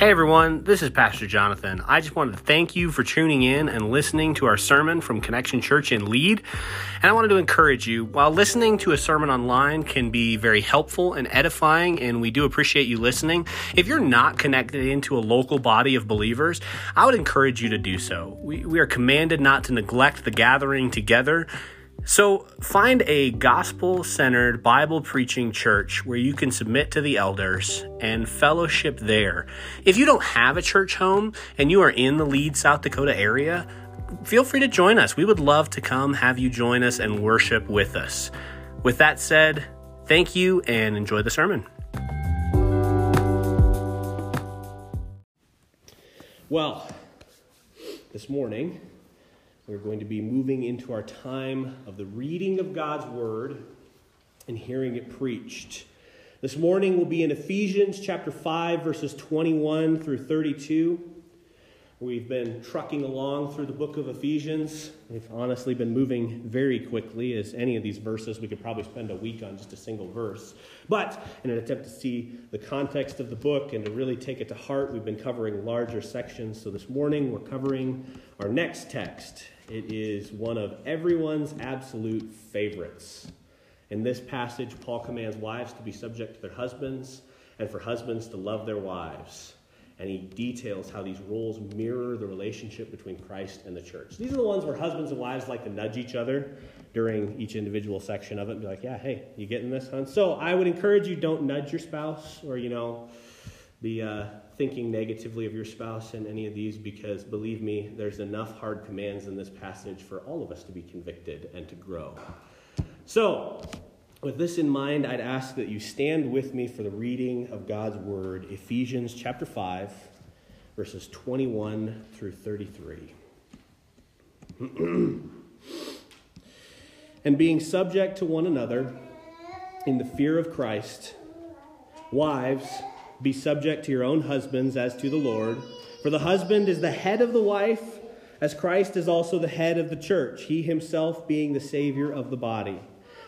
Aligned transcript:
Hey 0.00 0.08
everyone, 0.08 0.64
this 0.64 0.80
is 0.80 0.88
Pastor 0.88 1.26
Jonathan. 1.26 1.82
I 1.86 2.00
just 2.00 2.16
wanted 2.16 2.38
to 2.38 2.42
thank 2.42 2.74
you 2.74 2.90
for 2.90 3.04
tuning 3.04 3.42
in 3.42 3.68
and 3.68 3.90
listening 3.90 4.32
to 4.36 4.46
our 4.46 4.56
sermon 4.56 5.02
from 5.02 5.20
Connection 5.20 5.60
Church 5.60 5.92
in 5.92 6.08
Lead. 6.08 6.42
And 7.02 7.10
I 7.10 7.12
wanted 7.12 7.28
to 7.28 7.36
encourage 7.36 7.86
you, 7.86 8.06
while 8.06 8.30
listening 8.30 8.78
to 8.78 8.92
a 8.92 8.96
sermon 8.96 9.28
online 9.28 9.82
can 9.82 10.10
be 10.10 10.36
very 10.38 10.62
helpful 10.62 11.12
and 11.12 11.28
edifying, 11.30 12.00
and 12.00 12.22
we 12.22 12.30
do 12.30 12.46
appreciate 12.46 12.88
you 12.88 12.96
listening, 12.96 13.46
if 13.76 13.86
you're 13.86 14.00
not 14.00 14.38
connected 14.38 14.86
into 14.86 15.18
a 15.18 15.20
local 15.20 15.58
body 15.58 15.96
of 15.96 16.08
believers, 16.08 16.62
I 16.96 17.04
would 17.04 17.14
encourage 17.14 17.60
you 17.60 17.68
to 17.68 17.78
do 17.78 17.98
so. 17.98 18.38
We, 18.40 18.64
we 18.64 18.78
are 18.78 18.86
commanded 18.86 19.42
not 19.42 19.64
to 19.64 19.74
neglect 19.74 20.24
the 20.24 20.30
gathering 20.30 20.90
together. 20.90 21.46
So, 22.04 22.46
find 22.60 23.02
a 23.06 23.30
gospel 23.30 24.02
centered, 24.02 24.62
Bible 24.62 25.00
preaching 25.00 25.52
church 25.52 26.04
where 26.04 26.18
you 26.18 26.32
can 26.34 26.50
submit 26.50 26.90
to 26.92 27.00
the 27.00 27.18
elders 27.18 27.84
and 28.00 28.28
fellowship 28.28 28.98
there. 28.98 29.46
If 29.84 29.96
you 29.96 30.06
don't 30.06 30.22
have 30.22 30.56
a 30.56 30.62
church 30.62 30.96
home 30.96 31.34
and 31.58 31.70
you 31.70 31.80
are 31.82 31.90
in 31.90 32.16
the 32.16 32.26
Lead, 32.26 32.56
South 32.56 32.80
Dakota 32.80 33.16
area, 33.16 33.66
feel 34.24 34.44
free 34.44 34.60
to 34.60 34.68
join 34.68 34.98
us. 34.98 35.16
We 35.16 35.24
would 35.24 35.40
love 35.40 35.70
to 35.70 35.80
come 35.80 36.14
have 36.14 36.38
you 36.38 36.50
join 36.50 36.82
us 36.82 36.98
and 36.98 37.22
worship 37.22 37.68
with 37.68 37.94
us. 37.94 38.30
With 38.82 38.98
that 38.98 39.20
said, 39.20 39.64
thank 40.06 40.34
you 40.34 40.62
and 40.62 40.96
enjoy 40.96 41.22
the 41.22 41.30
sermon. 41.30 41.66
Well, 46.48 46.88
this 48.12 48.28
morning, 48.28 48.80
we're 49.70 49.78
going 49.78 50.00
to 50.00 50.04
be 50.04 50.20
moving 50.20 50.64
into 50.64 50.92
our 50.92 51.04
time 51.04 51.76
of 51.86 51.96
the 51.96 52.04
reading 52.04 52.58
of 52.58 52.74
God's 52.74 53.06
Word 53.06 53.62
and 54.48 54.58
hearing 54.58 54.96
it 54.96 55.16
preached. 55.16 55.84
This 56.40 56.56
morning 56.56 56.96
we'll 56.96 57.06
be 57.06 57.22
in 57.22 57.30
Ephesians 57.30 58.00
chapter 58.00 58.32
5, 58.32 58.82
verses 58.82 59.14
21 59.14 60.02
through 60.02 60.26
32. 60.26 60.98
We've 62.00 62.28
been 62.28 62.64
trucking 62.64 63.04
along 63.04 63.54
through 63.54 63.66
the 63.66 63.72
book 63.72 63.96
of 63.96 64.08
Ephesians. 64.08 64.90
We've 65.10 65.28
honestly 65.32 65.74
been 65.74 65.92
moving 65.92 66.40
very 66.48 66.78
quickly, 66.78 67.36
as 67.36 67.52
any 67.54 67.74
of 67.74 67.82
these 67.82 67.98
verses 67.98 68.38
we 68.38 68.46
could 68.46 68.62
probably 68.62 68.84
spend 68.84 69.10
a 69.10 69.16
week 69.16 69.42
on 69.42 69.58
just 69.58 69.72
a 69.72 69.76
single 69.76 70.08
verse. 70.08 70.54
But 70.88 71.26
in 71.42 71.50
an 71.50 71.58
attempt 71.58 71.82
to 71.82 71.90
see 71.90 72.38
the 72.52 72.58
context 72.58 73.18
of 73.18 73.28
the 73.28 73.34
book 73.34 73.72
and 73.72 73.84
to 73.84 73.90
really 73.90 74.14
take 74.14 74.40
it 74.40 74.46
to 74.50 74.54
heart, 74.54 74.92
we've 74.92 75.04
been 75.04 75.18
covering 75.18 75.64
larger 75.64 76.00
sections. 76.00 76.62
So 76.62 76.70
this 76.70 76.88
morning 76.88 77.32
we're 77.32 77.40
covering 77.40 78.06
our 78.38 78.48
next 78.48 78.88
text. 78.88 79.46
It 79.68 79.92
is 79.92 80.30
one 80.30 80.56
of 80.56 80.76
everyone's 80.86 81.56
absolute 81.58 82.32
favorites. 82.32 83.32
In 83.90 84.04
this 84.04 84.20
passage, 84.20 84.78
Paul 84.80 85.00
commands 85.00 85.36
wives 85.36 85.72
to 85.72 85.82
be 85.82 85.90
subject 85.90 86.36
to 86.36 86.40
their 86.40 86.54
husbands 86.54 87.22
and 87.58 87.68
for 87.68 87.80
husbands 87.80 88.28
to 88.28 88.36
love 88.36 88.64
their 88.64 88.78
wives 88.78 89.54
and 90.00 90.08
he 90.08 90.16
details 90.16 90.90
how 90.90 91.02
these 91.02 91.20
roles 91.20 91.60
mirror 91.74 92.16
the 92.16 92.26
relationship 92.26 92.90
between 92.90 93.18
Christ 93.18 93.66
and 93.66 93.76
the 93.76 93.82
church. 93.82 94.16
These 94.16 94.32
are 94.32 94.36
the 94.36 94.42
ones 94.42 94.64
where 94.64 94.74
husbands 94.74 95.10
and 95.10 95.20
wives 95.20 95.46
like 95.46 95.62
to 95.64 95.70
nudge 95.70 95.98
each 95.98 96.14
other 96.14 96.56
during 96.94 97.38
each 97.38 97.54
individual 97.54 98.00
section 98.00 98.38
of 98.38 98.48
it 98.48 98.52
and 98.52 98.62
be 98.62 98.66
like, 98.66 98.82
yeah, 98.82 98.96
hey, 98.96 99.24
you 99.36 99.46
getting 99.46 99.68
this, 99.68 99.90
hon? 99.90 100.06
So 100.06 100.32
I 100.34 100.54
would 100.54 100.66
encourage 100.66 101.06
you 101.06 101.16
don't 101.16 101.42
nudge 101.42 101.70
your 101.70 101.78
spouse 101.78 102.42
or, 102.44 102.56
you 102.56 102.70
know, 102.70 103.10
be 103.82 104.00
uh, 104.00 104.24
thinking 104.56 104.90
negatively 104.90 105.44
of 105.44 105.52
your 105.52 105.66
spouse 105.66 106.14
in 106.14 106.26
any 106.26 106.46
of 106.46 106.54
these 106.54 106.78
because 106.78 107.22
believe 107.22 107.60
me, 107.60 107.92
there's 107.94 108.20
enough 108.20 108.58
hard 108.58 108.86
commands 108.86 109.26
in 109.26 109.36
this 109.36 109.50
passage 109.50 110.02
for 110.02 110.20
all 110.20 110.42
of 110.42 110.50
us 110.50 110.62
to 110.64 110.72
be 110.72 110.80
convicted 110.82 111.50
and 111.52 111.68
to 111.68 111.74
grow. 111.74 112.14
So, 113.04 113.60
with 114.22 114.36
this 114.36 114.58
in 114.58 114.68
mind, 114.68 115.06
I'd 115.06 115.20
ask 115.20 115.54
that 115.54 115.68
you 115.68 115.80
stand 115.80 116.30
with 116.30 116.52
me 116.52 116.68
for 116.68 116.82
the 116.82 116.90
reading 116.90 117.48
of 117.50 117.66
God's 117.66 117.96
Word, 117.96 118.46
Ephesians 118.50 119.14
chapter 119.14 119.46
5, 119.46 119.90
verses 120.76 121.08
21 121.08 122.04
through 122.12 122.32
33. 122.32 123.14
and 127.24 127.38
being 127.38 127.60
subject 127.60 128.18
to 128.18 128.26
one 128.26 128.46
another 128.46 128.94
in 129.86 129.96
the 129.96 130.04
fear 130.04 130.38
of 130.38 130.52
Christ, 130.52 131.14
wives, 132.12 132.68
be 133.22 133.32
subject 133.32 133.86
to 133.86 133.92
your 133.92 134.04
own 134.04 134.22
husbands 134.22 134.76
as 134.76 134.94
to 134.98 135.08
the 135.08 135.16
Lord. 135.16 135.62
For 136.02 136.10
the 136.10 136.18
husband 136.18 136.68
is 136.68 136.82
the 136.82 136.90
head 136.90 137.22
of 137.22 137.32
the 137.32 137.42
wife, 137.42 137.98
as 138.38 138.52
Christ 138.52 138.98
is 138.98 139.08
also 139.08 139.38
the 139.38 139.48
head 139.48 139.78
of 139.78 139.88
the 139.88 139.96
church, 139.96 140.42
he 140.42 140.60
himself 140.60 141.26
being 141.26 141.54
the 141.54 141.60
Savior 141.60 142.12
of 142.12 142.28
the 142.28 142.36
body. 142.36 142.80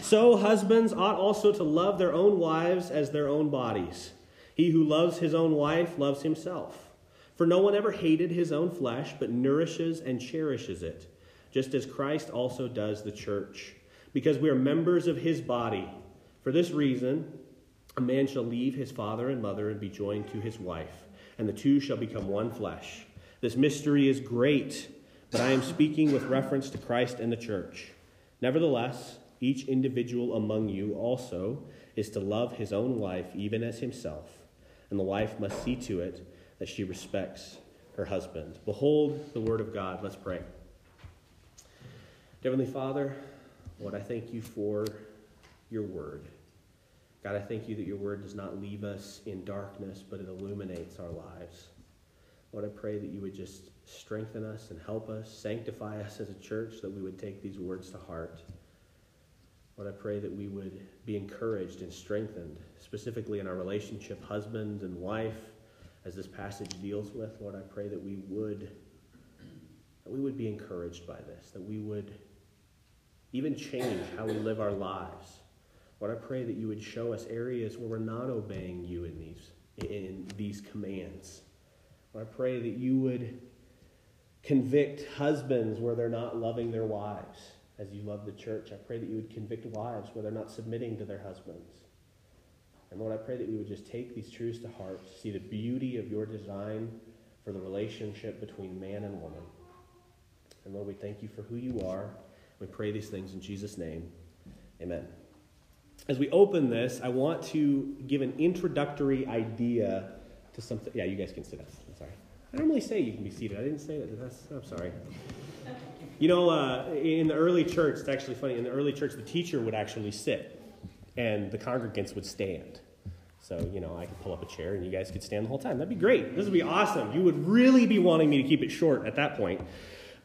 So 0.00 0.36
husbands 0.36 0.92
ought 0.92 1.16
also 1.16 1.52
to 1.52 1.62
love 1.62 1.98
their 1.98 2.12
own 2.12 2.38
wives 2.38 2.90
as 2.90 3.10
their 3.10 3.28
own 3.28 3.50
bodies. 3.50 4.12
He 4.54 4.70
who 4.70 4.82
loves 4.82 5.18
his 5.18 5.34
own 5.34 5.52
wife 5.52 5.98
loves 5.98 6.22
himself. 6.22 6.88
For 7.36 7.46
no 7.46 7.58
one 7.58 7.76
ever 7.76 7.92
hated 7.92 8.30
his 8.30 8.50
own 8.50 8.70
flesh, 8.70 9.14
but 9.18 9.30
nourishes 9.30 10.00
and 10.00 10.20
cherishes 10.20 10.82
it, 10.82 11.06
just 11.52 11.74
as 11.74 11.86
Christ 11.86 12.30
also 12.30 12.66
does 12.66 13.02
the 13.02 13.12
church, 13.12 13.74
because 14.12 14.38
we 14.38 14.48
are 14.50 14.56
members 14.56 15.06
of 15.06 15.18
his 15.18 15.40
body. 15.40 15.88
For 16.42 16.50
this 16.50 16.70
reason, 16.70 17.38
a 17.96 18.00
man 18.00 18.26
shall 18.26 18.42
leave 18.42 18.74
his 18.74 18.90
father 18.90 19.28
and 19.28 19.40
mother 19.40 19.70
and 19.70 19.78
be 19.78 19.88
joined 19.88 20.28
to 20.32 20.40
his 20.40 20.58
wife, 20.58 21.04
and 21.38 21.48
the 21.48 21.52
two 21.52 21.78
shall 21.78 21.96
become 21.96 22.26
one 22.26 22.50
flesh. 22.50 23.06
This 23.40 23.54
mystery 23.54 24.08
is 24.08 24.18
great, 24.18 24.88
but 25.30 25.40
I 25.40 25.52
am 25.52 25.62
speaking 25.62 26.12
with 26.12 26.24
reference 26.24 26.70
to 26.70 26.78
Christ 26.78 27.20
and 27.20 27.30
the 27.30 27.36
church. 27.36 27.92
Nevertheless, 28.40 29.18
each 29.40 29.64
individual 29.66 30.34
among 30.34 30.68
you 30.68 30.94
also 30.94 31.62
is 31.96 32.10
to 32.10 32.20
love 32.20 32.56
his 32.56 32.72
own 32.72 32.98
wife 32.98 33.26
even 33.34 33.62
as 33.62 33.78
himself, 33.78 34.38
and 34.90 34.98
the 34.98 35.04
wife 35.04 35.38
must 35.38 35.62
see 35.64 35.76
to 35.76 36.00
it 36.00 36.26
that 36.58 36.68
she 36.68 36.84
respects 36.84 37.58
her 37.96 38.04
husband. 38.04 38.58
Behold 38.64 39.32
the 39.32 39.40
word 39.40 39.60
of 39.60 39.74
God. 39.74 40.02
Let's 40.02 40.16
pray. 40.16 40.40
Heavenly 42.42 42.66
Father, 42.66 43.16
Lord, 43.80 43.94
I 43.94 44.00
thank 44.00 44.32
you 44.32 44.40
for 44.40 44.86
your 45.70 45.82
word. 45.82 46.28
God, 47.24 47.34
I 47.34 47.40
thank 47.40 47.68
you 47.68 47.74
that 47.74 47.86
your 47.86 47.96
word 47.96 48.22
does 48.22 48.34
not 48.34 48.60
leave 48.60 48.84
us 48.84 49.20
in 49.26 49.44
darkness, 49.44 50.04
but 50.08 50.20
it 50.20 50.28
illuminates 50.28 50.98
our 51.00 51.10
lives. 51.10 51.66
Lord, 52.52 52.64
I 52.64 52.68
pray 52.68 52.98
that 52.98 53.10
you 53.10 53.20
would 53.20 53.34
just 53.34 53.70
strengthen 53.84 54.44
us 54.44 54.70
and 54.70 54.80
help 54.86 55.08
us, 55.10 55.30
sanctify 55.30 56.00
us 56.00 56.20
as 56.20 56.30
a 56.30 56.34
church, 56.34 56.80
that 56.80 56.90
we 56.90 57.02
would 57.02 57.18
take 57.18 57.42
these 57.42 57.58
words 57.58 57.90
to 57.90 57.98
heart. 57.98 58.40
Lord, 59.78 59.94
I 59.94 59.96
pray 59.96 60.18
that 60.18 60.32
we 60.32 60.48
would 60.48 60.80
be 61.06 61.16
encouraged 61.16 61.82
and 61.82 61.92
strengthened, 61.92 62.58
specifically 62.80 63.38
in 63.38 63.46
our 63.46 63.54
relationship, 63.54 64.22
husband 64.24 64.82
and 64.82 64.96
wife, 64.96 65.38
as 66.04 66.16
this 66.16 66.26
passage 66.26 66.70
deals 66.82 67.12
with. 67.12 67.40
Lord, 67.40 67.54
I 67.54 67.60
pray 67.60 67.86
that 67.86 68.02
we 68.02 68.16
would 68.26 68.72
that 70.04 70.12
we 70.12 70.20
would 70.20 70.36
be 70.36 70.48
encouraged 70.48 71.06
by 71.06 71.18
this, 71.20 71.50
that 71.50 71.62
we 71.62 71.78
would 71.78 72.12
even 73.32 73.54
change 73.54 74.02
how 74.16 74.24
we 74.24 74.32
live 74.32 74.58
our 74.58 74.72
lives. 74.72 75.40
Lord, 76.00 76.16
I 76.16 76.26
pray 76.26 76.44
that 76.44 76.56
you 76.56 76.66
would 76.66 76.82
show 76.82 77.12
us 77.12 77.26
areas 77.26 77.76
where 77.76 77.88
we're 77.88 77.98
not 77.98 78.30
obeying 78.30 78.84
you 78.84 79.04
in 79.04 79.16
these 79.16 79.50
in 79.88 80.26
these 80.36 80.60
commands. 80.60 81.42
Lord, 82.12 82.26
I 82.26 82.36
pray 82.36 82.58
that 82.58 82.78
you 82.78 82.98
would 82.98 83.42
convict 84.42 85.06
husbands 85.14 85.78
where 85.78 85.94
they're 85.94 86.08
not 86.08 86.36
loving 86.36 86.72
their 86.72 86.86
wives 86.86 87.38
as 87.78 87.92
you 87.92 88.02
love 88.02 88.26
the 88.26 88.32
church. 88.32 88.70
I 88.72 88.76
pray 88.76 88.98
that 88.98 89.08
you 89.08 89.16
would 89.16 89.30
convict 89.30 89.66
wives 89.66 90.10
where 90.12 90.22
they're 90.22 90.32
not 90.32 90.50
submitting 90.50 90.96
to 90.98 91.04
their 91.04 91.22
husbands. 91.22 91.72
And 92.90 93.00
Lord, 93.00 93.12
I 93.12 93.16
pray 93.16 93.36
that 93.36 93.48
we 93.48 93.56
would 93.56 93.68
just 93.68 93.86
take 93.90 94.14
these 94.14 94.30
truths 94.30 94.58
to 94.60 94.68
heart, 94.68 95.00
see 95.20 95.30
the 95.30 95.38
beauty 95.38 95.98
of 95.98 96.08
your 96.10 96.26
design 96.26 96.90
for 97.44 97.52
the 97.52 97.60
relationship 97.60 98.40
between 98.40 98.80
man 98.80 99.04
and 99.04 99.20
woman. 99.20 99.42
And 100.64 100.74
Lord, 100.74 100.86
we 100.86 100.94
thank 100.94 101.22
you 101.22 101.28
for 101.28 101.42
who 101.42 101.56
you 101.56 101.80
are. 101.86 102.10
We 102.60 102.66
pray 102.66 102.90
these 102.90 103.08
things 103.08 103.32
in 103.32 103.40
Jesus' 103.40 103.78
name. 103.78 104.10
Amen. 104.82 105.06
As 106.08 106.18
we 106.18 106.30
open 106.30 106.70
this, 106.70 107.00
I 107.02 107.08
want 107.08 107.42
to 107.44 107.94
give 108.06 108.22
an 108.22 108.34
introductory 108.38 109.26
idea 109.26 110.12
to 110.54 110.60
something. 110.60 110.92
Yeah, 110.94 111.04
you 111.04 111.16
guys 111.16 111.32
can 111.32 111.44
sit 111.44 111.58
down. 111.58 111.68
I'm 111.88 111.96
sorry. 111.96 112.10
I 112.52 112.56
normally 112.56 112.80
say 112.80 113.00
you 113.00 113.12
can 113.12 113.22
be 113.22 113.30
seated. 113.30 113.58
I 113.58 113.62
didn't 113.62 113.80
say 113.80 113.98
that. 113.98 114.18
That's, 114.18 114.50
I'm 114.50 114.64
sorry. 114.64 114.92
You 116.18 116.26
know, 116.26 116.50
uh, 116.50 116.86
in 116.94 117.28
the 117.28 117.34
early 117.34 117.64
church, 117.64 118.00
it's 118.00 118.08
actually 118.08 118.34
funny. 118.34 118.58
In 118.58 118.64
the 118.64 118.70
early 118.70 118.92
church, 118.92 119.12
the 119.14 119.22
teacher 119.22 119.60
would 119.60 119.74
actually 119.74 120.10
sit, 120.10 120.60
and 121.16 121.50
the 121.50 121.58
congregants 121.58 122.14
would 122.16 122.26
stand. 122.26 122.80
So, 123.40 123.70
you 123.72 123.80
know, 123.80 123.96
I 123.96 124.06
could 124.06 124.20
pull 124.20 124.32
up 124.32 124.42
a 124.42 124.46
chair 124.46 124.74
and 124.74 124.84
you 124.84 124.90
guys 124.90 125.10
could 125.10 125.22
stand 125.22 125.44
the 125.44 125.48
whole 125.48 125.58
time. 125.58 125.78
That'd 125.78 125.88
be 125.88 125.94
great. 125.94 126.34
This 126.34 126.44
would 126.44 126.52
be 126.52 126.62
awesome. 126.62 127.12
You 127.12 127.22
would 127.22 127.46
really 127.46 127.86
be 127.86 127.98
wanting 127.98 128.28
me 128.28 128.42
to 128.42 128.48
keep 128.48 128.62
it 128.62 128.68
short 128.68 129.06
at 129.06 129.14
that 129.14 129.36
point. 129.36 129.60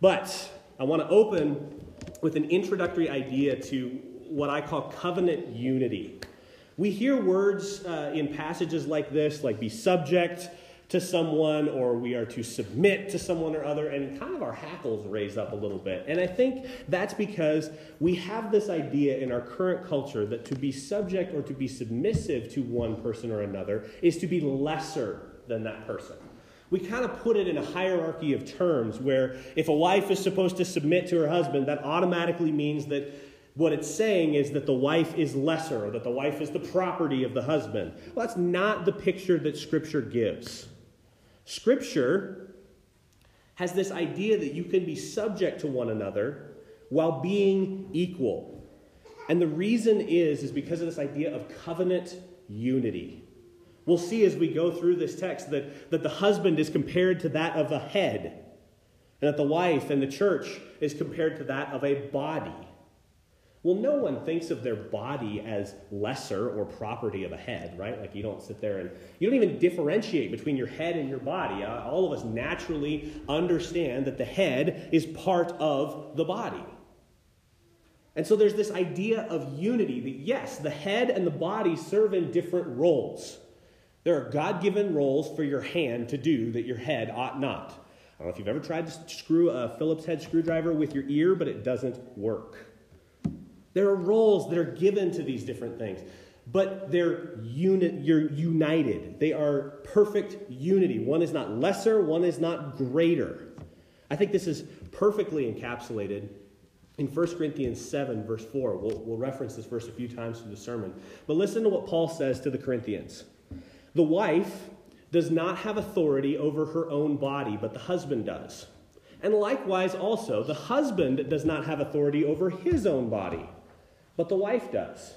But 0.02 0.52
I 0.80 0.84
want 0.84 1.02
to 1.04 1.08
open 1.08 1.80
with 2.22 2.36
an 2.36 2.46
introductory 2.50 3.10
idea 3.10 3.56
to 3.56 3.90
what 4.28 4.50
I 4.50 4.62
call 4.62 4.92
covenant 4.92 5.56
unity. 5.56 6.20
We 6.76 6.90
hear 6.90 7.22
words 7.22 7.86
uh, 7.86 8.12
in 8.16 8.34
passages 8.34 8.88
like 8.88 9.14
this, 9.14 9.44
like 9.44 9.60
be 9.60 9.70
subject 9.70 10.50
to 10.94 11.02
someone, 11.02 11.68
or 11.70 11.96
we 11.96 12.14
are 12.14 12.24
to 12.24 12.44
submit 12.44 13.10
to 13.10 13.18
someone 13.18 13.56
or 13.56 13.66
other, 13.66 13.88
and 13.88 14.20
kind 14.20 14.36
of 14.36 14.44
our 14.44 14.54
hackles 14.54 15.08
raise 15.08 15.40
up 15.40 15.52
a 15.52 15.56
little 15.56 15.80
bit. 15.80 16.06
And 16.08 16.20
I 16.20 16.28
think 16.28 16.68
that's 16.88 17.16
because 17.16 17.72
we 18.00 18.14
have 18.14 18.52
this 18.52 18.70
idea 18.70 19.18
in 19.18 19.32
our 19.32 19.42
current 19.42 19.88
culture 19.90 20.24
that 20.28 20.46
to 20.46 20.56
be 20.56 20.72
subject 20.72 21.34
or 21.34 21.42
to 21.42 21.54
be 21.54 21.68
submissive 21.68 22.54
to 22.54 22.62
one 22.62 23.02
person 23.02 23.32
or 23.32 23.42
another 23.42 23.90
is 24.04 24.20
to 24.20 24.28
be 24.28 24.40
lesser 24.40 25.32
than 25.48 25.64
that 25.64 25.88
person 25.88 26.16
we 26.70 26.80
kind 26.80 27.06
of 27.06 27.20
put 27.22 27.38
it 27.38 27.48
in 27.48 27.58
a 27.60 27.64
hierarchy 27.64 28.34
of 28.34 28.52
terms 28.52 29.00
where 29.00 29.36
if 29.56 29.68
a 29.68 29.74
wife 29.74 30.10
is 30.10 30.18
supposed 30.18 30.58
to 30.58 30.66
submit 30.66 31.06
to 31.08 31.20
her 31.20 31.30
husband, 31.30 31.68
that 31.68 31.84
automatically 31.84 32.52
means 32.52 32.88
that 32.88 33.14
what 33.54 33.72
it's 33.74 33.88
saying 33.88 34.34
is 34.34 34.50
that 34.54 34.66
the 34.66 34.74
wife 34.74 35.14
is 35.16 35.36
lesser 35.36 35.86
or 35.86 35.92
that 35.92 36.04
the 36.04 36.10
wife 36.10 36.42
is 36.42 36.50
the 36.50 36.60
property 36.60 37.24
of 37.24 37.36
the 37.36 37.44
husband. 37.44 37.94
Well, 38.16 38.26
that's 38.26 38.40
not 38.40 38.86
the 38.86 38.92
picture 38.92 39.38
that 39.38 39.56
Scripture 39.56 40.02
gives. 40.02 40.68
Scripture 41.46 42.56
has 43.56 43.74
this 43.74 43.92
idea 43.92 44.38
that 44.38 44.54
you 44.54 44.64
can 44.64 44.86
be 44.86 44.96
subject 44.96 45.62
to 45.62 45.68
one 45.68 45.90
another 45.90 46.54
while 46.90 47.22
being 47.22 47.90
equal. 47.92 48.64
And 49.30 49.42
the 49.42 49.48
reason 49.48 50.02
is 50.02 50.44
is 50.44 50.52
because 50.52 50.82
of 50.82 50.88
this 50.88 51.00
idea 51.00 51.34
of 51.34 51.48
covenant 51.64 52.16
unity. 52.50 53.24
We'll 53.86 53.98
see 53.98 54.26
as 54.26 54.36
we 54.36 54.48
go 54.48 54.72
through 54.72 54.96
this 54.96 55.20
text 55.20 55.52
that, 55.52 55.92
that 55.92 56.04
the 56.04 56.10
husband 56.10 56.60
is 56.60 56.70
compared 56.70 57.20
to 57.22 57.30
that 57.30 57.56
of 57.56 57.72
a 57.72 57.80
head, 57.80 58.46
and 59.22 59.28
that 59.28 59.38
the 59.38 59.44
wife 59.44 59.90
and 59.90 60.02
the 60.02 60.08
church 60.08 60.60
is 60.80 60.94
compared 60.94 61.38
to 61.38 61.44
that 61.46 61.74
of 61.74 61.84
a 61.84 62.08
body. 62.08 62.52
Well, 63.64 63.76
no 63.76 63.94
one 63.94 64.26
thinks 64.26 64.52
of 64.52 64.62
their 64.62 64.76
body 64.76 65.40
as 65.40 65.74
lesser 65.90 66.50
or 66.50 66.66
property 66.66 67.24
of 67.24 67.32
a 67.32 67.38
head, 67.38 67.80
right? 67.80 67.98
Like 67.98 68.14
you 68.14 68.22
don't 68.22 68.44
sit 68.44 68.60
there 68.60 68.80
and 68.80 68.92
you 69.20 69.30
don't 69.30 69.42
even 69.42 69.58
differentiate 69.58 70.32
between 70.32 70.58
your 70.58 70.68
head 70.68 70.98
and 70.98 71.10
your 71.10 71.20
body. 71.20 71.64
Uh, 71.64 71.82
all 71.86 72.12
of 72.12 72.20
us 72.20 72.26
naturally 72.26 73.14
understand 73.30 74.06
that 74.06 74.18
the 74.18 74.26
head 74.26 74.90
is 74.92 75.06
part 75.06 75.54
of 75.54 76.18
the 76.18 76.26
body. 76.26 76.64
And 78.18 78.28
so 78.28 78.36
there's 78.36 78.54
this 78.54 78.70
idea 78.70 79.22
of 79.22 79.58
unity 79.58 80.02
that, 80.02 80.20
yes, 80.20 80.58
the 80.58 80.70
head 80.70 81.10
and 81.10 81.26
the 81.26 81.32
body 81.32 81.78
serve 81.78 82.14
in 82.14 82.32
different 82.32 82.68
roles. 82.78 83.38
There 84.04 84.18
are 84.18 84.30
God 84.30 84.62
given 84.62 84.94
roles 84.94 85.34
for 85.38 85.44
your 85.44 85.62
hand 85.62 86.10
to 86.10 86.18
do 86.18 86.52
that 86.52 86.66
your 86.66 86.78
head 86.78 87.10
ought 87.16 87.40
not. 87.40 87.72
I 88.20 88.24
don't 88.24 88.28
know 88.28 88.34
if 88.34 88.38
you've 88.38 88.50
ever 88.50 88.60
tried 88.60 88.88
to 88.88 89.10
screw 89.10 89.52
a 89.52 89.70
Phillips 89.78 90.04
head 90.04 90.22
screwdriver 90.22 90.74
with 90.74 90.94
your 90.94 91.06
ear, 91.08 91.34
but 91.34 91.48
it 91.48 91.64
doesn't 91.64 92.18
work. 92.18 92.73
There 93.74 93.88
are 93.88 93.96
roles 93.96 94.50
that 94.50 94.58
are 94.58 94.64
given 94.64 95.12
to 95.12 95.24
these 95.24 95.44
different 95.44 95.80
things, 95.80 96.00
but 96.52 96.92
they're 96.92 97.40
uni- 97.42 98.00
you're 98.02 98.32
united. 98.32 99.20
They 99.20 99.34
are 99.34 99.80
perfect 99.84 100.50
unity. 100.52 101.00
One 101.00 101.22
is 101.22 101.32
not 101.32 101.52
lesser, 101.52 102.02
one 102.02 102.24
is 102.24 102.40
not 102.40 102.78
greater. 102.78 103.50
I 104.10 104.16
think 104.16 104.32
this 104.32 104.48
is 104.48 104.64
perfectly 104.92 105.52
encapsulated 105.52 106.30
in 106.98 107.08
1 107.08 107.38
Corinthians 107.38 107.84
7, 107.84 108.24
verse 108.26 108.46
4. 108.46 108.78
We'll, 108.78 109.00
we'll 109.00 109.18
reference 109.18 109.56
this 109.56 109.66
verse 109.66 109.88
a 109.88 109.92
few 109.92 110.08
times 110.08 110.40
through 110.40 110.52
the 110.52 110.58
sermon. 110.58 110.94
But 111.26 111.38
listen 111.38 111.64
to 111.64 111.70
what 111.70 111.88
Paul 111.88 112.08
says 112.08 112.40
to 112.42 112.52
the 112.52 112.58
Corinthians. 112.58 113.24
The 113.96 114.04
wife 114.04 114.70
does 115.12 115.32
not 115.32 115.58
have 115.60 115.78
authority 115.78 116.38
over 116.38 116.66
her 116.66 116.90
own 116.90 117.18
body, 117.18 117.58
but 117.60 117.74
the 117.74 117.80
husband 117.80 118.26
does. 118.26 118.68
And 119.22 119.34
likewise, 119.34 119.96
also, 119.96 120.44
the 120.44 120.54
husband 120.54 121.30
does 121.30 121.46
not 121.46 121.66
have 121.66 121.80
authority 121.80 122.26
over 122.26 122.50
his 122.50 122.86
own 122.86 123.10
body, 123.10 123.48
but 124.18 124.30
the 124.30 124.36
wife 124.36 124.72
does. 124.72 125.14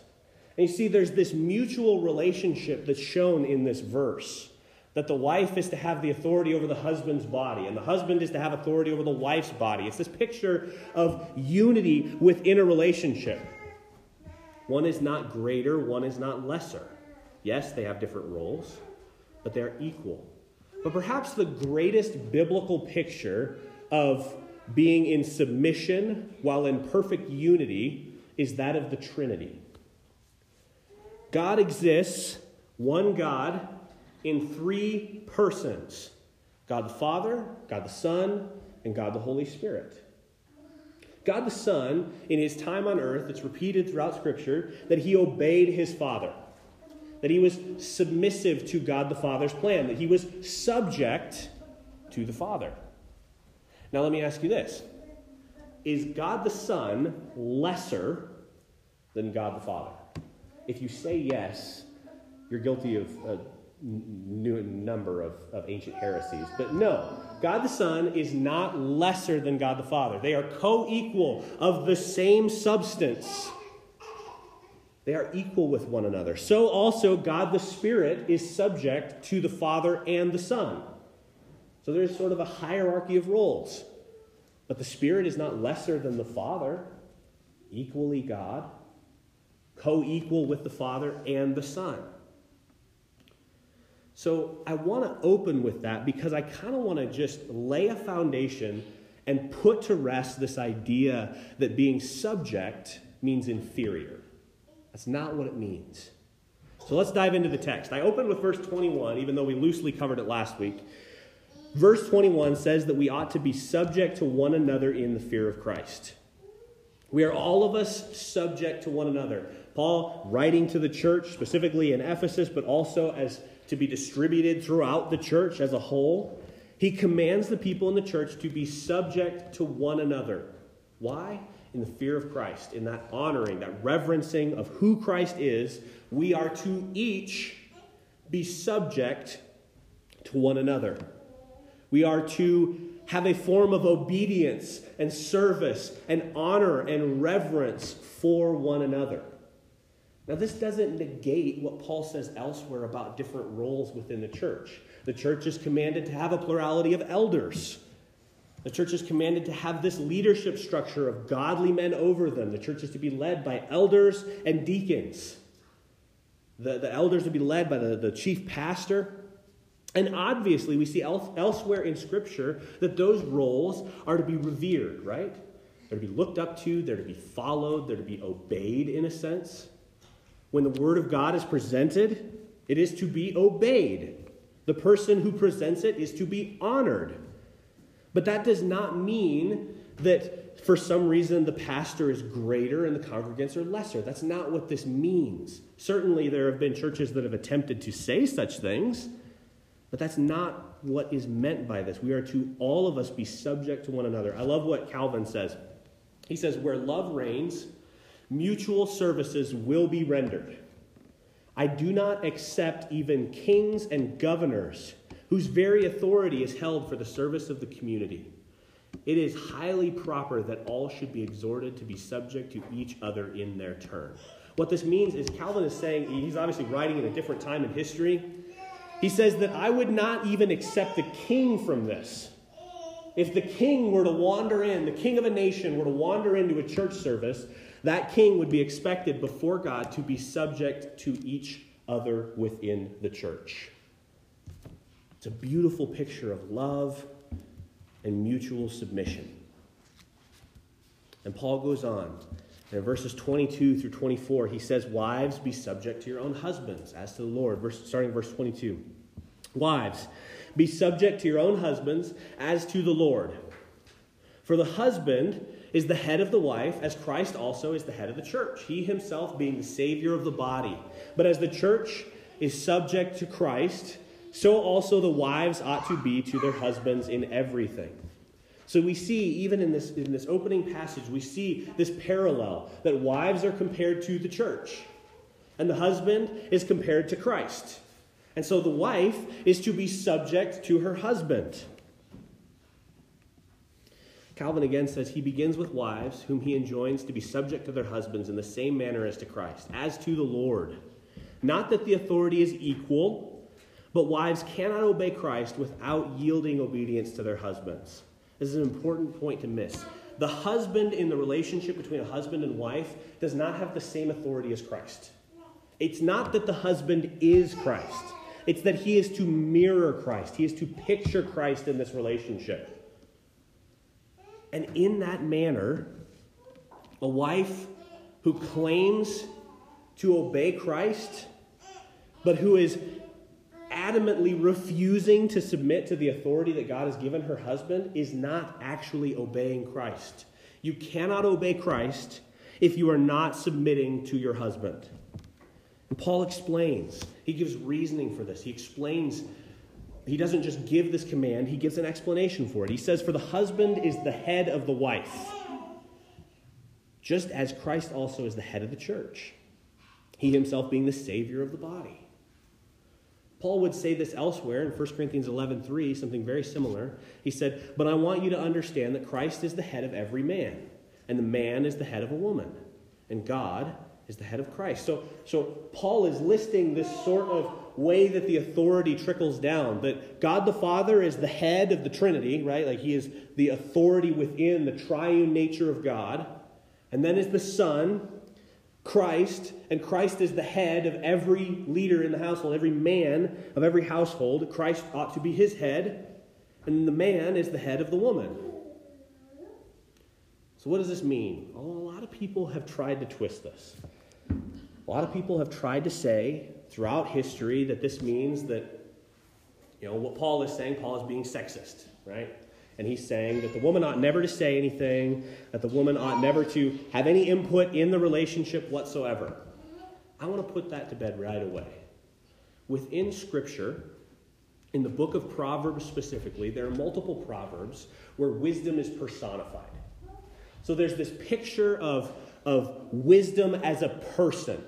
And 0.56 0.68
you 0.68 0.74
see, 0.74 0.88
there's 0.88 1.12
this 1.12 1.32
mutual 1.32 2.00
relationship 2.00 2.86
that's 2.86 3.00
shown 3.00 3.44
in 3.44 3.64
this 3.64 3.80
verse 3.80 4.50
that 4.94 5.06
the 5.06 5.14
wife 5.14 5.58
is 5.58 5.68
to 5.68 5.76
have 5.76 6.00
the 6.00 6.10
authority 6.10 6.54
over 6.54 6.66
the 6.66 6.74
husband's 6.74 7.26
body, 7.26 7.66
and 7.66 7.76
the 7.76 7.82
husband 7.82 8.22
is 8.22 8.30
to 8.30 8.40
have 8.40 8.54
authority 8.54 8.90
over 8.90 9.02
the 9.02 9.10
wife's 9.10 9.50
body. 9.50 9.86
It's 9.86 9.98
this 9.98 10.08
picture 10.08 10.72
of 10.94 11.28
unity 11.36 12.16
within 12.18 12.58
a 12.58 12.64
relationship. 12.64 13.38
One 14.68 14.86
is 14.86 15.02
not 15.02 15.32
greater, 15.32 15.78
one 15.78 16.02
is 16.02 16.18
not 16.18 16.46
lesser. 16.46 16.88
Yes, 17.42 17.72
they 17.72 17.84
have 17.84 18.00
different 18.00 18.28
roles, 18.28 18.78
but 19.44 19.52
they're 19.52 19.74
equal. 19.78 20.26
But 20.82 20.94
perhaps 20.94 21.34
the 21.34 21.44
greatest 21.44 22.32
biblical 22.32 22.80
picture 22.80 23.58
of 23.90 24.34
being 24.74 25.06
in 25.06 25.22
submission 25.22 26.34
while 26.40 26.64
in 26.64 26.88
perfect 26.88 27.28
unity 27.28 28.14
is 28.36 28.56
that 28.56 28.76
of 28.76 28.90
the 28.90 28.96
Trinity. 28.96 29.60
God 31.30 31.58
exists, 31.58 32.38
one 32.76 33.14
God, 33.14 33.68
in 34.24 34.48
three 34.48 35.22
persons 35.26 36.10
God 36.68 36.86
the 36.86 36.94
Father, 36.94 37.44
God 37.68 37.84
the 37.84 37.90
Son, 37.90 38.48
and 38.84 38.94
God 38.94 39.12
the 39.14 39.20
Holy 39.20 39.44
Spirit. 39.44 40.02
God 41.24 41.46
the 41.46 41.50
Son, 41.50 42.12
in 42.28 42.40
his 42.40 42.56
time 42.56 42.88
on 42.88 42.98
earth, 42.98 43.30
it's 43.30 43.42
repeated 43.42 43.88
throughout 43.88 44.16
Scripture 44.16 44.72
that 44.88 44.98
he 44.98 45.14
obeyed 45.14 45.68
his 45.68 45.94
Father 45.94 46.32
that 47.20 47.30
he 47.30 47.38
was 47.38 47.58
submissive 47.78 48.66
to 48.66 48.78
God 48.78 49.08
the 49.08 49.14
Father's 49.14 49.52
plan, 49.52 49.86
that 49.88 49.96
he 49.96 50.06
was 50.06 50.26
subject 50.42 51.48
to 52.10 52.24
the 52.24 52.32
Father. 52.32 52.72
Now, 53.92 54.02
let 54.02 54.12
me 54.12 54.22
ask 54.22 54.42
you 54.42 54.48
this 54.48 54.82
Is 55.86 56.04
God 56.16 56.42
the 56.42 56.50
Son 56.50 57.30
lesser 57.36 58.28
than 59.14 59.32
God 59.32 59.54
the 59.54 59.64
Father? 59.64 59.92
If 60.66 60.82
you 60.82 60.88
say 60.88 61.16
yes, 61.16 61.84
you're 62.50 62.58
guilty 62.58 62.96
of 62.96 63.08
a 63.24 63.38
number 63.80 65.22
of, 65.22 65.34
of 65.52 65.70
ancient 65.70 65.94
heresies. 65.94 66.48
But 66.58 66.74
no, 66.74 67.22
God 67.40 67.62
the 67.62 67.68
Son 67.68 68.14
is 68.14 68.34
not 68.34 68.76
lesser 68.76 69.38
than 69.38 69.58
God 69.58 69.78
the 69.78 69.84
Father. 69.84 70.18
They 70.18 70.34
are 70.34 70.42
co 70.58 70.88
equal 70.88 71.44
of 71.60 71.86
the 71.86 71.94
same 71.94 72.48
substance. 72.48 73.48
They 75.04 75.14
are 75.14 75.30
equal 75.32 75.68
with 75.68 75.84
one 75.84 76.04
another. 76.04 76.34
So 76.34 76.66
also, 76.66 77.16
God 77.16 77.52
the 77.52 77.60
Spirit 77.60 78.28
is 78.28 78.56
subject 78.56 79.24
to 79.26 79.40
the 79.40 79.48
Father 79.48 80.02
and 80.04 80.32
the 80.32 80.38
Son. 80.40 80.82
So 81.84 81.92
there's 81.92 82.18
sort 82.18 82.32
of 82.32 82.40
a 82.40 82.44
hierarchy 82.44 83.16
of 83.16 83.28
roles. 83.28 83.84
But 84.68 84.78
the 84.78 84.84
Spirit 84.84 85.26
is 85.26 85.36
not 85.36 85.60
lesser 85.60 85.98
than 85.98 86.16
the 86.16 86.24
Father, 86.24 86.84
equally 87.70 88.22
God, 88.22 88.70
co 89.76 90.02
equal 90.02 90.46
with 90.46 90.64
the 90.64 90.70
Father 90.70 91.20
and 91.26 91.54
the 91.54 91.62
Son. 91.62 91.98
So 94.14 94.62
I 94.66 94.74
want 94.74 95.04
to 95.04 95.26
open 95.26 95.62
with 95.62 95.82
that 95.82 96.06
because 96.06 96.32
I 96.32 96.40
kind 96.40 96.74
of 96.74 96.80
want 96.80 96.98
to 96.98 97.06
just 97.06 97.40
lay 97.50 97.88
a 97.88 97.94
foundation 97.94 98.82
and 99.26 99.50
put 99.50 99.82
to 99.82 99.94
rest 99.94 100.40
this 100.40 100.56
idea 100.56 101.36
that 101.58 101.76
being 101.76 102.00
subject 102.00 103.00
means 103.20 103.48
inferior. 103.48 104.20
That's 104.92 105.06
not 105.06 105.36
what 105.36 105.46
it 105.46 105.56
means. 105.56 106.10
So 106.88 106.94
let's 106.94 107.12
dive 107.12 107.34
into 107.34 107.48
the 107.48 107.58
text. 107.58 107.92
I 107.92 108.00
opened 108.00 108.28
with 108.28 108.40
verse 108.40 108.58
21, 108.58 109.18
even 109.18 109.34
though 109.34 109.44
we 109.44 109.54
loosely 109.54 109.92
covered 109.92 110.18
it 110.18 110.26
last 110.26 110.58
week. 110.58 110.78
Verse 111.76 112.08
21 112.08 112.56
says 112.56 112.86
that 112.86 112.96
we 112.96 113.10
ought 113.10 113.30
to 113.32 113.38
be 113.38 113.52
subject 113.52 114.16
to 114.16 114.24
one 114.24 114.54
another 114.54 114.90
in 114.90 115.12
the 115.12 115.20
fear 115.20 115.46
of 115.46 115.60
Christ. 115.60 116.14
We 117.10 117.22
are 117.24 117.34
all 117.34 117.64
of 117.64 117.74
us 117.74 118.18
subject 118.18 118.84
to 118.84 118.90
one 118.90 119.08
another. 119.08 119.50
Paul, 119.74 120.26
writing 120.30 120.66
to 120.68 120.78
the 120.78 120.88
church, 120.88 121.32
specifically 121.32 121.92
in 121.92 122.00
Ephesus, 122.00 122.48
but 122.48 122.64
also 122.64 123.12
as 123.12 123.42
to 123.68 123.76
be 123.76 123.86
distributed 123.86 124.64
throughout 124.64 125.10
the 125.10 125.18
church 125.18 125.60
as 125.60 125.74
a 125.74 125.78
whole, 125.78 126.42
he 126.78 126.90
commands 126.90 127.48
the 127.48 127.58
people 127.58 127.90
in 127.90 127.94
the 127.94 128.00
church 128.00 128.40
to 128.40 128.48
be 128.48 128.64
subject 128.64 129.54
to 129.56 129.64
one 129.64 130.00
another. 130.00 130.46
Why? 130.98 131.40
in 131.76 131.80
the 131.80 131.98
fear 131.98 132.16
of 132.16 132.32
Christ, 132.32 132.72
in 132.72 132.84
that 132.84 133.04
honoring, 133.12 133.60
that 133.60 133.84
reverencing 133.84 134.54
of 134.54 134.66
who 134.68 134.98
Christ 134.98 135.36
is, 135.36 135.80
we 136.10 136.32
are 136.32 136.48
to 136.48 136.90
each 136.94 137.58
be 138.30 138.42
subject 138.42 139.40
to 140.24 140.38
one 140.38 140.56
another. 140.56 140.96
We 141.96 142.04
are 142.04 142.20
to 142.20 142.78
have 143.06 143.24
a 143.24 143.32
form 143.32 143.72
of 143.72 143.86
obedience 143.86 144.80
and 144.98 145.10
service 145.10 145.92
and 146.10 146.30
honor 146.36 146.80
and 146.80 147.22
reverence 147.22 147.94
for 147.94 148.52
one 148.52 148.82
another. 148.82 149.22
Now, 150.28 150.34
this 150.34 150.52
doesn't 150.52 150.98
negate 150.98 151.62
what 151.62 151.78
Paul 151.78 152.04
says 152.04 152.32
elsewhere 152.36 152.84
about 152.84 153.16
different 153.16 153.48
roles 153.52 153.94
within 153.94 154.20
the 154.20 154.28
church. 154.28 154.82
The 155.06 155.14
church 155.14 155.46
is 155.46 155.56
commanded 155.56 156.04
to 156.04 156.12
have 156.12 156.34
a 156.34 156.36
plurality 156.36 156.92
of 156.92 157.02
elders. 157.08 157.78
The 158.62 158.70
church 158.70 158.92
is 158.92 159.00
commanded 159.00 159.46
to 159.46 159.52
have 159.52 159.80
this 159.80 159.98
leadership 159.98 160.58
structure 160.58 161.08
of 161.08 161.26
godly 161.26 161.72
men 161.72 161.94
over 161.94 162.30
them. 162.30 162.52
The 162.52 162.58
church 162.58 162.82
is 162.82 162.90
to 162.90 162.98
be 162.98 163.08
led 163.08 163.42
by 163.42 163.62
elders 163.70 164.22
and 164.44 164.66
deacons. 164.66 165.38
The, 166.58 166.76
the 166.76 166.92
elders 166.92 167.24
to 167.24 167.30
be 167.30 167.38
led 167.38 167.70
by 167.70 167.78
the, 167.78 167.96
the 167.96 168.12
chief 168.12 168.46
pastor, 168.46 169.15
And 169.96 170.14
obviously, 170.14 170.76
we 170.76 170.84
see 170.84 171.00
elsewhere 171.02 171.80
in 171.80 171.96
Scripture 171.96 172.60
that 172.80 172.98
those 172.98 173.24
roles 173.24 173.90
are 174.06 174.18
to 174.18 174.22
be 174.22 174.36
revered, 174.36 175.02
right? 175.04 175.34
They're 175.88 175.98
to 175.98 176.06
be 176.06 176.12
looked 176.12 176.38
up 176.38 176.62
to, 176.64 176.82
they're 176.82 176.96
to 176.96 177.02
be 177.02 177.14
followed, 177.14 177.88
they're 177.88 177.96
to 177.96 178.02
be 178.02 178.20
obeyed 178.22 178.90
in 178.90 179.06
a 179.06 179.10
sense. 179.10 179.68
When 180.50 180.64
the 180.64 180.80
Word 180.80 180.98
of 180.98 181.10
God 181.10 181.34
is 181.34 181.44
presented, 181.44 182.38
it 182.68 182.76
is 182.76 182.94
to 182.96 183.06
be 183.06 183.34
obeyed. 183.34 184.30
The 184.66 184.74
person 184.74 185.22
who 185.22 185.32
presents 185.32 185.82
it 185.82 185.96
is 185.96 186.12
to 186.14 186.26
be 186.26 186.58
honored. 186.60 187.16
But 188.12 188.26
that 188.26 188.44
does 188.44 188.62
not 188.62 188.98
mean 188.98 189.80
that 189.98 190.62
for 190.64 190.76
some 190.76 191.08
reason 191.08 191.44
the 191.46 191.52
pastor 191.52 192.10
is 192.10 192.20
greater 192.20 192.84
and 192.84 192.94
the 192.94 193.08
congregants 193.08 193.56
are 193.56 193.64
lesser. 193.64 194.02
That's 194.02 194.22
not 194.22 194.50
what 194.52 194.68
this 194.68 194.84
means. 194.84 195.62
Certainly, 195.78 196.28
there 196.28 196.50
have 196.50 196.60
been 196.60 196.74
churches 196.74 197.12
that 197.14 197.24
have 197.24 197.34
attempted 197.34 197.80
to 197.82 197.92
say 197.92 198.26
such 198.26 198.58
things, 198.58 199.08
but 199.90 199.98
that's 199.98 200.18
not 200.18 200.78
what 200.82 201.12
is 201.12 201.26
meant 201.26 201.68
by 201.68 201.82
this. 201.82 202.02
We 202.02 202.12
are 202.12 202.22
to 202.22 202.54
all 202.58 202.86
of 202.86 202.98
us 202.98 203.10
be 203.10 203.24
subject 203.24 203.84
to 203.86 203.90
one 203.90 204.06
another. 204.06 204.36
I 204.36 204.42
love 204.42 204.64
what 204.64 204.90
Calvin 204.90 205.24
says. 205.24 205.56
He 206.28 206.36
says, 206.36 206.56
Where 206.58 206.76
love 206.76 207.14
reigns, 207.14 207.66
mutual 208.30 208.86
services 208.86 209.54
will 209.54 209.86
be 209.86 210.04
rendered. 210.04 210.58
I 211.56 211.66
do 211.66 211.92
not 211.92 212.24
accept 212.24 212.92
even 212.92 213.30
kings 213.30 213.86
and 213.86 214.18
governors 214.18 214.94
whose 215.30 215.46
very 215.46 215.86
authority 215.86 216.42
is 216.42 216.58
held 216.58 216.88
for 216.88 216.96
the 216.96 217.04
service 217.04 217.48
of 217.48 217.60
the 217.60 217.66
community. 217.66 218.32
It 219.06 219.18
is 219.18 219.34
highly 219.34 219.90
proper 219.90 220.42
that 220.42 220.62
all 220.66 220.88
should 220.88 221.12
be 221.12 221.22
exhorted 221.22 221.76
to 221.78 221.84
be 221.84 221.96
subject 221.96 222.52
to 222.52 222.62
each 222.72 222.96
other 223.02 223.34
in 223.34 223.56
their 223.58 223.74
turn. 223.74 224.16
What 224.56 224.70
this 224.70 224.84
means 224.84 225.14
is 225.14 225.28
Calvin 225.30 225.64
is 225.64 225.76
saying, 225.76 226.08
he's 226.08 226.36
obviously 226.36 226.64
writing 226.64 226.98
in 226.98 227.04
a 227.04 227.10
different 227.10 227.40
time 227.40 227.64
in 227.64 227.72
history. 227.72 228.22
He 229.00 229.08
says 229.08 229.36
that 229.36 229.50
I 229.50 229.70
would 229.70 229.90
not 229.90 230.26
even 230.26 230.50
accept 230.50 230.96
the 230.96 231.02
king 231.02 231.64
from 231.64 231.86
this. 231.86 232.30
If 233.14 233.32
the 233.32 233.40
king 233.40 233.92
were 233.92 234.04
to 234.04 234.10
wander 234.10 234.62
in, 234.62 234.84
the 234.84 234.92
king 234.92 235.18
of 235.18 235.24
a 235.24 235.30
nation 235.30 235.78
were 235.78 235.84
to 235.84 235.90
wander 235.90 236.36
into 236.36 236.58
a 236.58 236.62
church 236.62 236.94
service, 236.94 237.46
that 237.82 238.12
king 238.12 238.38
would 238.38 238.50
be 238.50 238.60
expected 238.60 239.20
before 239.20 239.58
God 239.58 239.92
to 239.92 240.00
be 240.00 240.16
subject 240.16 240.98
to 241.00 241.18
each 241.24 241.62
other 241.88 242.30
within 242.36 242.94
the 243.00 243.08
church. 243.08 243.70
It's 245.16 245.26
a 245.26 245.30
beautiful 245.30 245.86
picture 245.86 246.32
of 246.32 246.50
love 246.50 247.04
and 248.04 248.22
mutual 248.22 248.68
submission. 248.68 249.32
And 251.24 251.34
Paul 251.34 251.60
goes 251.60 251.84
on. 251.84 252.18
In 252.72 252.80
verses 252.80 253.14
22 253.14 253.78
through 253.78 253.90
24, 253.90 254.48
he 254.48 254.58
says, 254.58 254.86
Wives, 254.86 255.38
be 255.38 255.52
subject 255.52 256.02
to 256.02 256.10
your 256.10 256.20
own 256.20 256.34
husbands, 256.34 256.92
as 256.92 257.14
to 257.14 257.22
the 257.22 257.28
Lord. 257.28 257.58
Verse, 257.58 257.86
starting 257.86 258.10
verse 258.10 258.32
22. 258.32 258.82
Wives, 259.54 260.08
be 260.56 260.66
subject 260.66 261.20
to 261.22 261.28
your 261.28 261.38
own 261.38 261.58
husbands, 261.58 262.12
as 262.38 262.66
to 262.66 262.82
the 262.82 262.90
Lord. 262.90 263.32
For 264.42 264.56
the 264.56 264.64
husband 264.64 265.46
is 265.72 265.86
the 265.86 265.94
head 265.94 266.20
of 266.20 266.30
the 266.30 266.40
wife, 266.40 266.82
as 266.82 266.94
Christ 266.94 267.36
also 267.36 267.72
is 267.72 267.84
the 267.84 267.92
head 267.92 268.08
of 268.08 268.16
the 268.16 268.22
church, 268.22 268.62
he 268.64 268.84
himself 268.84 269.38
being 269.38 269.56
the 269.56 269.64
Savior 269.64 270.14
of 270.14 270.24
the 270.24 270.30
body. 270.30 270.78
But 271.16 271.26
as 271.26 271.38
the 271.38 271.48
church 271.48 272.04
is 272.40 272.60
subject 272.60 273.18
to 273.18 273.26
Christ, 273.26 273.98
so 274.32 274.60
also 274.60 275.00
the 275.00 275.08
wives 275.08 275.60
ought 275.60 275.86
to 275.88 275.96
be 275.96 276.22
to 276.22 276.38
their 276.38 276.52
husbands 276.52 277.08
in 277.08 277.32
everything. 277.32 277.96
So 278.66 278.80
we 278.80 278.94
see, 278.94 279.24
even 279.30 279.60
in 279.60 279.70
this, 279.70 279.92
in 279.92 280.10
this 280.10 280.26
opening 280.28 280.72
passage, 280.72 281.08
we 281.08 281.20
see 281.20 281.72
this 281.76 281.90
parallel 281.90 282.70
that 282.82 282.98
wives 282.98 283.44
are 283.44 283.52
compared 283.52 284.02
to 284.02 284.18
the 284.18 284.28
church, 284.28 284.80
and 285.58 285.70
the 285.70 285.76
husband 285.76 286.30
is 286.50 286.64
compared 286.64 287.08
to 287.10 287.16
Christ. 287.16 287.78
And 288.34 288.44
so 288.44 288.60
the 288.60 288.68
wife 288.68 289.16
is 289.46 289.60
to 289.62 289.72
be 289.72 289.86
subject 289.86 290.64
to 290.66 290.80
her 290.80 290.96
husband. 290.96 291.62
Calvin 294.34 294.64
again 294.64 294.86
says 294.86 295.08
he 295.08 295.22
begins 295.22 295.56
with 295.56 295.70
wives, 295.70 296.22
whom 296.22 296.42
he 296.42 296.54
enjoins 296.54 297.04
to 297.04 297.12
be 297.12 297.22
subject 297.22 297.64
to 297.64 297.72
their 297.72 297.84
husbands 297.84 298.28
in 298.28 298.36
the 298.36 298.42
same 298.42 298.76
manner 298.76 299.06
as 299.06 299.16
to 299.18 299.24
Christ, 299.24 299.68
as 299.72 299.96
to 299.98 300.14
the 300.14 300.22
Lord. 300.22 300.76
Not 301.40 301.70
that 301.70 301.86
the 301.86 301.94
authority 301.94 302.42
is 302.42 302.52
equal, 302.52 303.48
but 303.94 304.08
wives 304.08 304.42
cannot 304.42 304.82
obey 304.82 305.12
Christ 305.12 305.56
without 305.56 306.18
yielding 306.18 306.60
obedience 306.60 307.12
to 307.12 307.22
their 307.22 307.36
husbands. 307.36 308.02
This 308.38 308.50
is 308.50 308.56
an 308.56 308.62
important 308.62 309.18
point 309.18 309.40
to 309.40 309.46
miss. 309.46 309.84
The 310.18 310.28
husband 310.28 310.92
in 310.92 311.08
the 311.08 311.16
relationship 311.16 311.76
between 311.76 312.00
a 312.00 312.04
husband 312.04 312.42
and 312.44 312.58
wife 312.58 312.94
does 313.20 313.34
not 313.34 313.58
have 313.58 313.74
the 313.74 313.80
same 313.80 314.10
authority 314.10 314.52
as 314.52 314.62
Christ. 314.62 315.10
It's 315.78 316.00
not 316.00 316.32
that 316.32 316.46
the 316.46 316.52
husband 316.52 317.18
is 317.20 317.54
Christ, 317.54 318.04
it's 318.46 318.62
that 318.62 318.76
he 318.76 318.98
is 318.98 319.10
to 319.16 319.22
mirror 319.22 320.00
Christ, 320.02 320.36
he 320.36 320.44
is 320.44 320.54
to 320.54 320.66
picture 320.66 321.22
Christ 321.22 321.68
in 321.68 321.76
this 321.76 321.92
relationship. 321.92 322.72
And 324.52 324.66
in 324.74 325.00
that 325.00 325.22
manner, 325.22 325.88
a 327.02 327.08
wife 327.08 327.66
who 328.22 328.34
claims 328.34 329.24
to 329.96 330.16
obey 330.16 330.52
Christ, 330.52 331.26
but 332.24 332.36
who 332.36 332.56
is 332.56 332.78
adamantly 333.76 334.36
refusing 334.42 335.28
to 335.28 335.40
submit 335.40 335.86
to 335.88 335.96
the 335.96 336.08
authority 336.08 336.52
that 336.52 336.66
God 336.66 336.86
has 336.86 336.96
given 336.96 337.20
her 337.22 337.36
husband, 337.36 337.90
is 337.94 338.12
not 338.12 338.58
actually 338.62 339.14
obeying 339.14 339.70
Christ. 339.70 340.24
You 340.62 340.72
cannot 340.74 341.24
obey 341.24 341.54
Christ 341.54 342.22
if 342.60 342.78
you 342.78 342.90
are 342.90 342.98
not 342.98 343.36
submitting 343.36 344.04
to 344.06 344.16
your 344.16 344.34
husband. 344.34 344.88
And 345.90 345.98
Paul 345.98 346.22
explains, 346.22 347.04
he 347.24 347.32
gives 347.32 347.54
reasoning 347.54 348.16
for 348.16 348.24
this. 348.24 348.42
He 348.42 348.50
explains 348.50 349.22
he 350.06 350.16
doesn't 350.16 350.42
just 350.42 350.64
give 350.66 350.92
this 350.92 351.04
command, 351.04 351.48
he 351.48 351.56
gives 351.56 351.78
an 351.78 351.84
explanation 351.84 352.48
for 352.48 352.64
it. 352.64 352.70
He 352.70 352.76
says, 352.76 353.02
For 353.02 353.12
the 353.12 353.18
husband 353.18 353.84
is 353.84 354.02
the 354.04 354.12
head 354.12 354.48
of 354.48 354.66
the 354.66 354.72
wife, 354.72 355.32
just 357.02 357.28
as 357.30 357.52
Christ 357.52 357.92
also 357.92 358.24
is 358.24 358.34
the 358.34 358.42
head 358.42 358.62
of 358.62 358.70
the 358.70 358.76
church, 358.76 359.34
he 360.16 360.32
himself 360.32 360.70
being 360.70 360.86
the 360.86 360.92
Savior 360.92 361.42
of 361.42 361.50
the 361.50 361.58
body. 361.58 362.05
Paul 363.40 363.60
would 363.60 363.74
say 363.74 363.94
this 363.94 364.14
elsewhere 364.14 364.62
in 364.62 364.70
1 364.70 364.96
Corinthians 364.96 365.28
11:3, 365.28 365.94
something 365.94 366.24
very 366.24 366.42
similar. 366.42 366.98
He 367.22 367.30
said, 367.30 367.74
"But 367.76 367.86
I 367.86 367.94
want 367.94 368.22
you 368.22 368.30
to 368.30 368.38
understand 368.38 368.94
that 368.94 369.06
Christ 369.06 369.44
is 369.44 369.54
the 369.54 369.62
head 369.62 369.84
of 369.84 369.92
every 369.92 370.22
man, 370.22 370.56
and 371.08 371.18
the 371.18 371.22
man 371.22 371.66
is 371.66 371.76
the 371.76 371.84
head 371.84 372.02
of 372.02 372.10
a 372.10 372.16
woman, 372.16 372.48
and 373.10 373.26
God 373.26 373.72
is 374.08 374.16
the 374.16 374.24
head 374.24 374.40
of 374.40 374.54
Christ." 374.54 374.86
So 374.86 375.02
so 375.24 375.42
Paul 375.72 376.06
is 376.06 376.20
listing 376.20 376.74
this 376.74 376.90
sort 377.04 377.26
of 377.26 377.52
way 377.76 378.08
that 378.08 378.26
the 378.26 378.38
authority 378.38 378.94
trickles 378.94 379.38
down. 379.38 379.82
That 379.82 380.20
God 380.20 380.46
the 380.46 380.52
Father 380.54 381.02
is 381.02 381.18
the 381.18 381.26
head 381.26 381.72
of 381.72 381.84
the 381.84 381.90
Trinity, 381.90 382.42
right? 382.42 382.66
Like 382.66 382.78
he 382.78 382.94
is 382.94 383.10
the 383.36 383.50
authority 383.50 384.12
within 384.12 384.64
the 384.64 384.72
triune 384.72 385.34
nature 385.34 385.70
of 385.70 385.84
God. 385.84 386.26
And 386.90 387.04
then 387.04 387.18
is 387.18 387.28
the 387.28 387.38
Son, 387.38 388.08
Christ, 388.86 389.52
and 389.68 389.82
Christ 389.82 390.20
is 390.20 390.32
the 390.32 390.44
head 390.44 390.86
of 390.86 390.94
every 391.02 391.64
leader 391.66 392.04
in 392.04 392.12
the 392.12 392.18
household, 392.18 392.54
every 392.54 392.70
man 392.70 393.36
of 393.56 393.64
every 393.64 393.84
household. 393.84 394.48
Christ 394.48 394.84
ought 394.94 395.12
to 395.14 395.20
be 395.20 395.32
his 395.32 395.54
head, 395.54 396.20
and 396.66 396.86
the 396.86 396.92
man 396.92 397.36
is 397.36 397.50
the 397.50 397.58
head 397.58 397.80
of 397.80 397.90
the 397.90 397.96
woman. 397.96 398.36
So, 400.56 400.70
what 400.70 400.78
does 400.78 400.86
this 400.86 401.02
mean? 401.02 401.50
A 401.56 401.58
lot 401.58 402.04
of 402.04 402.12
people 402.12 402.46
have 402.46 402.64
tried 402.64 403.00
to 403.00 403.06
twist 403.06 403.42
this. 403.42 403.74
A 404.30 404.90
lot 404.90 405.02
of 405.02 405.12
people 405.12 405.36
have 405.40 405.50
tried 405.50 405.82
to 405.82 405.90
say 405.90 406.50
throughout 406.70 407.08
history 407.08 407.64
that 407.64 407.80
this 407.82 408.00
means 408.00 408.44
that, 408.44 408.86
you 409.80 409.88
know, 409.88 409.94
what 409.94 410.14
Paul 410.14 410.44
is 410.44 410.52
saying, 410.52 410.76
Paul 410.76 411.02
is 411.02 411.08
being 411.08 411.24
sexist, 411.24 411.86
right? 412.04 412.36
And 412.78 412.86
he's 412.86 413.06
saying 413.06 413.40
that 413.40 413.52
the 413.52 413.58
woman 413.58 413.82
ought 413.82 413.98
never 413.98 414.20
to 414.20 414.28
say 414.28 414.58
anything, 414.58 415.24
that 415.52 415.62
the 415.62 415.68
woman 415.68 415.96
ought 415.96 416.20
never 416.20 416.44
to 416.44 416.78
have 416.92 417.06
any 417.06 417.28
input 417.28 417.74
in 417.74 417.90
the 417.90 417.98
relationship 417.98 418.70
whatsoever. 418.70 419.36
I 420.20 420.26
want 420.26 420.46
to 420.46 420.52
put 420.52 420.70
that 420.70 420.88
to 420.90 420.94
bed 420.94 421.18
right 421.18 421.42
away. 421.42 421.66
Within 422.68 423.12
Scripture, 423.12 423.84
in 424.72 424.82
the 424.82 424.88
book 424.88 425.14
of 425.14 425.34
Proverbs 425.34 425.84
specifically, 425.84 426.50
there 426.50 426.66
are 426.66 426.70
multiple 426.70 427.14
Proverbs 427.14 427.86
where 428.16 428.30
wisdom 428.30 428.78
is 428.78 428.90
personified. 428.90 429.70
So 430.62 430.74
there's 430.74 430.96
this 430.96 431.12
picture 431.28 431.78
of, 431.78 432.12
of 432.44 432.88
wisdom 432.92 433.54
as 433.54 433.82
a 433.82 433.88
person 434.16 434.62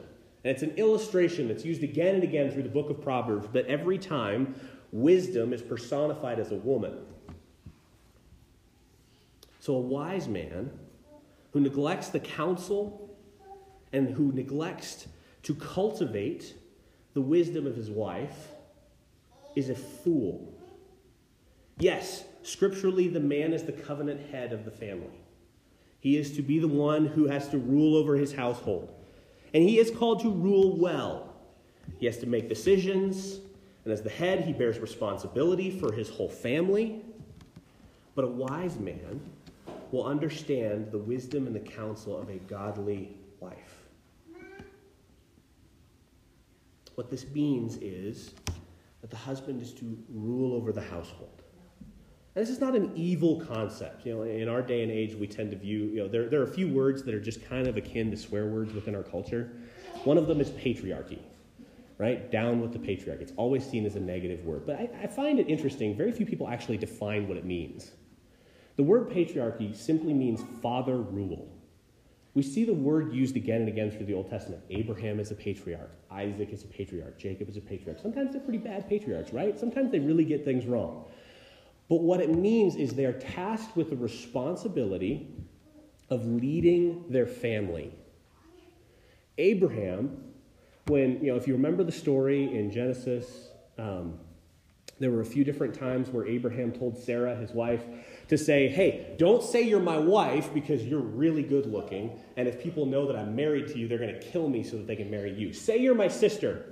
and 0.44 0.52
it's 0.54 0.62
an 0.62 0.76
illustration 0.76 1.48
that's 1.48 1.64
used 1.64 1.82
again 1.82 2.14
and 2.14 2.24
again 2.24 2.50
through 2.50 2.62
the 2.62 2.68
book 2.68 2.90
of 2.90 3.02
Proverbs, 3.02 3.48
but 3.52 3.66
every 3.66 3.98
time 3.98 4.54
wisdom 4.92 5.52
is 5.52 5.60
personified 5.60 6.38
as 6.38 6.52
a 6.52 6.56
woman. 6.56 6.96
So 9.68 9.74
a 9.74 9.80
wise 9.80 10.28
man 10.28 10.70
who 11.52 11.60
neglects 11.60 12.08
the 12.08 12.20
counsel 12.20 13.14
and 13.92 14.08
who 14.08 14.32
neglects 14.32 15.06
to 15.42 15.54
cultivate 15.54 16.54
the 17.12 17.20
wisdom 17.20 17.66
of 17.66 17.76
his 17.76 17.90
wife 17.90 18.48
is 19.56 19.68
a 19.68 19.74
fool. 19.74 20.54
Yes, 21.78 22.24
scripturally, 22.42 23.08
the 23.08 23.20
man 23.20 23.52
is 23.52 23.62
the 23.62 23.72
covenant 23.72 24.30
head 24.30 24.54
of 24.54 24.64
the 24.64 24.70
family. 24.70 25.20
He 26.00 26.16
is 26.16 26.34
to 26.36 26.40
be 26.40 26.58
the 26.58 26.66
one 26.66 27.04
who 27.04 27.26
has 27.26 27.50
to 27.50 27.58
rule 27.58 27.94
over 27.94 28.16
his 28.16 28.32
household. 28.32 28.90
And 29.52 29.62
he 29.62 29.78
is 29.78 29.90
called 29.90 30.20
to 30.20 30.30
rule 30.30 30.78
well. 30.78 31.34
He 31.98 32.06
has 32.06 32.16
to 32.20 32.26
make 32.26 32.48
decisions, 32.48 33.40
And 33.84 33.92
as 33.92 34.00
the 34.00 34.08
head, 34.08 34.46
he 34.46 34.54
bears 34.54 34.78
responsibility 34.78 35.70
for 35.70 35.92
his 35.92 36.08
whole 36.08 36.30
family. 36.30 37.02
But 38.14 38.24
a 38.24 38.28
wise 38.28 38.78
man 38.78 39.20
will 39.92 40.04
understand 40.04 40.90
the 40.92 40.98
wisdom 40.98 41.46
and 41.46 41.54
the 41.54 41.60
counsel 41.60 42.16
of 42.16 42.28
a 42.28 42.38
godly 42.38 43.16
wife. 43.40 43.86
What 46.94 47.10
this 47.10 47.26
means 47.32 47.76
is 47.76 48.34
that 49.00 49.10
the 49.10 49.16
husband 49.16 49.62
is 49.62 49.72
to 49.74 49.96
rule 50.12 50.54
over 50.54 50.72
the 50.72 50.80
household. 50.80 51.42
And 52.34 52.44
this 52.44 52.50
is 52.50 52.60
not 52.60 52.74
an 52.74 52.92
evil 52.94 53.40
concept. 53.40 54.04
You 54.04 54.14
know, 54.14 54.22
in 54.22 54.48
our 54.48 54.62
day 54.62 54.82
and 54.82 54.92
age, 54.92 55.14
we 55.14 55.26
tend 55.26 55.50
to 55.52 55.56
view, 55.56 55.84
you 55.86 55.96
know, 55.96 56.08
there, 56.08 56.28
there 56.28 56.40
are 56.40 56.44
a 56.44 56.52
few 56.52 56.68
words 56.68 57.02
that 57.04 57.14
are 57.14 57.20
just 57.20 57.44
kind 57.48 57.66
of 57.66 57.76
akin 57.76 58.10
to 58.10 58.16
swear 58.16 58.46
words 58.46 58.72
within 58.72 58.94
our 58.94 59.02
culture. 59.02 59.50
One 60.04 60.18
of 60.18 60.26
them 60.26 60.40
is 60.40 60.50
patriarchy, 60.50 61.18
right? 61.98 62.30
Down 62.30 62.60
with 62.60 62.72
the 62.72 62.78
patriarchy. 62.78 63.22
It's 63.22 63.32
always 63.36 63.64
seen 63.64 63.86
as 63.86 63.96
a 63.96 64.00
negative 64.00 64.44
word. 64.44 64.66
But 64.66 64.76
I, 64.76 64.90
I 65.02 65.06
find 65.06 65.38
it 65.38 65.48
interesting, 65.48 65.96
very 65.96 66.12
few 66.12 66.26
people 66.26 66.48
actually 66.48 66.78
define 66.78 67.26
what 67.26 67.36
it 67.36 67.44
means. 67.44 67.92
The 68.78 68.84
word 68.84 69.10
patriarchy 69.10 69.74
simply 69.76 70.14
means 70.14 70.40
father 70.62 70.98
rule. 70.98 71.52
We 72.34 72.44
see 72.44 72.64
the 72.64 72.72
word 72.72 73.12
used 73.12 73.34
again 73.34 73.62
and 73.62 73.68
again 73.68 73.90
through 73.90 74.06
the 74.06 74.14
Old 74.14 74.30
Testament. 74.30 74.62
Abraham 74.70 75.18
is 75.18 75.32
a 75.32 75.34
patriarch. 75.34 75.90
Isaac 76.12 76.52
is 76.52 76.62
a 76.62 76.68
patriarch. 76.68 77.18
Jacob 77.18 77.48
is 77.48 77.56
a 77.56 77.60
patriarch. 77.60 77.98
Sometimes 78.00 78.30
they're 78.30 78.40
pretty 78.40 78.60
bad 78.60 78.88
patriarchs, 78.88 79.32
right? 79.32 79.58
Sometimes 79.58 79.90
they 79.90 79.98
really 79.98 80.24
get 80.24 80.44
things 80.44 80.64
wrong. 80.64 81.06
But 81.88 82.02
what 82.02 82.20
it 82.20 82.30
means 82.30 82.76
is 82.76 82.94
they 82.94 83.06
are 83.06 83.18
tasked 83.18 83.76
with 83.76 83.90
the 83.90 83.96
responsibility 83.96 85.26
of 86.08 86.24
leading 86.24 87.04
their 87.10 87.26
family. 87.26 87.92
Abraham, 89.38 90.22
when, 90.86 91.18
you 91.20 91.32
know, 91.32 91.36
if 91.36 91.48
you 91.48 91.54
remember 91.54 91.82
the 91.82 91.90
story 91.90 92.56
in 92.56 92.70
Genesis, 92.70 93.48
um, 93.76 94.20
there 95.00 95.10
were 95.10 95.20
a 95.20 95.26
few 95.26 95.44
different 95.44 95.74
times 95.74 96.10
where 96.10 96.26
Abraham 96.26 96.72
told 96.72 96.96
Sarah, 96.96 97.34
his 97.36 97.50
wife, 97.50 97.82
to 98.28 98.36
say, 98.36 98.68
hey, 98.68 99.14
don't 99.18 99.42
say 99.42 99.62
you're 99.62 99.80
my 99.80 99.98
wife 99.98 100.52
because 100.52 100.84
you're 100.84 101.00
really 101.00 101.42
good 101.42 101.66
looking. 101.66 102.20
And 102.36 102.46
if 102.46 102.62
people 102.62 102.86
know 102.86 103.06
that 103.06 103.16
I'm 103.16 103.34
married 103.34 103.68
to 103.68 103.78
you, 103.78 103.88
they're 103.88 103.98
going 103.98 104.14
to 104.14 104.20
kill 104.20 104.48
me 104.48 104.62
so 104.62 104.76
that 104.76 104.86
they 104.86 104.96
can 104.96 105.10
marry 105.10 105.32
you. 105.32 105.52
Say 105.52 105.78
you're 105.78 105.94
my 105.94 106.08
sister. 106.08 106.66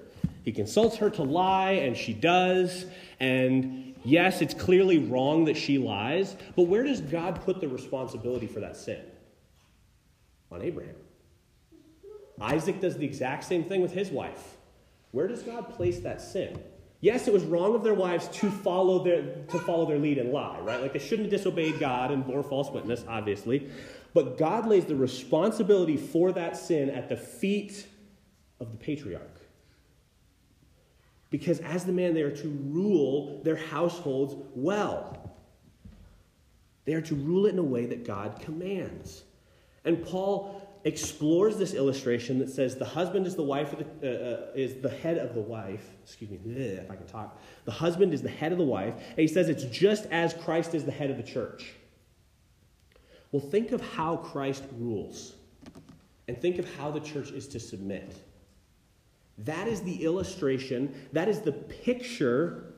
He 0.44 0.52
consults 0.52 0.96
her 0.96 1.10
to 1.10 1.22
lie, 1.22 1.72
and 1.72 1.96
she 1.96 2.12
does. 2.12 2.86
And 3.20 3.94
yes, 4.04 4.42
it's 4.42 4.54
clearly 4.54 4.98
wrong 4.98 5.46
that 5.46 5.56
she 5.56 5.78
lies. 5.78 6.36
But 6.54 6.64
where 6.64 6.82
does 6.82 7.00
God 7.00 7.42
put 7.44 7.60
the 7.60 7.68
responsibility 7.68 8.46
for 8.46 8.60
that 8.60 8.76
sin? 8.76 9.02
On 10.52 10.62
Abraham. 10.62 10.94
Isaac 12.40 12.80
does 12.80 12.96
the 12.96 13.04
exact 13.04 13.44
same 13.44 13.64
thing 13.64 13.80
with 13.80 13.92
his 13.92 14.10
wife. 14.10 14.56
Where 15.12 15.26
does 15.26 15.42
God 15.42 15.75
place 15.75 16.00
that 16.00 16.20
sin? 16.20 16.62
Yes, 17.00 17.29
it 17.29 17.35
was 17.35 17.45
wrong 17.45 17.75
of 17.75 17.85
their 17.85 17.95
wives 17.95 18.29
to 18.29 18.50
follow 18.50 19.05
their, 19.05 19.23
to 19.23 19.59
follow 19.61 19.87
their 19.87 19.99
lead 19.99 20.19
and 20.19 20.33
lie, 20.33 20.59
right? 20.61 20.81
Like 20.81 20.93
they 20.93 20.99
shouldn't 20.99 21.31
have 21.31 21.38
disobeyed 21.38 21.79
God 21.79 22.11
and 22.11 22.26
bore 22.26 22.43
false 22.43 22.71
witness, 22.71 23.05
obviously. 23.07 23.71
But 24.15 24.38
God 24.38 24.67
lays 24.67 24.87
the 24.87 24.97
responsibility 24.97 25.97
for 25.97 26.33
that 26.33 26.57
sin 26.57 26.88
at 26.88 27.09
the 27.09 27.17
feet 27.17 27.87
of 28.61 28.73
the 28.73 28.79
patriarch. 28.79 29.41
Because 31.31 31.61
as 31.61 31.85
the 31.85 31.93
man, 31.93 32.15
they 32.15 32.23
are 32.23 32.35
to 32.35 32.49
rule 32.49 33.43
their 33.43 33.57
households 33.57 34.35
well. 34.55 35.35
They 36.87 36.95
are 36.95 37.03
to 37.03 37.15
rule 37.15 37.47
it 37.47 37.50
in 37.50 37.59
a 37.59 37.65
way 37.65 37.85
that 37.87 38.07
God 38.07 38.41
commands. 38.41 39.25
And 39.85 40.05
Paul 40.05 40.65
explores 40.87 41.59
this 41.59 41.75
illustration 41.75 42.38
that 42.38 42.49
says 42.49 42.76
the 42.76 42.85
husband 42.85 43.26
is 43.26 43.35
the 43.35 43.43
wife 43.43 43.75
the, 44.00 44.09
uh, 44.09 44.35
uh, 44.35 44.47
is 44.55 44.81
the 44.81 44.88
head 44.88 45.19
of 45.19 45.35
the 45.35 45.40
wife. 45.40 45.85
Excuse 46.05 46.31
me, 46.31 46.38
if 46.47 46.88
I 46.88 46.95
can 46.95 47.07
talk. 47.09 47.40
The 47.64 47.73
husband 47.73 48.14
is 48.14 48.23
the 48.23 48.28
head 48.28 48.52
of 48.52 48.59
the 48.59 48.64
wife, 48.64 48.95
and 48.95 49.19
he 49.19 49.26
says 49.26 49.49
it's 49.49 49.64
just 49.64 50.07
as 50.07 50.33
Christ 50.33 50.75
is 50.75 50.85
the 50.85 50.93
head 50.93 51.11
of 51.11 51.16
the 51.16 51.25
church. 51.25 51.73
Well, 53.32 53.43
think 53.43 53.73
of 53.73 53.80
how 53.80 54.19
Christ 54.19 54.63
rules, 54.78 55.34
and 56.28 56.41
think 56.41 56.58
of 56.60 56.73
how 56.76 56.93
the 56.93 57.00
church 57.00 57.32
is 57.32 57.49
to 57.49 57.58
submit. 57.58 58.17
That 59.39 59.67
is 59.67 59.82
the 59.82 60.04
illustration. 60.04 60.95
That 61.13 61.28
is 61.28 61.41
the 61.41 61.52
picture 61.52 62.75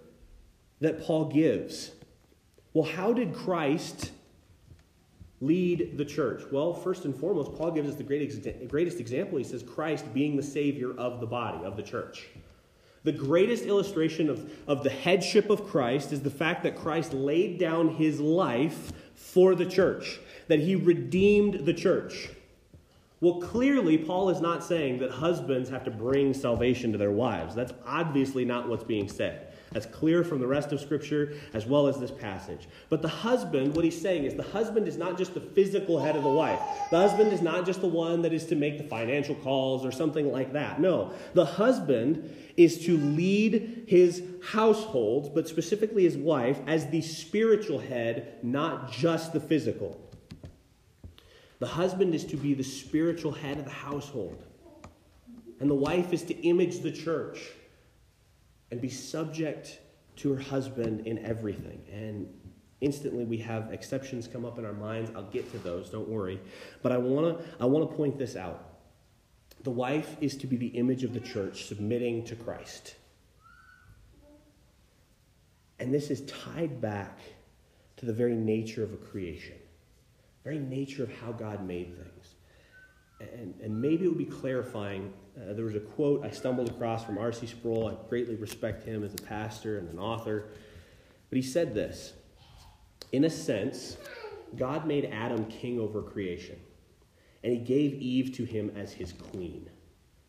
that 0.80 1.04
Paul 1.04 1.26
gives. 1.26 1.90
Well, 2.72 2.90
how 2.90 3.12
did 3.12 3.34
Christ 3.34 4.12
lead 5.40 5.96
the 5.96 6.04
church? 6.04 6.42
Well, 6.50 6.74
first 6.74 7.04
and 7.04 7.14
foremost, 7.14 7.54
Paul 7.56 7.70
gives 7.70 7.88
us 7.88 7.96
the 7.96 8.02
greatest 8.02 9.00
example. 9.00 9.38
He 9.38 9.44
says 9.44 9.62
Christ 9.62 10.12
being 10.12 10.36
the 10.36 10.42
Savior 10.42 10.92
of 10.96 11.20
the 11.20 11.26
body, 11.26 11.64
of 11.64 11.76
the 11.76 11.82
church. 11.82 12.26
The 13.04 13.12
greatest 13.12 13.64
illustration 13.64 14.28
of, 14.28 14.50
of 14.66 14.82
the 14.82 14.90
headship 14.90 15.50
of 15.50 15.66
Christ 15.66 16.12
is 16.12 16.20
the 16.20 16.30
fact 16.30 16.64
that 16.64 16.76
Christ 16.76 17.12
laid 17.12 17.58
down 17.58 17.94
his 17.94 18.20
life 18.20 18.92
for 19.14 19.54
the 19.54 19.66
church, 19.66 20.18
that 20.48 20.58
he 20.58 20.74
redeemed 20.74 21.64
the 21.64 21.74
church. 21.74 22.30
Well, 23.20 23.40
clearly, 23.40 23.98
Paul 23.98 24.30
is 24.30 24.40
not 24.40 24.62
saying 24.62 24.98
that 24.98 25.10
husbands 25.10 25.70
have 25.70 25.84
to 25.84 25.90
bring 25.90 26.34
salvation 26.34 26.92
to 26.92 26.98
their 26.98 27.10
wives. 27.10 27.54
That's 27.54 27.72
obviously 27.86 28.44
not 28.44 28.68
what's 28.68 28.84
being 28.84 29.08
said. 29.08 29.47
That's 29.72 29.86
clear 29.86 30.24
from 30.24 30.40
the 30.40 30.46
rest 30.46 30.72
of 30.72 30.80
Scripture 30.80 31.34
as 31.52 31.66
well 31.66 31.86
as 31.88 31.98
this 31.98 32.10
passage. 32.10 32.68
But 32.88 33.02
the 33.02 33.08
husband, 33.08 33.74
what 33.74 33.84
he's 33.84 34.00
saying 34.00 34.24
is 34.24 34.34
the 34.34 34.42
husband 34.42 34.88
is 34.88 34.96
not 34.96 35.18
just 35.18 35.34
the 35.34 35.40
physical 35.40 35.98
head 35.98 36.16
of 36.16 36.22
the 36.22 36.30
wife. 36.30 36.60
The 36.90 36.96
husband 36.96 37.32
is 37.32 37.42
not 37.42 37.66
just 37.66 37.80
the 37.80 37.88
one 37.88 38.22
that 38.22 38.32
is 38.32 38.46
to 38.46 38.56
make 38.56 38.78
the 38.78 38.84
financial 38.84 39.34
calls 39.34 39.84
or 39.84 39.92
something 39.92 40.32
like 40.32 40.52
that. 40.54 40.80
No, 40.80 41.12
the 41.34 41.44
husband 41.44 42.34
is 42.56 42.84
to 42.86 42.96
lead 42.96 43.84
his 43.86 44.22
household, 44.42 45.34
but 45.34 45.46
specifically 45.46 46.04
his 46.04 46.16
wife, 46.16 46.58
as 46.66 46.86
the 46.86 47.02
spiritual 47.02 47.78
head, 47.78 48.38
not 48.42 48.90
just 48.90 49.32
the 49.32 49.40
physical. 49.40 50.00
The 51.58 51.66
husband 51.66 52.14
is 52.14 52.24
to 52.26 52.36
be 52.36 52.54
the 52.54 52.64
spiritual 52.64 53.32
head 53.32 53.58
of 53.58 53.64
the 53.64 53.70
household, 53.70 54.42
and 55.60 55.68
the 55.68 55.74
wife 55.74 56.12
is 56.12 56.22
to 56.24 56.34
image 56.46 56.80
the 56.80 56.92
church 56.92 57.50
and 58.70 58.80
be 58.80 58.88
subject 58.88 59.80
to 60.16 60.32
her 60.32 60.40
husband 60.40 61.06
in 61.06 61.24
everything. 61.24 61.80
And 61.92 62.28
instantly 62.80 63.24
we 63.24 63.38
have 63.38 63.72
exceptions 63.72 64.28
come 64.28 64.44
up 64.44 64.58
in 64.58 64.64
our 64.64 64.72
minds. 64.72 65.10
I'll 65.14 65.30
get 65.30 65.50
to 65.52 65.58
those, 65.58 65.90
don't 65.90 66.08
worry. 66.08 66.40
But 66.82 66.92
I 66.92 66.98
want 66.98 67.38
to 67.38 67.44
I 67.60 67.66
want 67.66 67.88
to 67.88 67.96
point 67.96 68.18
this 68.18 68.36
out. 68.36 68.64
The 69.62 69.70
wife 69.70 70.16
is 70.20 70.36
to 70.38 70.46
be 70.46 70.56
the 70.56 70.68
image 70.68 71.02
of 71.04 71.12
the 71.12 71.20
church 71.20 71.66
submitting 71.66 72.24
to 72.26 72.36
Christ. 72.36 72.94
And 75.80 75.94
this 75.94 76.10
is 76.10 76.22
tied 76.22 76.80
back 76.80 77.18
to 77.96 78.06
the 78.06 78.12
very 78.12 78.34
nature 78.34 78.82
of 78.82 78.92
a 78.92 78.96
creation, 78.96 79.56
very 80.44 80.58
nature 80.58 81.02
of 81.02 81.12
how 81.20 81.32
God 81.32 81.66
made 81.66 81.96
things. 81.96 82.34
And, 83.20 83.54
and 83.60 83.80
maybe 83.80 84.04
it 84.04 84.08
would 84.08 84.18
be 84.18 84.24
clarifying 84.24 85.12
uh, 85.38 85.52
there 85.52 85.64
was 85.64 85.74
a 85.74 85.80
quote 85.80 86.24
I 86.24 86.30
stumbled 86.30 86.68
across 86.68 87.04
from 87.04 87.18
R.C. 87.18 87.46
Sproul. 87.46 87.88
I 87.88 88.08
greatly 88.08 88.34
respect 88.34 88.84
him 88.84 89.04
as 89.04 89.14
a 89.14 89.22
pastor 89.22 89.78
and 89.78 89.88
an 89.88 89.98
author. 89.98 90.50
But 91.30 91.36
he 91.36 91.42
said 91.42 91.74
this 91.74 92.14
In 93.12 93.24
a 93.24 93.30
sense, 93.30 93.96
God 94.56 94.86
made 94.86 95.06
Adam 95.06 95.44
king 95.46 95.78
over 95.78 96.02
creation, 96.02 96.58
and 97.44 97.52
he 97.52 97.58
gave 97.58 97.94
Eve 97.94 98.34
to 98.36 98.44
him 98.44 98.72
as 98.76 98.92
his 98.92 99.12
queen, 99.12 99.68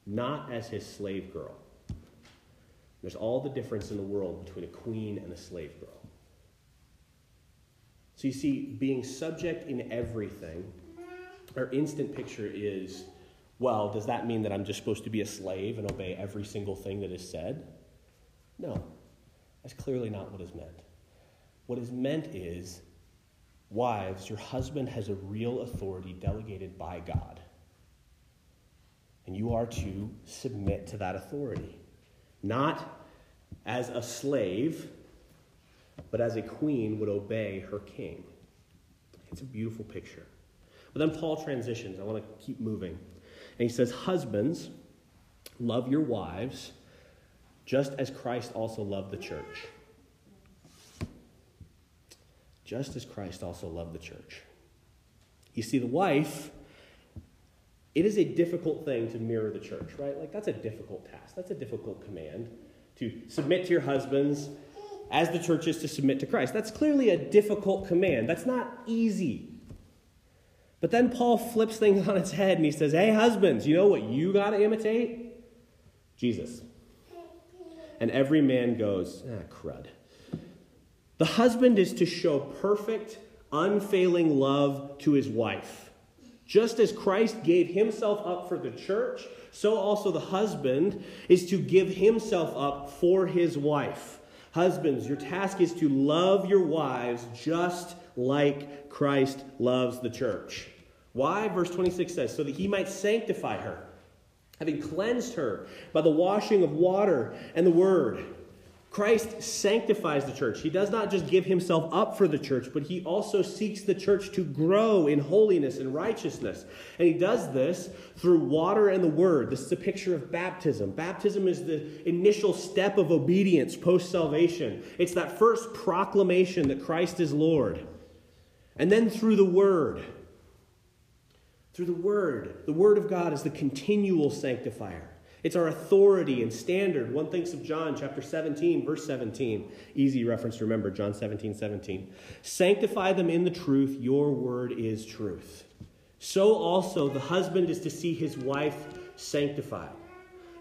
not 0.05 0.51
as 0.51 0.67
his 0.67 0.85
slave 0.85 1.33
girl. 1.33 1.55
There's 3.01 3.15
all 3.15 3.39
the 3.39 3.49
difference 3.49 3.91
in 3.91 3.97
the 3.97 4.03
world 4.03 4.45
between 4.45 4.65
a 4.65 4.67
queen 4.67 5.17
and 5.19 5.31
a 5.31 5.37
slave 5.37 5.79
girl. 5.79 5.89
So 8.15 8.27
you 8.27 8.33
see, 8.33 8.75
being 8.77 9.01
subject 9.03 9.69
in 9.69 9.89
everything, 9.91 10.69
our 11.55 11.69
instant 11.71 12.13
picture 12.13 12.51
is 12.53 13.05
well, 13.59 13.91
does 13.91 14.05
that 14.05 14.25
mean 14.25 14.41
that 14.43 14.53
I'm 14.53 14.63
just 14.63 14.79
supposed 14.79 15.03
to 15.03 15.09
be 15.09 15.21
a 15.21 15.25
slave 15.25 15.77
and 15.77 15.91
obey 15.91 16.15
every 16.15 16.45
single 16.45 16.75
thing 16.75 17.01
that 17.01 17.11
is 17.11 17.29
said? 17.29 17.67
No, 18.57 18.81
that's 19.61 19.73
clearly 19.73 20.09
not 20.09 20.31
what 20.31 20.41
is 20.41 20.55
meant. 20.55 20.79
What 21.67 21.77
is 21.77 21.91
meant 21.91 22.27
is, 22.33 22.81
wives, 23.69 24.29
your 24.29 24.39
husband 24.39 24.89
has 24.89 25.09
a 25.09 25.15
real 25.15 25.61
authority 25.61 26.13
delegated 26.13 26.77
by 26.77 27.01
God. 27.01 27.39
And 29.27 29.35
you 29.35 29.53
are 29.53 29.67
to 29.67 30.09
submit 30.25 30.87
to 30.87 30.97
that 30.97 31.15
authority. 31.15 31.77
Not 32.41 33.05
as 33.65 33.89
a 33.89 34.01
slave, 34.01 34.89
but 36.09 36.21
as 36.21 36.37
a 36.37 36.41
queen 36.41 36.99
would 36.99 37.09
obey 37.09 37.59
her 37.69 37.79
king. 37.79 38.23
It's 39.31 39.41
a 39.41 39.45
beautiful 39.45 39.85
picture. 39.85 40.25
But 40.93 40.99
then 40.99 41.19
Paul 41.19 41.43
transitions. 41.43 41.99
I 41.99 42.03
want 42.03 42.23
to 42.23 42.45
keep 42.45 42.59
moving. 42.59 42.97
And 43.59 43.69
he 43.69 43.75
says, 43.75 43.91
Husbands, 43.91 44.69
love 45.59 45.91
your 45.91 46.01
wives, 46.01 46.71
just 47.65 47.93
as 47.99 48.09
Christ 48.09 48.53
also 48.53 48.81
loved 48.81 49.11
the 49.11 49.17
church. 49.17 49.67
Just 52.63 52.95
as 52.95 53.03
Christ 53.03 53.43
also 53.43 53.67
loved 53.67 53.93
the 53.93 53.99
church. 53.99 54.41
You 55.53 55.63
see, 55.63 55.77
the 55.77 55.87
wife, 55.87 56.51
it 57.93 58.05
is 58.05 58.17
a 58.17 58.23
difficult 58.23 58.85
thing 58.85 59.11
to 59.11 59.17
mirror 59.17 59.51
the 59.51 59.59
church, 59.59 59.91
right? 59.97 60.17
Like, 60.17 60.31
that's 60.31 60.47
a 60.47 60.53
difficult 60.53 61.09
task. 61.11 61.35
That's 61.35 61.51
a 61.51 61.55
difficult 61.55 62.05
command 62.05 62.49
to 62.97 63.21
submit 63.27 63.65
to 63.65 63.71
your 63.71 63.81
husbands 63.81 64.49
as 65.11 65.31
the 65.31 65.39
church 65.39 65.67
is 65.67 65.79
to 65.79 65.87
submit 65.87 66.19
to 66.19 66.25
Christ. 66.25 66.53
That's 66.53 66.71
clearly 66.71 67.09
a 67.09 67.17
difficult 67.17 67.87
command. 67.87 68.29
That's 68.29 68.45
not 68.45 68.79
easy. 68.85 69.48
But 70.81 70.91
then 70.91 71.09
Paul 71.09 71.37
flips 71.37 71.77
things 71.77 72.07
on 72.09 72.17
its 72.17 72.31
head 72.31 72.57
and 72.57 72.65
he 72.65 72.71
says, 72.71 72.93
Hey, 72.93 73.11
husbands, 73.11 73.67
you 73.67 73.75
know 73.75 73.87
what 73.87 74.03
you 74.03 74.33
got 74.33 74.51
to 74.51 74.63
imitate? 74.63 75.33
Jesus. 76.17 76.61
And 77.99 78.11
every 78.11 78.41
man 78.41 78.77
goes, 78.77 79.23
Ah, 79.27 79.43
crud. 79.53 79.87
The 81.17 81.25
husband 81.25 81.77
is 81.77 81.93
to 81.95 82.05
show 82.05 82.39
perfect, 82.39 83.19
unfailing 83.51 84.39
love 84.39 84.97
to 84.99 85.11
his 85.11 85.27
wife. 85.27 85.89
Just 86.45 86.79
as 86.79 86.91
Christ 86.91 87.43
gave 87.43 87.67
himself 87.67 88.25
up 88.25 88.47
for 88.47 88.57
the 88.57 88.71
church, 88.71 89.21
so 89.51 89.75
also 89.75 90.11
the 90.11 90.19
husband 90.19 91.03
is 91.27 91.49
to 91.49 91.59
give 91.59 91.89
himself 91.89 92.55
up 92.55 92.89
for 92.89 93.27
his 93.27 93.57
wife. 93.57 94.19
Husbands, 94.51 95.07
your 95.07 95.17
task 95.17 95.61
is 95.61 95.73
to 95.75 95.89
love 95.89 96.49
your 96.49 96.65
wives 96.65 97.25
just 97.35 97.95
like 98.19 98.89
Christ 98.89 99.43
loves 99.57 99.99
the 99.99 100.09
church. 100.09 100.67
Why? 101.13 101.47
Verse 101.47 101.69
26 101.71 102.13
says, 102.13 102.35
so 102.35 102.43
that 102.43 102.55
he 102.55 102.67
might 102.67 102.87
sanctify 102.87 103.57
her, 103.57 103.87
having 104.59 104.81
cleansed 104.81 105.33
her 105.35 105.67
by 105.93 106.01
the 106.01 106.09
washing 106.09 106.63
of 106.63 106.71
water 106.71 107.33
and 107.55 107.65
the 107.65 107.71
word 107.71 108.25
Christ 108.91 109.43
sanctifies 109.43 110.25
the 110.25 110.31
church. 110.31 110.61
He 110.61 110.69
does 110.69 110.89
not 110.89 111.11
just 111.11 111.27
give 111.27 111.45
himself 111.45 111.93
up 111.93 112.17
for 112.17 112.27
the 112.27 112.39
church, 112.39 112.69
but 112.73 112.81
he 112.81 113.03
also 113.03 113.43
seeks 113.43 113.81
the 113.81 113.93
church 113.93 114.31
to 114.31 114.43
grow 114.43 115.05
in 115.05 115.19
holiness 115.19 115.77
and 115.77 115.93
righteousness. 115.93 116.65
And 116.97 117.07
he 117.07 117.13
does 117.13 117.53
this 117.53 117.89
through 118.17 118.39
water 118.39 118.89
and 118.89 119.03
the 119.03 119.09
word. 119.09 119.51
This 119.51 119.61
is 119.61 119.71
a 119.71 119.75
picture 119.75 120.15
of 120.15 120.31
baptism. 120.31 120.91
Baptism 120.91 121.47
is 121.47 121.63
the 121.65 122.09
initial 122.09 122.51
step 122.51 122.97
of 122.97 123.11
obedience 123.11 123.75
post 123.75 124.09
salvation, 124.09 124.83
it's 124.97 125.13
that 125.13 125.37
first 125.37 125.71
proclamation 125.73 126.67
that 126.69 126.83
Christ 126.83 127.19
is 127.19 127.31
Lord. 127.31 127.85
And 128.79 128.91
then 128.91 129.09
through 129.09 129.35
the 129.35 129.45
word. 129.45 130.03
Through 131.73 131.85
the 131.85 131.93
word. 131.93 132.63
The 132.65 132.73
word 132.73 132.97
of 132.97 133.09
God 133.09 133.33
is 133.33 133.43
the 133.43 133.49
continual 133.51 134.31
sanctifier. 134.31 135.07
It's 135.43 135.55
our 135.55 135.67
authority 135.67 136.41
and 136.41 136.51
standard. 136.51 137.13
One 137.13 137.29
thinks 137.29 137.53
of 137.53 137.63
John 137.63 137.95
chapter 137.95 138.21
17, 138.21 138.85
verse 138.85 139.05
17. 139.05 139.71
Easy 139.95 140.23
reference 140.25 140.57
to 140.57 140.65
remember, 140.65 140.89
John 140.91 141.13
17, 141.13 141.53
17. 141.53 142.13
Sanctify 142.41 143.13
them 143.13 143.29
in 143.29 143.43
the 143.43 143.51
truth, 143.51 143.97
your 143.99 144.31
word 144.31 144.73
is 144.73 145.05
truth. 145.05 145.65
So 146.19 146.53
also 146.53 147.07
the 147.07 147.19
husband 147.19 147.69
is 147.69 147.79
to 147.81 147.89
see 147.89 148.13
his 148.13 148.37
wife 148.37 148.77
sanctified. 149.15 149.91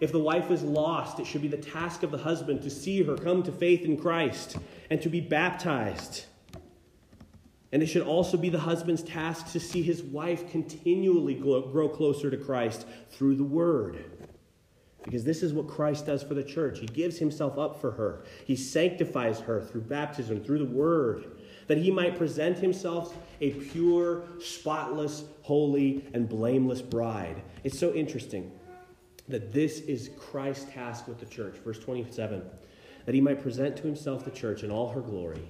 If 0.00 0.12
the 0.12 0.20
wife 0.20 0.52
is 0.52 0.62
lost, 0.62 1.18
it 1.18 1.26
should 1.26 1.42
be 1.42 1.48
the 1.48 1.56
task 1.56 2.04
of 2.04 2.12
the 2.12 2.18
husband 2.18 2.62
to 2.62 2.70
see 2.70 3.02
her 3.02 3.16
come 3.16 3.42
to 3.42 3.50
faith 3.50 3.82
in 3.82 3.96
Christ 3.96 4.56
and 4.90 5.02
to 5.02 5.08
be 5.08 5.20
baptized. 5.20 6.26
And 7.72 7.82
it 7.82 7.86
should 7.86 8.02
also 8.02 8.36
be 8.36 8.48
the 8.48 8.58
husband's 8.58 9.02
task 9.02 9.52
to 9.52 9.60
see 9.60 9.82
his 9.82 10.02
wife 10.02 10.50
continually 10.50 11.34
grow 11.34 11.88
closer 11.88 12.30
to 12.30 12.36
Christ 12.36 12.86
through 13.10 13.36
the 13.36 13.44
word. 13.44 14.04
Because 15.04 15.24
this 15.24 15.42
is 15.42 15.52
what 15.52 15.68
Christ 15.68 16.06
does 16.06 16.22
for 16.22 16.34
the 16.34 16.42
church. 16.42 16.78
He 16.78 16.86
gives 16.86 17.18
himself 17.18 17.58
up 17.58 17.80
for 17.80 17.92
her, 17.92 18.24
he 18.44 18.56
sanctifies 18.56 19.40
her 19.40 19.60
through 19.62 19.82
baptism, 19.82 20.42
through 20.42 20.58
the 20.58 20.64
word, 20.64 21.38
that 21.66 21.78
he 21.78 21.90
might 21.90 22.16
present 22.16 22.58
himself 22.58 23.14
a 23.40 23.50
pure, 23.50 24.24
spotless, 24.40 25.24
holy, 25.42 26.04
and 26.14 26.28
blameless 26.28 26.82
bride. 26.82 27.42
It's 27.64 27.78
so 27.78 27.92
interesting 27.92 28.50
that 29.28 29.52
this 29.52 29.80
is 29.80 30.10
Christ's 30.18 30.72
task 30.72 31.06
with 31.06 31.20
the 31.20 31.26
church. 31.26 31.56
Verse 31.58 31.78
27 31.78 32.42
that 33.08 33.14
he 33.14 33.22
might 33.22 33.40
present 33.40 33.74
to 33.74 33.84
himself 33.84 34.22
the 34.22 34.30
church 34.30 34.62
in 34.62 34.70
all 34.70 34.90
her 34.90 35.00
glory, 35.00 35.40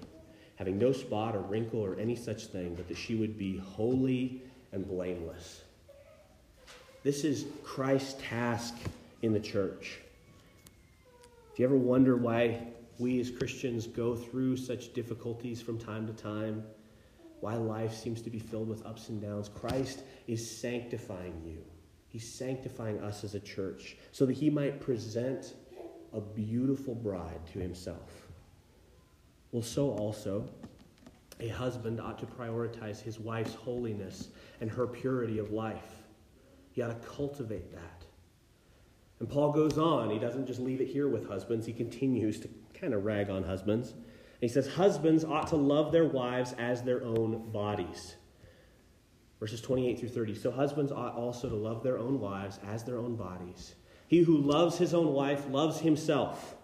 having 0.59 0.77
no 0.77 0.91
spot 0.91 1.37
or 1.37 1.41
wrinkle 1.41 1.81
or 1.81 1.97
any 2.01 2.17
such 2.17 2.47
thing, 2.47 2.75
but 2.75 2.89
that 2.89 2.97
she 2.97 3.15
would 3.15 3.39
be 3.39 3.59
holy 3.59 4.43
and 4.73 4.89
blameless. 4.89 5.63
This 7.05 7.23
is 7.23 7.47
Christ's 7.63 8.21
task 8.21 8.75
in 9.23 9.33
the 9.33 9.39
church. 9.39 10.01
If 11.53 11.61
you 11.61 11.65
ever 11.65 11.77
wonder 11.77 12.17
why 12.17 12.59
we 12.99 13.21
as 13.21 13.31
Christians 13.31 13.87
go 13.87 14.17
through 14.17 14.57
such 14.57 14.93
difficulties 14.95 15.63
from 15.63 15.79
time 15.79 16.09
to 16.09 16.13
time, 16.13 16.65
why 17.39 17.55
life 17.55 17.95
seems 17.95 18.21
to 18.23 18.31
be 18.31 18.41
filled 18.41 18.69
with 18.69 18.85
ups 18.85 19.11
and 19.11 19.23
downs, 19.23 19.49
Christ 19.49 20.03
is 20.27 20.59
sanctifying 20.59 21.41
you. 21.47 21.63
He's 22.09 22.29
sanctifying 22.29 22.99
us 22.99 23.23
as 23.23 23.37
a 23.37 23.41
church 23.41 23.97
so 24.11 24.27
that 24.27 24.37
he 24.37 24.51
might 24.51 24.81
present 24.81 25.55
a 26.13 26.21
beautiful 26.21 26.97
bride 26.97 27.47
to 27.53 27.61
himself. 27.61 28.28
Well, 29.53 29.63
so 29.63 29.91
also, 29.91 30.49
a 31.41 31.49
husband 31.49 32.01
ought 32.01 32.19
to 32.19 32.27
prioritize 32.27 33.01
his 33.01 33.19
wife's 33.19 33.55
holiness 33.55 34.29
and 34.61 34.71
her 34.71 34.87
purity 34.87 35.39
of 35.39 35.53
life. 35.53 35.97
He 36.73 36.83
ought 36.83 37.01
to 37.01 37.09
cultivate 37.09 37.73
that. 37.73 38.05
And 39.21 39.29
Paul 39.29 39.53
goes 39.53 39.79
on. 39.79 40.11
He 40.11 40.19
doesn't 40.19 40.47
just 40.47 40.61
leave 40.61 40.81
it 40.81 40.89
here 40.89 41.09
with 41.09 41.29
husbands, 41.29 41.67
he 41.67 41.73
continues 41.73 42.39
to 42.41 42.49
kind 42.75 42.95
of 42.95 43.05
rag 43.05 43.31
on 43.31 43.43
husbands. 43.43 43.91
And 43.91 44.03
he 44.41 44.49
says, 44.49 44.69
Husbands 44.69 45.25
ought 45.25 45.49
to 45.49 45.57
love 45.57 45.91
their 45.91 46.05
wives 46.05 46.55
as 46.59 46.83
their 46.83 47.03
own 47.03 47.51
bodies. 47.51 48.15
Verses 49.41 49.61
28 49.61 49.99
through 49.99 50.09
30. 50.09 50.35
So 50.35 50.51
husbands 50.51 50.93
ought 50.93 51.15
also 51.15 51.49
to 51.49 51.55
love 51.55 51.83
their 51.83 51.99
own 51.99 52.21
wives 52.21 52.59
as 52.67 52.85
their 52.85 52.99
own 52.99 53.17
bodies. 53.17 53.75
He 54.09 54.23
who 54.23 54.37
loves 54.37 54.79
his 54.79 54.95
own 54.95 55.13
wife 55.13 55.49
loves 55.49 55.81
himself. 55.81 56.57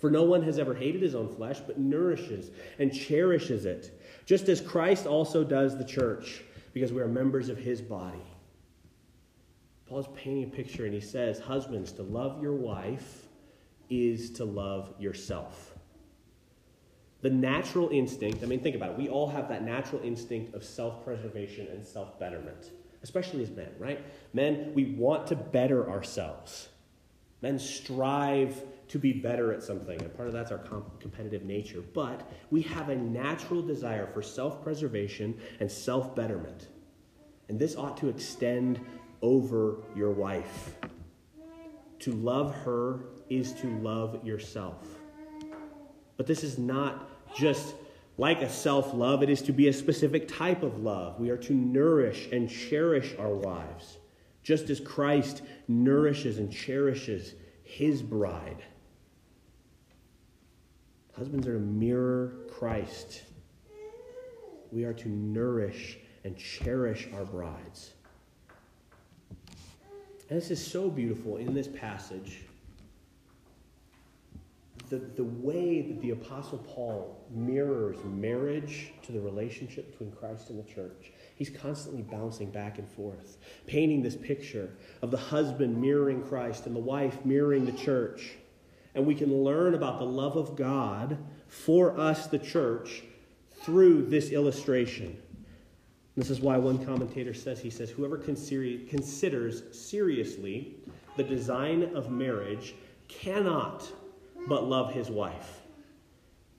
For 0.00 0.10
no 0.10 0.22
one 0.22 0.42
has 0.42 0.58
ever 0.58 0.74
hated 0.74 1.02
his 1.02 1.14
own 1.14 1.28
flesh, 1.28 1.60
but 1.60 1.78
nourishes 1.78 2.50
and 2.78 2.92
cherishes 2.92 3.64
it, 3.64 4.00
just 4.26 4.48
as 4.48 4.60
Christ 4.60 5.06
also 5.06 5.42
does 5.42 5.76
the 5.76 5.84
church, 5.84 6.42
because 6.72 6.92
we 6.92 7.00
are 7.00 7.08
members 7.08 7.48
of 7.48 7.58
his 7.58 7.80
body. 7.80 8.22
Paul's 9.88 10.08
painting 10.14 10.44
a 10.44 10.46
picture 10.46 10.84
and 10.84 10.94
he 10.94 11.00
says, 11.00 11.40
Husbands, 11.40 11.92
to 11.92 12.02
love 12.02 12.42
your 12.42 12.54
wife 12.54 13.26
is 13.88 14.30
to 14.32 14.44
love 14.44 14.92
yourself. 14.98 15.74
The 17.22 17.30
natural 17.30 17.88
instinct, 17.88 18.42
I 18.42 18.46
mean, 18.46 18.60
think 18.60 18.76
about 18.76 18.90
it. 18.90 18.98
We 18.98 19.08
all 19.08 19.28
have 19.28 19.48
that 19.48 19.64
natural 19.64 20.02
instinct 20.02 20.54
of 20.54 20.62
self 20.62 21.04
preservation 21.04 21.66
and 21.72 21.84
self 21.84 22.18
betterment, 22.20 22.70
especially 23.02 23.42
as 23.42 23.50
men, 23.50 23.70
right? 23.78 24.00
Men, 24.32 24.72
we 24.74 24.94
want 24.94 25.26
to 25.28 25.36
better 25.36 25.90
ourselves. 25.90 26.68
Men 27.40 27.58
strive 27.58 28.62
to 28.88 28.98
be 28.98 29.12
better 29.12 29.52
at 29.52 29.62
something, 29.62 30.00
and 30.00 30.14
part 30.16 30.28
of 30.28 30.34
that's 30.34 30.50
our 30.50 30.58
comp- 30.58 31.00
competitive 31.00 31.44
nature. 31.44 31.82
But 31.94 32.28
we 32.50 32.62
have 32.62 32.88
a 32.88 32.96
natural 32.96 33.62
desire 33.62 34.06
for 34.06 34.22
self 34.22 34.62
preservation 34.62 35.38
and 35.60 35.70
self 35.70 36.14
betterment. 36.16 36.68
And 37.48 37.58
this 37.58 37.76
ought 37.76 37.96
to 37.98 38.08
extend 38.08 38.80
over 39.22 39.78
your 39.94 40.12
wife. 40.12 40.76
To 42.00 42.12
love 42.12 42.54
her 42.54 43.00
is 43.28 43.52
to 43.54 43.66
love 43.80 44.24
yourself. 44.24 44.86
But 46.16 46.26
this 46.26 46.42
is 46.42 46.58
not 46.58 47.08
just 47.34 47.74
like 48.16 48.42
a 48.42 48.50
self 48.50 48.92
love, 48.94 49.22
it 49.22 49.30
is 49.30 49.42
to 49.42 49.52
be 49.52 49.68
a 49.68 49.72
specific 49.72 50.28
type 50.28 50.62
of 50.62 50.82
love. 50.82 51.20
We 51.20 51.30
are 51.30 51.36
to 51.38 51.52
nourish 51.52 52.28
and 52.32 52.50
cherish 52.50 53.14
our 53.18 53.34
wives, 53.34 53.98
just 54.42 54.70
as 54.70 54.80
Christ 54.80 55.42
nourishes 55.68 56.38
and 56.38 56.52
cherishes 56.52 57.34
his 57.62 58.02
bride. 58.02 58.64
Husbands 61.18 61.48
are 61.48 61.54
to 61.54 61.58
mirror 61.58 62.32
Christ. 62.48 63.22
We 64.70 64.84
are 64.84 64.92
to 64.94 65.08
nourish 65.08 65.98
and 66.22 66.36
cherish 66.36 67.08
our 67.12 67.24
brides. 67.24 67.94
And 70.30 70.38
this 70.38 70.52
is 70.52 70.64
so 70.64 70.88
beautiful 70.88 71.38
in 71.38 71.54
this 71.54 71.66
passage. 71.66 72.44
The, 74.90 74.98
the 74.98 75.24
way 75.24 75.82
that 75.82 76.00
the 76.00 76.10
Apostle 76.10 76.58
Paul 76.58 77.26
mirrors 77.34 77.98
marriage 78.04 78.92
to 79.02 79.12
the 79.12 79.20
relationship 79.20 79.90
between 79.90 80.12
Christ 80.12 80.50
and 80.50 80.58
the 80.58 80.72
church. 80.72 81.12
He's 81.34 81.50
constantly 81.50 82.02
bouncing 82.02 82.50
back 82.50 82.78
and 82.78 82.88
forth, 82.88 83.38
painting 83.66 84.02
this 84.02 84.16
picture 84.16 84.70
of 85.02 85.10
the 85.10 85.18
husband 85.18 85.80
mirroring 85.80 86.22
Christ 86.22 86.66
and 86.66 86.76
the 86.76 86.80
wife 86.80 87.24
mirroring 87.24 87.66
the 87.66 87.72
church. 87.72 88.36
And 88.98 89.06
we 89.06 89.14
can 89.14 89.44
learn 89.44 89.74
about 89.74 90.00
the 90.00 90.04
love 90.04 90.36
of 90.36 90.56
God 90.56 91.18
for 91.46 91.96
us, 92.00 92.26
the 92.26 92.38
church, 92.38 93.04
through 93.62 94.06
this 94.06 94.30
illustration. 94.30 95.16
This 96.16 96.30
is 96.30 96.40
why 96.40 96.56
one 96.58 96.84
commentator 96.84 97.32
says, 97.32 97.60
he 97.60 97.70
says, 97.70 97.90
whoever 97.90 98.18
considers 98.18 99.62
seriously 99.70 100.74
the 101.16 101.22
design 101.22 101.94
of 101.94 102.10
marriage 102.10 102.74
cannot 103.06 103.88
but 104.48 104.64
love 104.64 104.92
his 104.92 105.10
wife. 105.10 105.60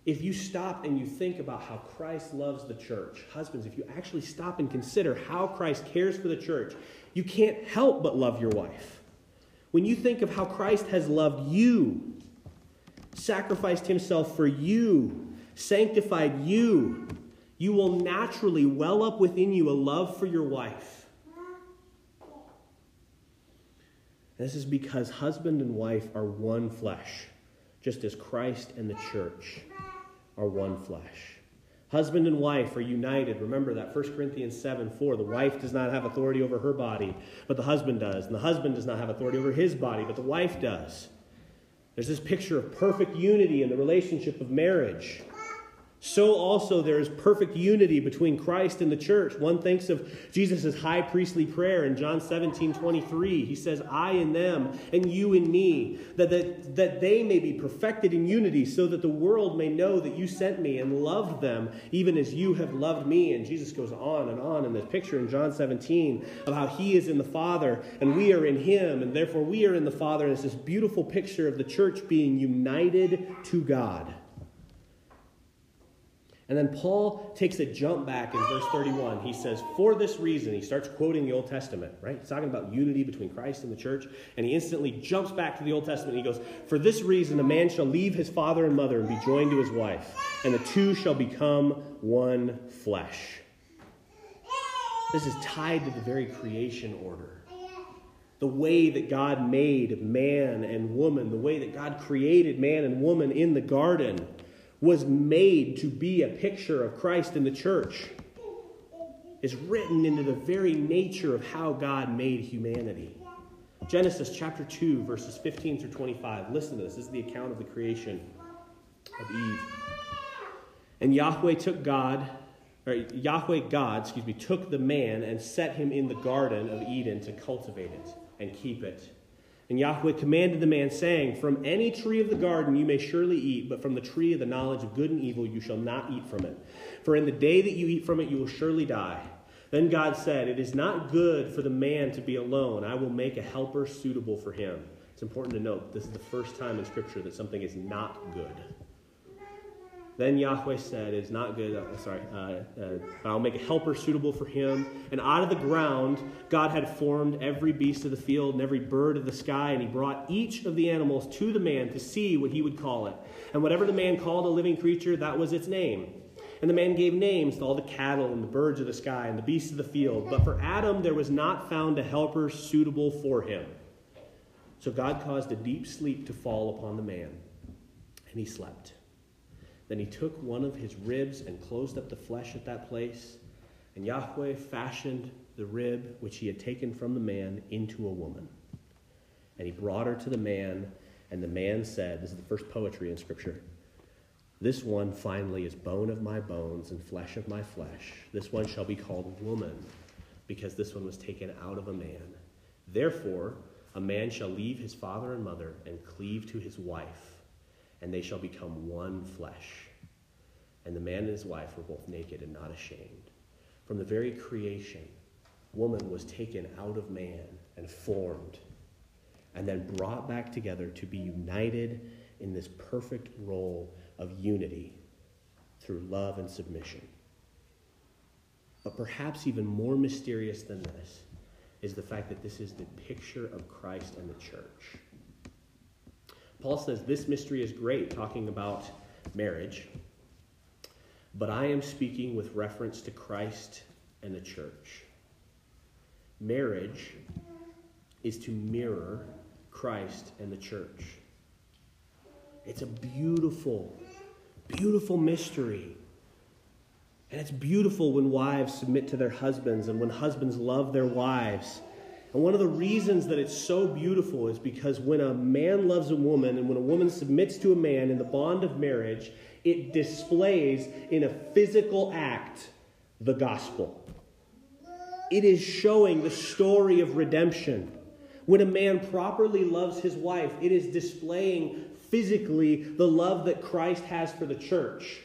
If 0.05 0.21
you 0.21 0.31
stop 0.31 0.85
and 0.85 0.97
you 0.97 1.05
think 1.05 1.39
about 1.39 1.61
how 1.61 1.75
Christ 1.75 2.33
loves 2.33 2.63
the 2.63 2.73
church, 2.73 3.19
husbands, 3.33 3.65
if 3.65 3.77
you 3.77 3.83
actually 3.97 4.21
stop 4.21 4.59
and 4.59 4.71
consider 4.71 5.13
how 5.27 5.47
Christ 5.47 5.83
cares 5.87 6.15
for 6.15 6.29
the 6.29 6.37
church, 6.37 6.73
you 7.13 7.25
can't 7.25 7.67
help 7.67 8.01
but 8.01 8.15
love 8.15 8.39
your 8.39 8.51
wife. 8.51 9.01
When 9.71 9.83
you 9.83 9.97
think 9.97 10.21
of 10.21 10.33
how 10.33 10.45
Christ 10.45 10.87
has 10.87 11.09
loved 11.09 11.51
you, 11.51 12.15
sacrificed 13.13 13.87
himself 13.87 14.35
for 14.35 14.47
you, 14.47 15.35
sanctified 15.55 16.41
you, 16.41 17.07
you 17.57 17.73
will 17.73 17.99
naturally 17.99 18.65
well 18.65 19.03
up 19.03 19.19
within 19.19 19.51
you 19.51 19.69
a 19.69 19.71
love 19.71 20.17
for 20.17 20.25
your 20.25 20.43
wife. 20.43 21.05
This 24.37 24.55
is 24.55 24.63
because 24.63 25.09
husband 25.09 25.61
and 25.61 25.75
wife 25.75 26.07
are 26.15 26.23
one 26.23 26.69
flesh, 26.69 27.25
just 27.81 28.05
as 28.05 28.15
Christ 28.15 28.71
and 28.77 28.89
the 28.89 28.97
church 29.11 29.59
are 30.37 30.47
one 30.47 30.81
flesh. 30.81 31.39
Husband 31.91 32.27
and 32.27 32.37
wife 32.37 32.75
are 32.77 32.81
united. 32.81 33.41
Remember 33.41 33.73
that 33.73 33.93
1 33.93 34.15
Corinthians 34.15 34.59
7 34.59 34.89
4. 34.91 35.17
The 35.17 35.23
wife 35.23 35.59
does 35.59 35.73
not 35.73 35.91
have 35.91 36.05
authority 36.05 36.41
over 36.41 36.59
her 36.59 36.71
body, 36.71 37.15
but 37.47 37.57
the 37.57 37.63
husband 37.63 37.99
does. 37.99 38.27
And 38.27 38.35
the 38.35 38.39
husband 38.39 38.75
does 38.75 38.85
not 38.85 38.99
have 38.99 39.09
authority 39.09 39.39
over 39.39 39.51
his 39.51 39.75
body, 39.75 40.05
but 40.05 40.15
the 40.15 40.21
wife 40.21 40.61
does. 40.61 41.09
There's 41.95 42.07
this 42.07 42.19
picture 42.19 42.57
of 42.57 42.77
perfect 42.77 43.15
unity 43.15 43.63
in 43.63 43.69
the 43.69 43.77
relationship 43.77 44.39
of 44.41 44.49
marriage. 44.49 45.21
So 46.01 46.33
also 46.35 46.81
there 46.81 46.99
is 46.99 47.09
perfect 47.09 47.57
unity 47.57 47.99
between 47.99 48.37
Christ 48.37 48.79
and 48.79 48.89
the 48.89 48.95
church. 48.95 49.35
One 49.37 49.61
thinks 49.61 49.89
of 49.89 50.09
Jesus' 50.31 50.79
high 50.79 51.01
priestly 51.01 51.45
prayer 51.45 51.83
in 51.83 51.97
John 51.97 52.21
17, 52.21 52.73
23. 52.73 53.43
He 53.43 53.55
says, 53.55 53.81
I 53.91 54.11
in 54.11 54.31
them 54.31 54.79
and 54.93 55.11
you 55.11 55.33
in 55.33 55.51
me, 55.51 55.99
that, 56.15 56.29
that, 56.29 56.75
that 56.77 57.01
they 57.01 57.21
may 57.21 57.39
be 57.39 57.51
perfected 57.51 58.13
in 58.13 58.25
unity, 58.25 58.65
so 58.65 58.87
that 58.87 59.01
the 59.01 59.09
world 59.09 59.57
may 59.57 59.67
know 59.67 59.99
that 59.99 60.15
you 60.15 60.25
sent 60.25 60.61
me 60.61 60.79
and 60.79 61.03
loved 61.03 61.41
them, 61.41 61.69
even 61.91 62.17
as 62.17 62.33
you 62.33 62.53
have 62.53 62.73
loved 62.73 63.05
me. 63.05 63.33
And 63.33 63.45
Jesus 63.45 63.73
goes 63.73 63.91
on 63.91 64.29
and 64.29 64.39
on 64.39 64.63
in 64.63 64.71
this 64.71 64.85
picture 64.89 65.19
in 65.19 65.27
John 65.27 65.51
17 65.51 66.25
of 66.47 66.53
how 66.53 66.67
he 66.67 66.95
is 66.95 67.09
in 67.09 67.17
the 67.17 67.23
Father 67.25 67.83
and 67.99 68.15
we 68.15 68.31
are 68.31 68.45
in 68.45 68.57
him, 68.57 69.03
and 69.03 69.13
therefore 69.13 69.43
we 69.43 69.65
are 69.65 69.75
in 69.75 69.83
the 69.83 69.91
Father. 69.91 70.25
And 70.25 70.33
it's 70.33 70.43
this 70.43 70.55
beautiful 70.55 71.03
picture 71.03 71.49
of 71.49 71.57
the 71.57 71.63
church 71.65 72.07
being 72.07 72.39
united 72.39 73.35
to 73.45 73.61
God. 73.61 74.13
And 76.49 76.57
then 76.57 76.69
Paul 76.69 77.31
takes 77.35 77.59
a 77.59 77.65
jump 77.65 78.07
back 78.07 78.33
in 78.33 78.39
verse 78.39 78.65
31. 78.71 79.21
He 79.21 79.33
says, 79.33 79.61
For 79.77 79.93
this 79.93 80.19
reason, 80.19 80.51
he 80.51 80.61
starts 80.61 80.89
quoting 80.89 81.25
the 81.25 81.31
Old 81.31 81.47
Testament, 81.47 81.93
right? 82.01 82.17
He's 82.19 82.27
talking 82.27 82.49
about 82.49 82.73
unity 82.73 83.03
between 83.03 83.29
Christ 83.29 83.63
and 83.63 83.71
the 83.71 83.75
church. 83.75 84.07
And 84.35 84.45
he 84.47 84.55
instantly 84.55 84.89
jumps 84.89 85.31
back 85.31 85.59
to 85.59 85.63
the 85.63 85.71
Old 85.71 85.85
Testament. 85.85 86.17
he 86.17 86.23
goes, 86.23 86.41
For 86.67 86.79
this 86.79 87.03
reason, 87.03 87.39
a 87.39 87.43
man 87.43 87.69
shall 87.69 87.85
leave 87.85 88.15
his 88.15 88.29
father 88.29 88.65
and 88.65 88.75
mother 88.75 88.99
and 88.99 89.07
be 89.07 89.17
joined 89.23 89.51
to 89.51 89.57
his 89.57 89.69
wife, 89.69 90.11
and 90.43 90.51
the 90.51 90.59
two 90.59 90.95
shall 90.95 91.13
become 91.13 91.71
one 92.01 92.57
flesh. 92.67 93.41
This 95.13 95.27
is 95.27 95.35
tied 95.43 95.85
to 95.85 95.91
the 95.91 96.01
very 96.01 96.25
creation 96.25 96.99
order. 97.03 97.43
The 98.39 98.47
way 98.47 98.89
that 98.89 99.09
God 99.09 99.47
made 99.47 100.01
man 100.01 100.63
and 100.63 100.95
woman, 100.95 101.29
the 101.29 101.37
way 101.37 101.59
that 101.59 101.75
God 101.75 101.99
created 101.99 102.59
man 102.59 102.85
and 102.85 103.01
woman 103.01 103.31
in 103.31 103.53
the 103.53 103.61
garden 103.61 104.25
was 104.81 105.05
made 105.05 105.77
to 105.77 105.87
be 105.87 106.23
a 106.23 106.27
picture 106.27 106.83
of 106.83 106.97
Christ 106.99 107.35
in 107.35 107.43
the 107.43 107.51
church 107.51 108.09
is 109.41 109.55
written 109.55 110.05
into 110.05 110.23
the 110.23 110.33
very 110.33 110.73
nature 110.73 111.35
of 111.35 111.45
how 111.45 111.73
God 111.73 112.15
made 112.15 112.41
humanity. 112.41 113.15
Genesis 113.87 114.35
chapter 114.35 114.63
2, 114.65 115.03
verses 115.03 115.37
15 115.37 115.79
through 115.79 115.91
25. 115.91 116.51
Listen 116.51 116.77
to 116.77 116.83
this. 116.83 116.95
This 116.95 117.05
is 117.05 117.11
the 117.11 117.21
account 117.21 117.51
of 117.51 117.57
the 117.57 117.63
creation 117.63 118.21
of 119.19 119.31
Eve. 119.31 119.61
And 121.01 121.15
Yahweh 121.15 121.55
took 121.55 121.83
God, 121.83 122.29
or 122.85 122.93
Yahweh 122.93 123.69
God, 123.69 124.03
excuse 124.03 124.25
me, 124.25 124.33
took 124.33 124.69
the 124.69 124.77
man 124.77 125.23
and 125.23 125.41
set 125.41 125.75
him 125.75 125.91
in 125.91 126.07
the 126.07 126.15
garden 126.15 126.69
of 126.69 126.81
Eden 126.87 127.21
to 127.21 127.31
cultivate 127.31 127.91
it 127.91 128.09
and 128.39 128.53
keep 128.53 128.83
it. 128.83 129.09
And 129.69 129.79
Yahweh 129.79 130.13
commanded 130.13 130.59
the 130.59 130.67
man, 130.67 130.89
saying, 130.89 131.39
From 131.39 131.63
any 131.63 131.91
tree 131.91 132.19
of 132.21 132.29
the 132.29 132.35
garden 132.35 132.75
you 132.75 132.85
may 132.85 132.97
surely 132.97 133.37
eat, 133.37 133.69
but 133.69 133.81
from 133.81 133.93
the 133.93 134.01
tree 134.01 134.33
of 134.33 134.39
the 134.39 134.45
knowledge 134.45 134.83
of 134.83 134.95
good 134.95 135.11
and 135.11 135.21
evil 135.21 135.45
you 135.45 135.61
shall 135.61 135.77
not 135.77 136.11
eat 136.11 136.25
from 136.25 136.43
it. 136.43 136.57
For 137.03 137.15
in 137.15 137.25
the 137.25 137.31
day 137.31 137.61
that 137.61 137.73
you 137.73 137.87
eat 137.87 138.05
from 138.05 138.19
it 138.19 138.29
you 138.29 138.37
will 138.37 138.47
surely 138.47 138.85
die. 138.85 139.21
Then 139.69 139.89
God 139.89 140.17
said, 140.17 140.47
It 140.47 140.59
is 140.59 140.73
not 140.73 141.11
good 141.11 141.53
for 141.53 141.61
the 141.61 141.69
man 141.69 142.11
to 142.13 142.21
be 142.21 142.37
alone. 142.37 142.83
I 142.83 142.95
will 142.95 143.11
make 143.11 143.37
a 143.37 143.43
helper 143.43 143.85
suitable 143.85 144.37
for 144.37 144.51
him. 144.51 144.83
It's 145.13 145.21
important 145.21 145.53
to 145.53 145.59
note 145.59 145.93
this 145.93 146.05
is 146.05 146.11
the 146.11 146.17
first 146.17 146.55
time 146.57 146.79
in 146.79 146.85
Scripture 146.85 147.21
that 147.21 147.35
something 147.35 147.61
is 147.61 147.75
not 147.75 148.17
good. 148.33 148.55
Then 150.19 150.37
Yahweh 150.37 150.75
said, 150.75 151.13
It 151.13 151.23
is 151.23 151.31
not 151.31 151.55
good. 151.55 151.77
Uh, 151.77 151.95
sorry, 151.95 152.19
uh, 152.33 152.81
uh, 152.83 152.97
I'll 153.23 153.39
make 153.39 153.55
a 153.55 153.65
helper 153.65 153.95
suitable 153.95 154.33
for 154.33 154.43
him. 154.43 154.85
And 155.13 155.21
out 155.21 155.43
of 155.43 155.49
the 155.49 155.55
ground, 155.55 156.19
God 156.49 156.71
had 156.71 156.89
formed 156.97 157.41
every 157.41 157.71
beast 157.71 158.03
of 158.03 158.11
the 158.11 158.17
field 158.17 158.55
and 158.55 158.61
every 158.61 158.79
bird 158.79 159.15
of 159.15 159.25
the 159.25 159.31
sky, 159.31 159.71
and 159.71 159.81
he 159.81 159.87
brought 159.87 160.25
each 160.29 160.65
of 160.65 160.75
the 160.75 160.89
animals 160.89 161.33
to 161.37 161.53
the 161.53 161.59
man 161.61 161.93
to 161.93 161.99
see 162.01 162.35
what 162.35 162.51
he 162.51 162.61
would 162.61 162.77
call 162.77 163.07
it. 163.07 163.15
And 163.53 163.63
whatever 163.63 163.85
the 163.85 163.93
man 163.93 164.19
called 164.19 164.45
a 164.45 164.49
living 164.49 164.75
creature, 164.75 165.15
that 165.15 165.39
was 165.39 165.53
its 165.53 165.67
name. 165.67 166.11
And 166.59 166.69
the 166.69 166.75
man 166.75 166.95
gave 166.95 167.13
names 167.13 167.55
to 167.59 167.63
all 167.63 167.75
the 167.75 167.81
cattle 167.83 168.33
and 168.33 168.43
the 168.43 168.47
birds 168.47 168.81
of 168.81 168.87
the 168.87 168.93
sky 168.93 169.27
and 169.27 169.37
the 169.37 169.43
beasts 169.43 169.71
of 169.71 169.77
the 169.77 169.85
field. 169.85 170.29
But 170.29 170.43
for 170.43 170.59
Adam, 170.59 171.01
there 171.01 171.13
was 171.13 171.29
not 171.29 171.69
found 171.69 171.97
a 171.97 172.03
helper 172.03 172.49
suitable 172.49 173.09
for 173.09 173.41
him. 173.41 173.65
So 174.79 174.91
God 174.91 175.23
caused 175.23 175.49
a 175.53 175.55
deep 175.55 175.87
sleep 175.87 176.27
to 176.27 176.33
fall 176.33 176.77
upon 176.77 176.97
the 176.97 177.03
man, 177.03 177.29
and 178.29 178.37
he 178.37 178.43
slept. 178.43 178.95
Then 179.89 179.99
he 179.99 180.05
took 180.05 180.41
one 180.41 180.63
of 180.63 180.75
his 180.75 180.95
ribs 180.95 181.41
and 181.41 181.59
closed 181.67 181.97
up 181.97 182.09
the 182.09 182.15
flesh 182.15 182.55
at 182.55 182.63
that 182.65 182.87
place. 182.87 183.37
And 183.95 184.05
Yahweh 184.05 184.53
fashioned 184.53 185.31
the 185.57 185.65
rib 185.65 186.15
which 186.21 186.37
he 186.37 186.47
had 186.47 186.59
taken 186.59 186.93
from 186.93 187.15
the 187.15 187.19
man 187.19 187.61
into 187.71 188.07
a 188.07 188.11
woman. 188.11 188.47
And 189.57 189.65
he 189.65 189.71
brought 189.73 190.07
her 190.07 190.15
to 190.15 190.29
the 190.29 190.37
man, 190.37 190.89
and 191.31 191.43
the 191.43 191.47
man 191.47 191.83
said, 191.83 192.21
This 192.21 192.29
is 192.29 192.37
the 192.37 192.43
first 192.43 192.69
poetry 192.69 193.09
in 193.09 193.17
Scripture. 193.17 193.61
This 194.61 194.83
one 194.83 195.11
finally 195.11 195.65
is 195.65 195.73
bone 195.73 196.09
of 196.09 196.21
my 196.21 196.39
bones 196.39 196.91
and 196.91 197.03
flesh 197.03 197.35
of 197.35 197.47
my 197.47 197.63
flesh. 197.63 198.13
This 198.31 198.51
one 198.53 198.67
shall 198.67 198.85
be 198.85 198.95
called 198.95 199.41
woman, 199.41 199.83
because 200.47 200.75
this 200.75 200.93
one 200.93 201.05
was 201.05 201.17
taken 201.17 201.53
out 201.63 201.77
of 201.77 201.87
a 201.87 201.93
man. 201.93 202.35
Therefore, 202.87 203.55
a 203.95 203.99
man 203.99 204.29
shall 204.29 204.49
leave 204.49 204.77
his 204.77 204.93
father 204.93 205.33
and 205.33 205.43
mother 205.43 205.73
and 205.85 206.03
cleave 206.05 206.45
to 206.51 206.59
his 206.59 206.77
wife 206.77 207.28
and 208.01 208.13
they 208.13 208.21
shall 208.21 208.39
become 208.39 208.87
one 208.87 209.23
flesh. 209.23 209.87
And 210.85 210.95
the 210.95 211.01
man 211.01 211.19
and 211.19 211.29
his 211.29 211.45
wife 211.45 211.77
were 211.77 211.83
both 211.83 212.07
naked 212.07 212.41
and 212.41 212.53
not 212.53 212.71
ashamed. 212.71 213.31
From 213.85 213.97
the 213.97 214.03
very 214.03 214.31
creation, 214.31 215.07
woman 215.73 216.09
was 216.09 216.23
taken 216.25 216.67
out 216.79 216.97
of 216.97 217.09
man 217.09 217.45
and 217.77 217.89
formed, 217.89 218.59
and 219.55 219.67
then 219.67 219.87
brought 219.95 220.27
back 220.27 220.51
together 220.51 220.87
to 220.89 221.05
be 221.05 221.17
united 221.17 222.11
in 222.39 222.53
this 222.53 222.67
perfect 222.67 223.29
role 223.39 223.93
of 224.17 224.39
unity 224.39 224.93
through 225.79 225.99
love 226.09 226.39
and 226.39 226.49
submission. 226.49 227.01
But 228.83 228.95
perhaps 228.95 229.47
even 229.47 229.65
more 229.65 229.97
mysterious 229.97 230.63
than 230.63 230.81
this 230.83 231.21
is 231.81 231.93
the 231.93 232.01
fact 232.01 232.29
that 232.29 232.41
this 232.41 232.59
is 232.59 232.73
the 232.73 232.85
picture 233.07 233.47
of 233.47 233.67
Christ 233.67 234.15
and 234.17 234.29
the 234.29 234.39
church. 234.39 234.97
Paul 236.61 236.77
says 236.77 237.03
this 237.03 237.27
mystery 237.27 237.63
is 237.63 237.71
great, 237.71 238.09
talking 238.09 238.49
about 238.49 238.85
marriage, 239.33 239.87
but 241.35 241.49
I 241.49 241.65
am 241.65 241.81
speaking 241.81 242.35
with 242.35 242.53
reference 242.53 243.01
to 243.01 243.11
Christ 243.11 243.83
and 244.23 244.35
the 244.35 244.41
church. 244.41 245.03
Marriage 246.41 247.13
is 248.23 248.37
to 248.39 248.51
mirror 248.51 249.25
Christ 249.71 250.31
and 250.39 250.51
the 250.51 250.57
church. 250.57 251.05
It's 252.65 252.81
a 252.81 252.87
beautiful, 252.87 253.97
beautiful 254.67 255.17
mystery. 255.17 255.95
And 257.31 257.39
it's 257.39 257.51
beautiful 257.51 258.11
when 258.11 258.31
wives 258.31 258.73
submit 258.73 259.07
to 259.09 259.17
their 259.17 259.29
husbands 259.29 259.87
and 259.87 259.99
when 259.99 260.09
husbands 260.09 260.57
love 260.57 260.91
their 260.91 261.05
wives 261.05 261.81
and 262.33 262.43
one 262.43 262.53
of 262.53 262.59
the 262.59 262.67
reasons 262.67 263.27
that 263.27 263.39
it's 263.39 263.57
so 263.57 263.87
beautiful 263.87 264.47
is 264.49 264.59
because 264.59 264.99
when 264.99 265.19
a 265.19 265.33
man 265.33 265.87
loves 265.87 266.11
a 266.11 266.15
woman 266.15 266.57
and 266.59 266.69
when 266.69 266.77
a 266.77 266.81
woman 266.81 267.09
submits 267.09 267.57
to 267.57 267.73
a 267.73 267.75
man 267.75 268.11
in 268.11 268.19
the 268.19 268.23
bond 268.23 268.63
of 268.63 268.79
marriage, 268.79 269.31
it 269.63 269.93
displays 269.93 270.87
in 271.09 271.23
a 271.23 271.29
physical 271.29 272.11
act 272.13 272.69
the 273.19 273.33
gospel. 273.33 273.99
It 275.31 275.43
is 275.43 275.61
showing 275.61 276.23
the 276.23 276.29
story 276.29 277.01
of 277.01 277.17
redemption. 277.17 277.91
When 278.45 278.61
a 278.61 278.65
man 278.65 278.99
properly 279.09 279.63
loves 279.63 279.99
his 279.99 280.13
wife, 280.13 280.53
it 280.61 280.71
is 280.71 280.87
displaying 280.87 281.85
physically 282.09 282.83
the 282.83 283.07
love 283.07 283.45
that 283.45 283.61
Christ 283.61 284.03
has 284.05 284.31
for 284.33 284.45
the 284.45 284.55
church. 284.55 285.19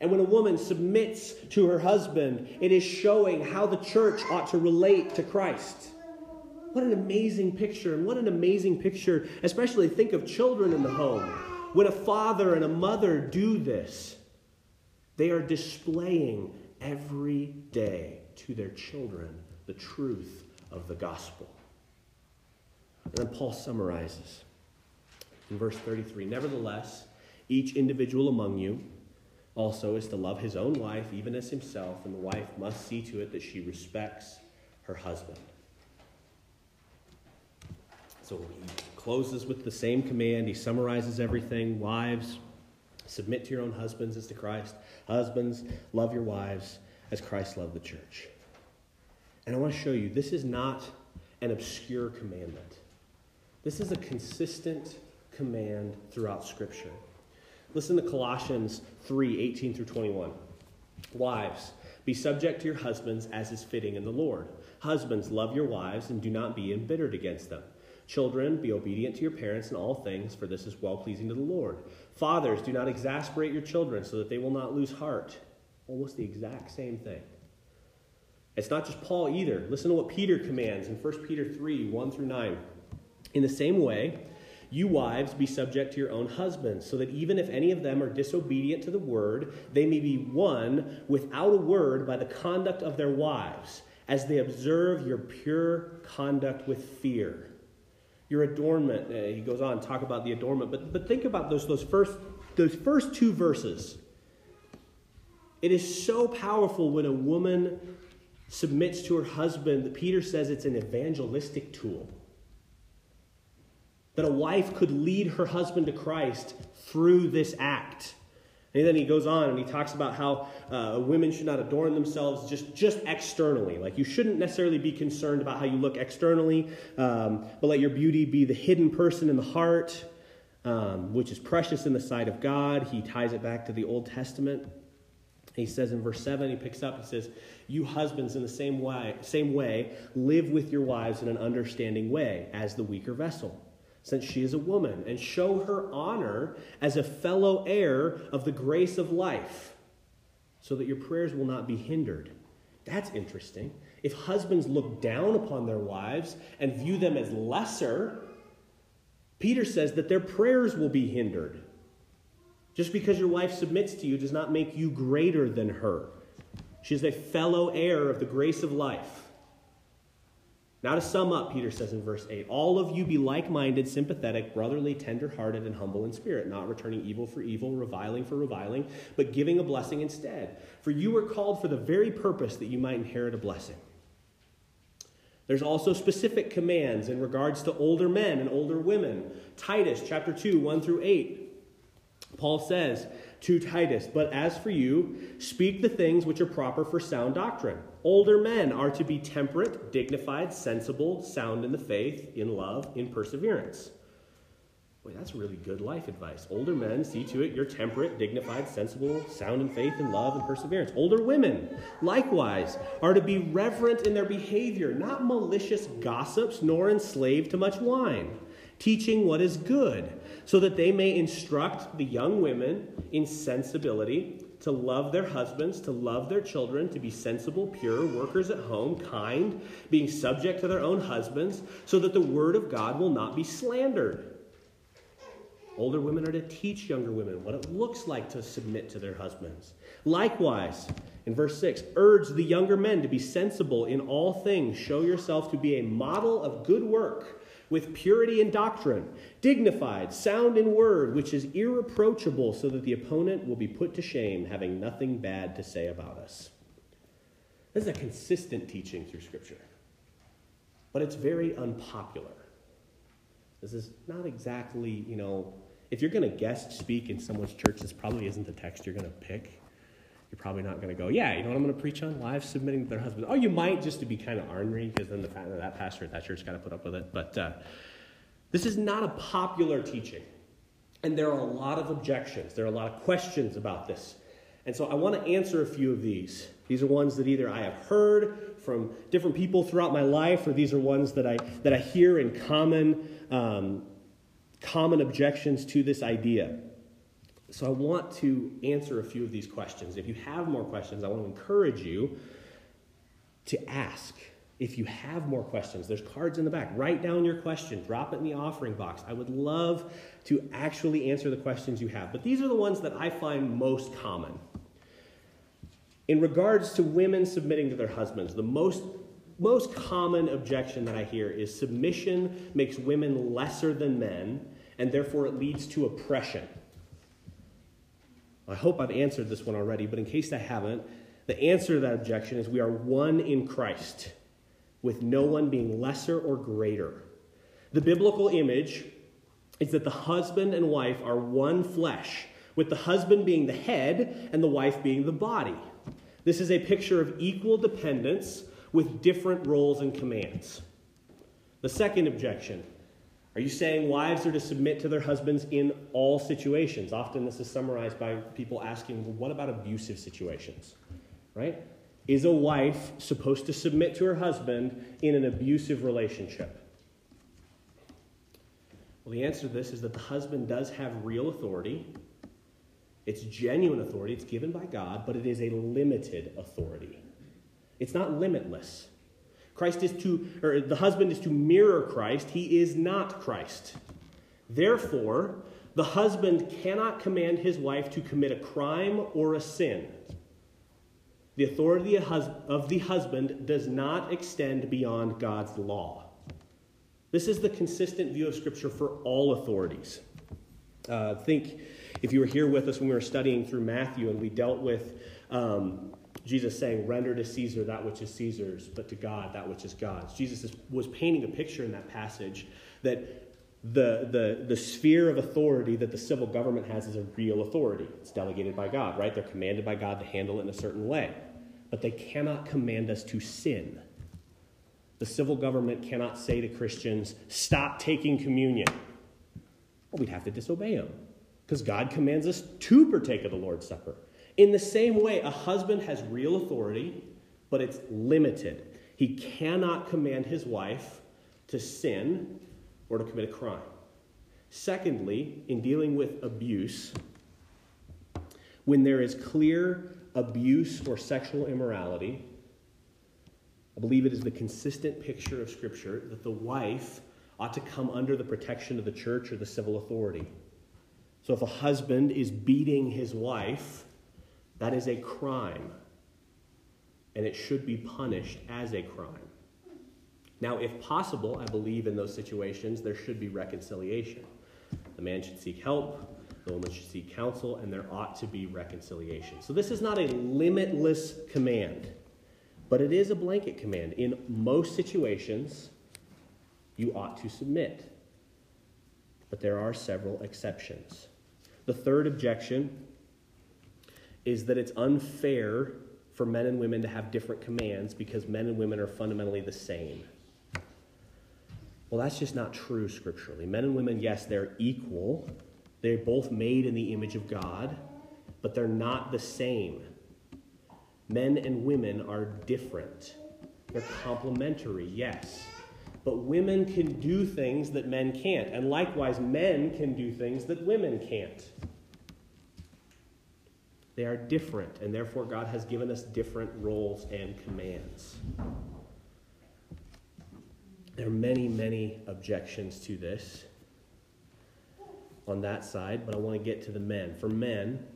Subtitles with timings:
[0.00, 4.48] And when a woman submits to her husband, it is showing how the church ought
[4.50, 5.88] to relate to Christ.
[6.72, 10.90] What an amazing picture, and what an amazing picture, especially think of children in the
[10.90, 11.28] home.
[11.74, 14.16] When a father and a mother do this,
[15.16, 21.48] they are displaying every day to their children the truth of the gospel.
[23.04, 24.44] And then Paul summarizes
[25.50, 27.04] In verse 33, nevertheless,
[27.48, 28.80] each individual among you
[29.54, 33.02] also is to love his own wife even as himself, and the wife must see
[33.02, 34.38] to it that she respects
[34.82, 35.38] her husband.
[38.22, 38.62] So he
[38.94, 40.46] closes with the same command.
[40.46, 41.80] He summarizes everything.
[41.80, 42.38] Wives,
[43.06, 44.76] submit to your own husbands as to Christ.
[45.08, 46.78] Husbands, love your wives
[47.10, 48.28] as Christ loved the church.
[49.46, 50.84] And I want to show you this is not
[51.40, 52.78] an obscure commandment.
[53.64, 54.96] This is a consistent
[55.32, 56.92] command throughout Scripture.
[57.72, 60.32] Listen to Colossians 3 18 through 21.
[61.12, 61.72] Wives,
[62.04, 64.48] be subject to your husbands as is fitting in the Lord.
[64.80, 67.62] Husbands, love your wives and do not be embittered against them.
[68.06, 71.34] Children, be obedient to your parents in all things, for this is well pleasing to
[71.34, 71.78] the Lord.
[72.16, 75.36] Fathers, do not exasperate your children so that they will not lose heart.
[75.86, 77.22] Almost the exact same thing.
[78.56, 79.66] It's not just Paul either.
[79.70, 82.58] Listen to what Peter commands in 1 Peter 3 1 through 9.
[83.34, 84.26] In the same way,
[84.70, 88.02] you wives be subject to your own husbands, so that even if any of them
[88.02, 92.82] are disobedient to the word, they may be won without a word by the conduct
[92.82, 97.50] of their wives, as they observe your pure conduct with fear
[98.30, 99.10] your adornment.
[99.10, 101.82] Uh, he goes on to talk about the adornment, but, but think about those, those,
[101.82, 102.16] first,
[102.56, 103.98] those first two verses.
[105.60, 107.78] It is so powerful when a woman
[108.48, 112.08] submits to her husband Peter says it's an evangelistic tool.
[114.20, 116.54] That a wife could lead her husband to Christ
[116.88, 118.16] through this act.
[118.74, 121.94] And then he goes on and he talks about how uh, women should not adorn
[121.94, 123.78] themselves just, just externally.
[123.78, 127.88] Like you shouldn't necessarily be concerned about how you look externally, um, but let your
[127.88, 130.04] beauty be the hidden person in the heart,
[130.66, 132.88] um, which is precious in the sight of God.
[132.88, 134.68] He ties it back to the Old Testament.
[135.56, 137.30] He says in verse 7, he picks up, he says,
[137.68, 142.10] You husbands, in the same way, same way, live with your wives in an understanding
[142.10, 143.58] way, as the weaker vessel
[144.02, 148.52] since she is a woman, and show her honor as a fellow heir of the
[148.52, 149.74] grace of life,
[150.60, 152.30] so that your prayers will not be hindered.
[152.84, 153.72] That's interesting.
[154.02, 158.26] If husbands look down upon their wives and view them as lesser,
[159.38, 161.62] Peter says that their prayers will be hindered.
[162.74, 166.08] Just because your wife submits to you does not make you greater than her.
[166.82, 169.29] She is a fellow heir of the grace of life.
[170.82, 173.86] Now, to sum up, Peter says in verse 8 All of you be like minded,
[173.86, 178.36] sympathetic, brotherly, tender hearted, and humble in spirit, not returning evil for evil, reviling for
[178.36, 180.62] reviling, but giving a blessing instead.
[180.80, 183.76] For you were called for the very purpose that you might inherit a blessing.
[185.48, 189.32] There's also specific commands in regards to older men and older women.
[189.56, 191.50] Titus chapter 2, 1 through 8.
[192.36, 193.06] Paul says,
[193.40, 197.78] to Titus, But as for you, speak the things which are proper for sound doctrine.
[198.04, 203.08] Older men are to be temperate, dignified, sensible, sound in the faith, in love, in
[203.08, 203.90] perseverance.
[205.02, 206.46] Boy, that's really good life advice.
[206.50, 210.46] Older men, see to it you're temperate, dignified, sensible, sound in faith, in love, and
[210.46, 210.92] perseverance.
[210.94, 211.70] Older women,
[212.02, 217.78] likewise, are to be reverent in their behavior, not malicious gossips, nor enslaved to much
[217.78, 218.38] wine
[218.80, 220.10] teaching what is good,
[220.46, 225.90] so that they may instruct the young women in sensibility, to love their husbands, to
[225.90, 230.80] love their children, to be sensible, pure, workers at home, kind, being subject to their
[230.80, 234.34] own husbands, so that the word of God will not be slandered.
[235.78, 239.14] Older women are to teach younger women what it looks like to submit to their
[239.14, 239.72] husbands.
[240.04, 240.88] Likewise,
[241.24, 245.50] in verse 6, urge the younger men to be sensible in all things, show yourself
[245.52, 247.40] to be a model of good work
[247.70, 249.08] with purity in doctrine,
[249.40, 254.02] dignified, sound in word, which is irreproachable, so that the opponent will be put to
[254.02, 256.50] shame, having nothing bad to say about us.
[257.72, 259.60] This is a consistent teaching through Scripture,
[260.92, 262.32] but it's very unpopular.
[263.62, 265.54] This is not exactly, you know,
[265.92, 268.94] if you're going to guest speak in someone's church, this probably isn't the text you're
[268.94, 269.59] going to pick
[270.30, 272.18] you're probably not going to go, yeah, you know what I'm going to preach on?
[272.20, 273.26] Wives submitting to their husbands.
[273.28, 276.12] Oh, you might just to be kind of ornery because then the that pastor at
[276.12, 277.12] that church got to put up with it.
[277.12, 277.52] But uh,
[278.52, 280.22] this is not a popular teaching.
[281.02, 282.54] And there are a lot of objections.
[282.54, 284.16] There are a lot of questions about this.
[284.66, 286.48] And so I want to answer a few of these.
[286.68, 290.52] These are ones that either I have heard from different people throughout my life, or
[290.52, 293.82] these are ones that I, that I hear in common, um,
[294.60, 296.58] common objections to this idea.
[297.50, 299.96] So I want to answer a few of these questions.
[299.96, 302.18] If you have more questions, I want to encourage you
[303.46, 304.14] to ask.
[304.60, 306.70] If you have more questions, there's cards in the back.
[306.76, 309.02] Write down your question, drop it in the offering box.
[309.08, 309.92] I would love
[310.26, 312.12] to actually answer the questions you have.
[312.12, 314.38] But these are the ones that I find most common.
[316.08, 318.82] In regards to women submitting to their husbands, the most
[319.38, 324.46] most common objection that I hear is submission makes women lesser than men
[324.78, 326.46] and therefore it leads to oppression.
[328.50, 330.82] I hope I've answered this one already, but in case I haven't,
[331.26, 334.12] the answer to that objection is we are one in Christ,
[334.82, 337.04] with no one being lesser or greater.
[337.72, 338.84] The biblical image
[339.60, 342.26] is that the husband and wife are one flesh,
[342.56, 345.56] with the husband being the head and the wife being the body.
[346.24, 348.42] This is a picture of equal dependence
[348.72, 350.62] with different roles and commands.
[351.60, 352.64] The second objection
[353.34, 356.92] are you saying wives are to submit to their husbands in all situations?
[356.92, 360.74] Often this is summarized by people asking, well, what about abusive situations?
[361.34, 361.62] Right?
[362.08, 366.60] Is a wife supposed to submit to her husband in an abusive relationship?
[369.04, 371.86] Well, the answer to this is that the husband does have real authority.
[373.06, 376.98] It's genuine authority, it's given by God, but it is a limited authority.
[377.78, 378.88] It's not limitless.
[379.60, 382.30] Christ is to, or the husband is to mirror Christ.
[382.30, 383.74] He is not Christ.
[384.48, 385.42] Therefore,
[385.74, 389.88] the husband cannot command his wife to commit a crime or a sin.
[391.36, 396.04] The authority of the husband does not extend beyond God's law.
[397.10, 400.00] This is the consistent view of Scripture for all authorities.
[400.88, 401.60] Uh, think
[402.00, 404.60] if you were here with us when we were studying through Matthew and we dealt
[404.60, 405.92] with um,
[406.30, 409.74] Jesus saying, Render to Caesar that which is Caesar's, but to God that which is
[409.74, 410.14] God's.
[410.14, 412.46] Jesus is, was painting a picture in that passage
[412.82, 417.42] that the, the, the sphere of authority that the civil government has is a real
[417.42, 417.88] authority.
[418.00, 419.12] It's delegated by God, right?
[419.12, 421.12] They're commanded by God to handle it in a certain way.
[421.68, 423.80] But they cannot command us to sin.
[425.00, 428.68] The civil government cannot say to Christians, stop taking communion.
[429.90, 430.92] Well, we'd have to disobey them
[431.44, 433.96] because God commands us to partake of the Lord's Supper.
[434.40, 437.04] In the same way, a husband has real authority,
[437.50, 438.78] but it's limited.
[438.96, 441.02] He cannot command his wife
[441.48, 442.40] to sin
[442.88, 443.60] or to commit a crime.
[444.48, 446.94] Secondly, in dealing with abuse,
[448.64, 452.24] when there is clear abuse or sexual immorality,
[453.76, 457.02] I believe it is the consistent picture of Scripture that the wife
[457.38, 460.26] ought to come under the protection of the church or the civil authority.
[461.20, 463.84] So if a husband is beating his wife,
[464.60, 465.72] that is a crime,
[467.16, 469.28] and it should be punished as a crime.
[470.40, 474.24] Now, if possible, I believe in those situations there should be reconciliation.
[474.96, 476.06] The man should seek help,
[476.44, 479.40] the woman should seek counsel, and there ought to be reconciliation.
[479.40, 481.88] So, this is not a limitless command,
[482.68, 483.94] but it is a blanket command.
[483.94, 485.70] In most situations,
[486.76, 487.96] you ought to submit.
[489.30, 491.08] But there are several exceptions.
[491.64, 492.88] The third objection
[494.24, 495.72] is that it's unfair
[496.14, 499.52] for men and women to have different commands because men and women are fundamentally the
[499.52, 500.04] same.
[501.88, 503.46] Well, that's just not true scripturally.
[503.46, 505.28] Men and women, yes, they're equal.
[505.82, 507.76] They're both made in the image of God,
[508.42, 509.82] but they're not the same.
[511.08, 513.16] Men and women are different.
[513.72, 515.46] They're complementary, yes.
[516.04, 518.48] But women can do things that men can't.
[518.48, 521.42] And likewise, men can do things that women can't.
[524.00, 528.16] They are different, and therefore God has given us different roles and commands.
[530.96, 533.44] There are many, many objections to this
[535.28, 537.14] on that side, but I want to get to the men.
[537.14, 537.86] For men,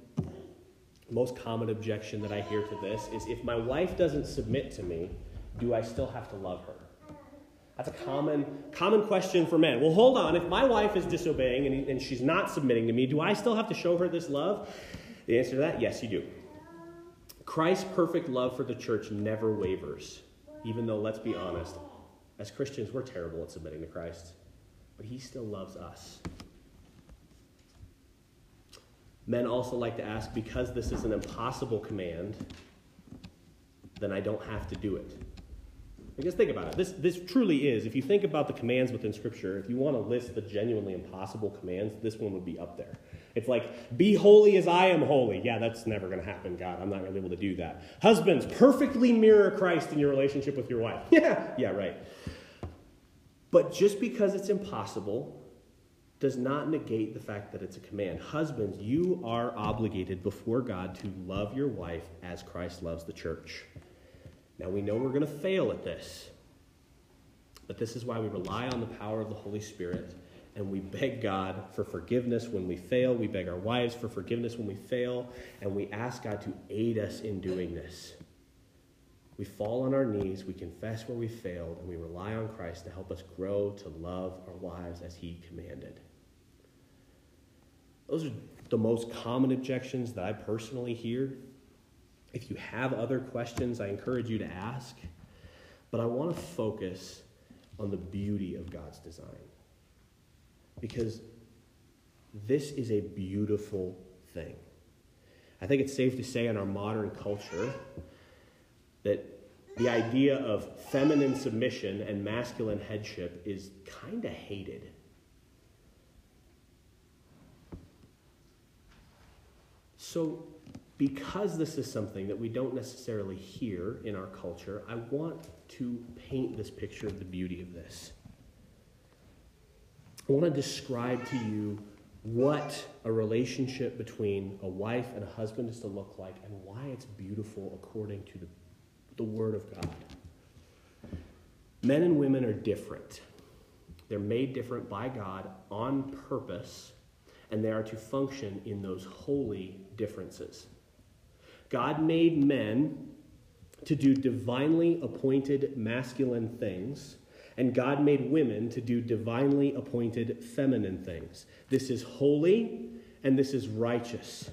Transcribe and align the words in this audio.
most 1.11 1.37
common 1.37 1.71
objection 1.71 2.21
that 2.21 2.33
I 2.33 2.43
hear 2.43 2.67
to 2.67 2.79
this 2.83 3.09
is 3.15 3.25
if 3.27 3.43
my 3.43 3.57
wife 3.57 3.97
doesn't 3.97 4.27
submit 4.27 4.73
to 4.73 4.83
me, 4.83 5.09
do 5.59 5.73
I 5.73 5.81
still 5.81 6.09
have 6.09 6.29
to 6.29 6.37
love 6.37 6.67
her? 6.67 7.15
That's 7.79 7.89
a 7.89 8.05
common, 8.05 8.45
common 8.73 9.07
question 9.07 9.47
for 9.47 9.57
men. 9.57 9.81
Well, 9.81 9.95
hold 9.95 10.19
on. 10.19 10.37
If 10.37 10.45
my 10.49 10.67
wife 10.67 10.97
is 10.97 11.07
disobeying 11.07 11.67
and, 11.67 11.89
and 11.89 12.03
she's 12.03 12.21
not 12.21 12.51
submitting 12.51 12.89
to 12.89 12.93
me, 12.93 13.07
do 13.07 13.23
I 13.23 13.33
still 13.33 13.57
have 13.57 13.69
to 13.69 13.75
show 13.75 13.97
her 13.97 14.07
this 14.07 14.29
love? 14.29 14.69
The 15.27 15.39
answer 15.39 15.53
to 15.53 15.57
that, 15.57 15.81
yes, 15.81 16.03
you 16.03 16.09
do. 16.09 16.25
Christ's 17.45 17.87
perfect 17.95 18.29
love 18.29 18.57
for 18.57 18.65
the 18.65 18.75
church 18.75 19.11
never 19.11 19.55
wavers, 19.55 20.23
even 20.65 20.87
though, 20.87 20.99
let's 20.99 21.19
be 21.19 21.35
honest, 21.35 21.77
as 22.39 22.51
Christians, 22.51 22.93
we're 22.93 23.03
terrible 23.03 23.43
at 23.43 23.51
submitting 23.51 23.81
to 23.81 23.87
Christ, 23.87 24.33
but 24.97 25.07
he 25.07 25.19
still 25.19 25.45
loves 25.45 25.77
us. 25.77 26.21
Men 29.27 29.47
also 29.47 29.77
like 29.77 29.97
to 29.97 30.05
ask 30.05 30.35
because 30.35 30.75
this 30.75 30.93
is 30.93 31.05
an 31.05 31.13
impossible 31.13 31.79
command, 31.79 32.35
then 34.01 34.13
I 34.13 34.21
don't 34.21 34.45
have 34.45 34.69
to 34.69 34.77
do 34.77 34.97
it. 34.97 35.17
Because 36.17 36.35
think 36.35 36.51
about 36.51 36.69
it. 36.69 36.77
This, 36.77 36.93
this 36.93 37.19
truly 37.25 37.69
is, 37.69 37.87
if 37.87 37.95
you 37.95 38.03
think 38.03 38.23
about 38.23 38.47
the 38.47 38.53
commands 38.53 38.93
within 38.93 39.13
Scripture, 39.13 39.59
if 39.59 39.69
you 39.69 39.77
want 39.77 39.97
to 39.97 40.01
list 40.01 40.35
the 40.35 40.43
genuinely 40.43 40.93
impossible 40.93 41.51
commands, 41.51 41.95
this 42.03 42.17
one 42.17 42.33
would 42.33 42.45
be 42.45 42.59
up 42.59 42.77
there. 42.77 42.95
It's 43.35 43.49
like, 43.49 43.97
be 43.97 44.15
holy 44.15 44.57
as 44.57 44.69
I 44.69 44.87
am 44.87 45.03
holy. 45.03 45.41
Yeah, 45.45 45.59
that's 45.59 45.87
never 45.87 46.07
going 46.07 46.21
to 46.21 46.25
happen, 46.25 46.57
God. 46.57 46.81
I'm 46.81 46.89
not 46.89 47.01
going 47.01 47.13
to 47.13 47.21
be 47.21 47.27
able 47.27 47.35
to 47.35 47.41
do 47.41 47.57
that. 47.57 47.83
Husbands, 48.01 48.47
perfectly 48.47 49.13
mirror 49.13 49.51
Christ 49.51 49.93
in 49.93 49.99
your 49.99 50.11
relationship 50.11 50.57
with 50.57 50.71
your 50.71 50.81
wife. 50.81 51.03
Yeah, 51.11 51.49
yeah, 51.59 51.71
right. 51.71 51.97
But 53.51 53.73
just 53.73 54.01
because 54.01 54.35
it's 54.35 54.49
impossible 54.49 55.41
does 56.21 56.37
not 56.37 56.69
negate 56.69 57.15
the 57.15 57.21
fact 57.21 57.53
that 57.53 57.63
it's 57.63 57.77
a 57.77 57.81
command. 57.81 58.21
Husbands, 58.21 58.79
you 58.79 59.21
are 59.25 59.57
obligated 59.57 60.23
before 60.23 60.61
God 60.61 60.95
to 60.97 61.13
love 61.27 61.57
your 61.57 61.69
wife 61.69 62.05
as 62.23 62.43
Christ 62.43 62.83
loves 62.83 63.05
the 63.05 63.13
church. 63.13 63.65
Now, 64.59 64.69
we 64.69 64.81
know 64.81 64.97
we're 64.97 65.09
going 65.09 65.21
to 65.21 65.27
fail 65.27 65.71
at 65.71 65.85
this, 65.85 66.31
but 67.67 67.79
this 67.79 67.97
is 67.97 68.05
why 68.05 68.19
we 68.19 68.29
rely 68.29 68.69
on 68.69 68.81
the 68.81 68.87
power 68.87 69.21
of 69.21 69.29
the 69.29 69.35
Holy 69.35 69.61
Spirit 69.61 70.15
and 70.57 70.71
we 70.71 70.81
beg 70.81 71.21
God 71.21 71.65
for 71.73 71.85
forgiveness 71.85 72.49
when 72.49 72.69
we 72.69 72.77
fail. 72.77 73.15
We 73.15 73.27
beg 73.27 73.49
our 73.49 73.57
wives 73.57 73.95
for 73.95 74.09
forgiveness 74.09 74.57
when 74.57 74.67
we 74.67 74.75
fail, 74.75 75.29
and 75.61 75.75
we 75.75 75.91
ask 75.91 76.23
God 76.23 76.41
to 76.43 76.53
aid 76.71 76.99
us 76.99 77.21
in 77.21 77.41
doing 77.41 77.75
this. 77.75 78.15
We 79.37 79.45
fall 79.45 79.83
on 79.83 79.95
our 79.95 80.05
knees, 80.05 80.45
we 80.45 80.55
confess 80.55 81.09
where 81.09 81.19
we 81.19 81.27
failed, 81.27 81.79
and 81.81 81.89
we 81.89 81.97
rely 81.97 82.35
on 82.35 82.49
Christ 82.51 82.85
to 82.85 82.91
help 82.91 83.11
us 83.11 83.23
grow 83.37 83.71
to 83.71 83.89
love 83.89 84.41
our 84.47 84.55
wives 84.55 85.03
as 85.03 85.17
He 85.17 85.41
commanded. 85.49 85.99
Those 88.09 88.27
are 88.27 88.33
the 88.71 88.79
most 88.79 89.11
common 89.11 89.51
objections 89.51 90.13
that 90.13 90.25
I 90.25 90.33
personally 90.33 90.95
hear. 90.95 91.37
If 92.33 92.49
you 92.49 92.57
have 92.57 92.93
other 92.93 93.19
questions, 93.19 93.81
I 93.81 93.89
encourage 93.89 94.29
you 94.29 94.39
to 94.39 94.47
ask. 94.47 94.97
But 95.91 96.01
I 96.01 96.07
want 96.07 96.35
to 96.35 96.41
focus 96.41 97.23
on 97.79 97.91
the 97.91 97.97
beauty 97.97 98.55
of 98.55 98.71
God's 98.71 98.99
design. 98.99 99.27
Because 100.85 101.23
this 102.47 102.73
is 102.73 102.91
a 102.91 103.01
beautiful 103.01 103.97
thing. 104.35 104.55
I 105.63 105.67
think 105.67 105.81
it's 105.81 105.97
safe 105.97 106.15
to 106.19 106.23
say 106.23 106.47
in 106.47 106.59
our 106.59 106.67
modern 106.67 107.09
culture 107.09 107.73
that 109.03 109.25
the 109.79 109.89
idea 109.89 110.37
of 110.37 110.79
feminine 110.91 111.37
submission 111.37 112.03
and 112.03 112.23
masculine 112.23 112.83
headship 112.83 113.41
is 113.47 113.71
kind 113.87 114.27
of 114.27 114.31
hated. 114.31 114.91
So, 119.97 120.45
because 120.99 121.57
this 121.57 121.79
is 121.79 121.91
something 121.91 122.29
that 122.29 122.39
we 122.39 122.51
don't 122.51 122.75
necessarily 122.75 123.37
hear 123.37 124.03
in 124.05 124.15
our 124.15 124.27
culture, 124.27 124.83
I 124.87 124.97
want 124.97 125.49
to 125.79 126.05
paint 126.29 126.59
this 126.59 126.69
picture 126.69 127.07
of 127.07 127.19
the 127.21 127.25
beauty 127.25 127.63
of 127.63 127.73
this. 127.73 128.13
I 130.27 130.33
want 130.33 130.45
to 130.45 130.51
describe 130.51 131.27
to 131.29 131.37
you 131.37 131.79
what 132.23 132.87
a 133.05 133.13
relationship 133.13 133.99
between 133.99 134.59
a 134.63 134.67
wife 134.67 135.09
and 135.15 135.23
a 135.23 135.27
husband 135.27 135.69
is 135.69 135.81
to 135.81 135.87
look 135.87 136.15
like 136.19 136.35
and 136.47 136.65
why 136.65 136.81
it's 136.91 137.05
beautiful 137.05 137.79
according 137.83 138.23
to 138.25 138.39
the, 138.39 138.47
the 139.17 139.23
Word 139.23 139.55
of 139.55 139.71
God. 139.75 139.89
Men 141.83 142.03
and 142.03 142.19
women 142.19 142.47
are 142.47 142.55
different. 142.55 143.21
They're 144.09 144.19
made 144.19 144.55
different 144.55 144.89
by 144.89 145.09
God 145.11 145.51
on 145.71 146.17
purpose, 146.29 146.93
and 147.51 147.63
they 147.63 147.71
are 147.71 147.83
to 147.83 147.97
function 147.97 148.63
in 148.65 148.81
those 148.81 149.05
holy 149.05 149.79
differences. 149.97 150.67
God 151.69 152.03
made 152.03 152.43
men 152.43 153.11
to 153.85 153.95
do 153.95 154.15
divinely 154.15 154.99
appointed 155.03 155.77
masculine 155.77 156.49
things, 156.57 157.17
and 157.57 157.75
God 157.75 158.03
made 158.03 158.31
women 158.31 158.69
to 158.71 158.81
do 158.81 159.01
divinely 159.01 159.75
appointed 159.75 160.43
feminine 160.43 161.03
things. 161.05 161.47
This 161.69 161.91
is 161.91 162.03
holy 162.03 162.91
and 163.23 163.39
this 163.39 163.55
is 163.55 163.69
righteous. 163.69 164.51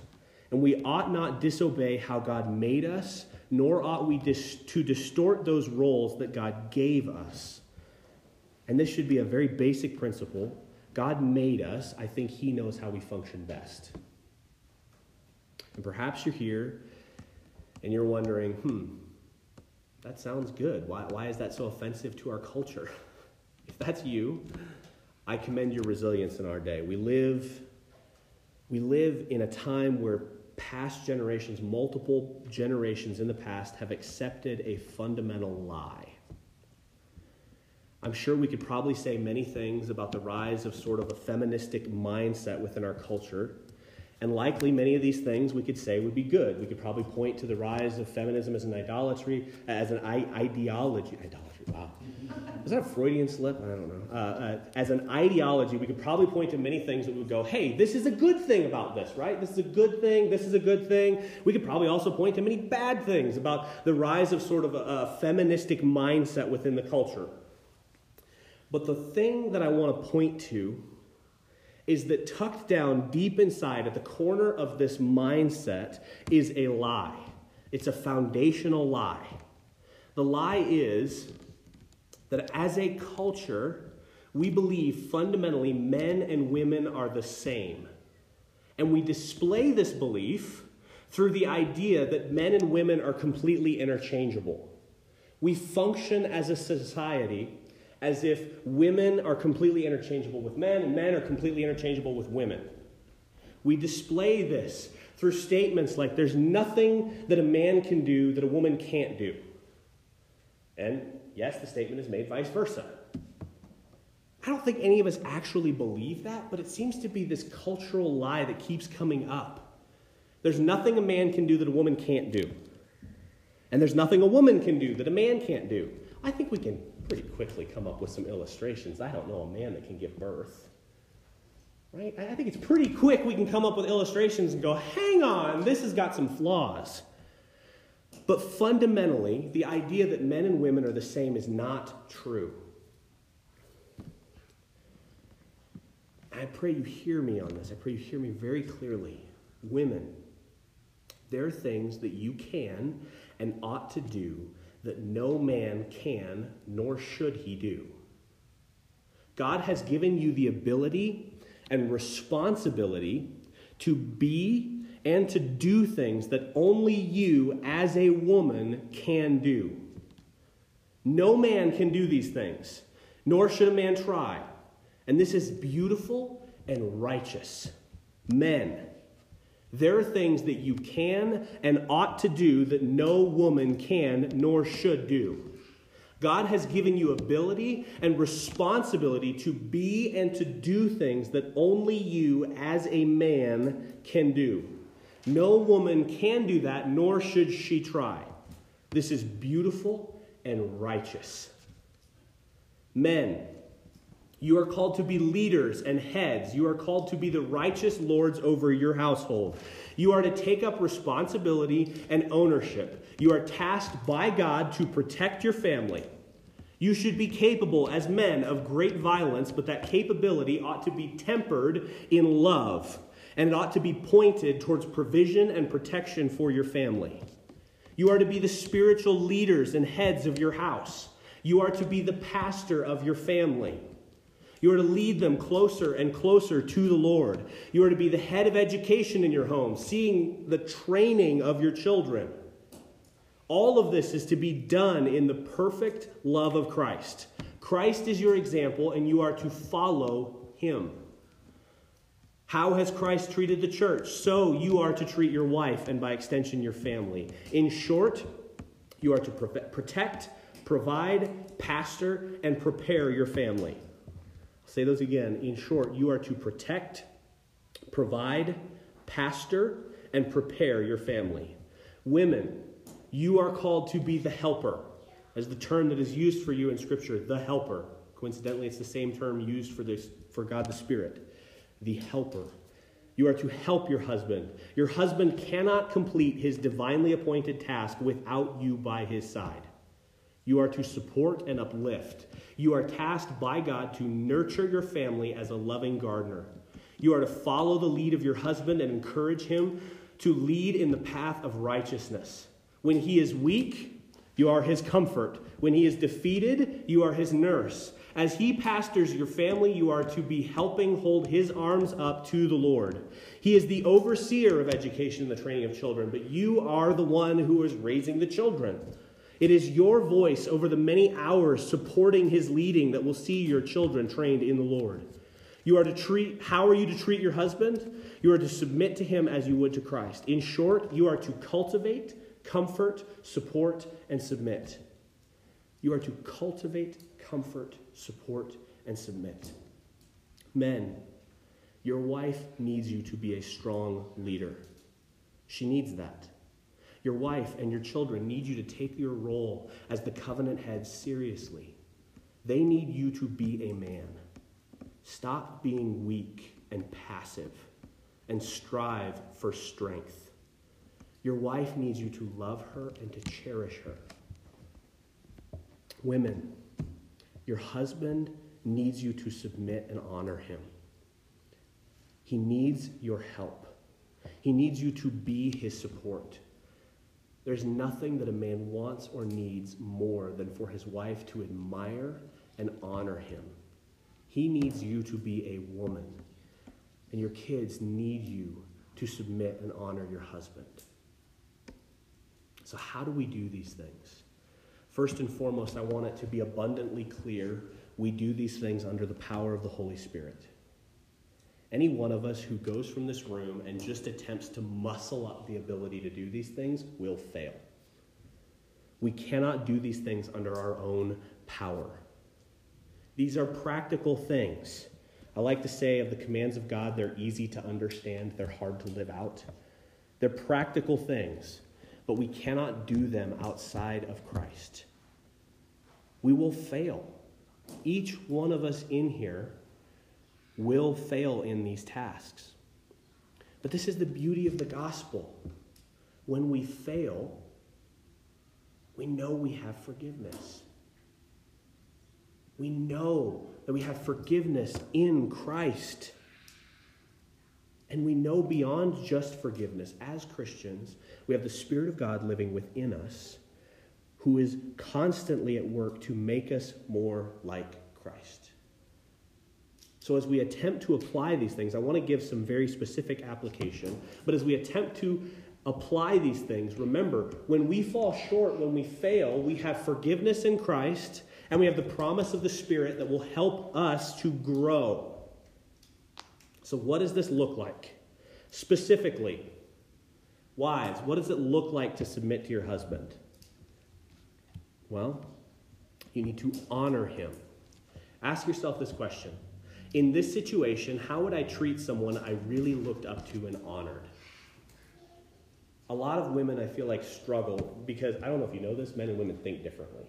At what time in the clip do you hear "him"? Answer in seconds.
250.55-250.91, 299.43-299.81, 329.03-329.27, 370.37-370.59, 383.19-383.43, 487.05-487.33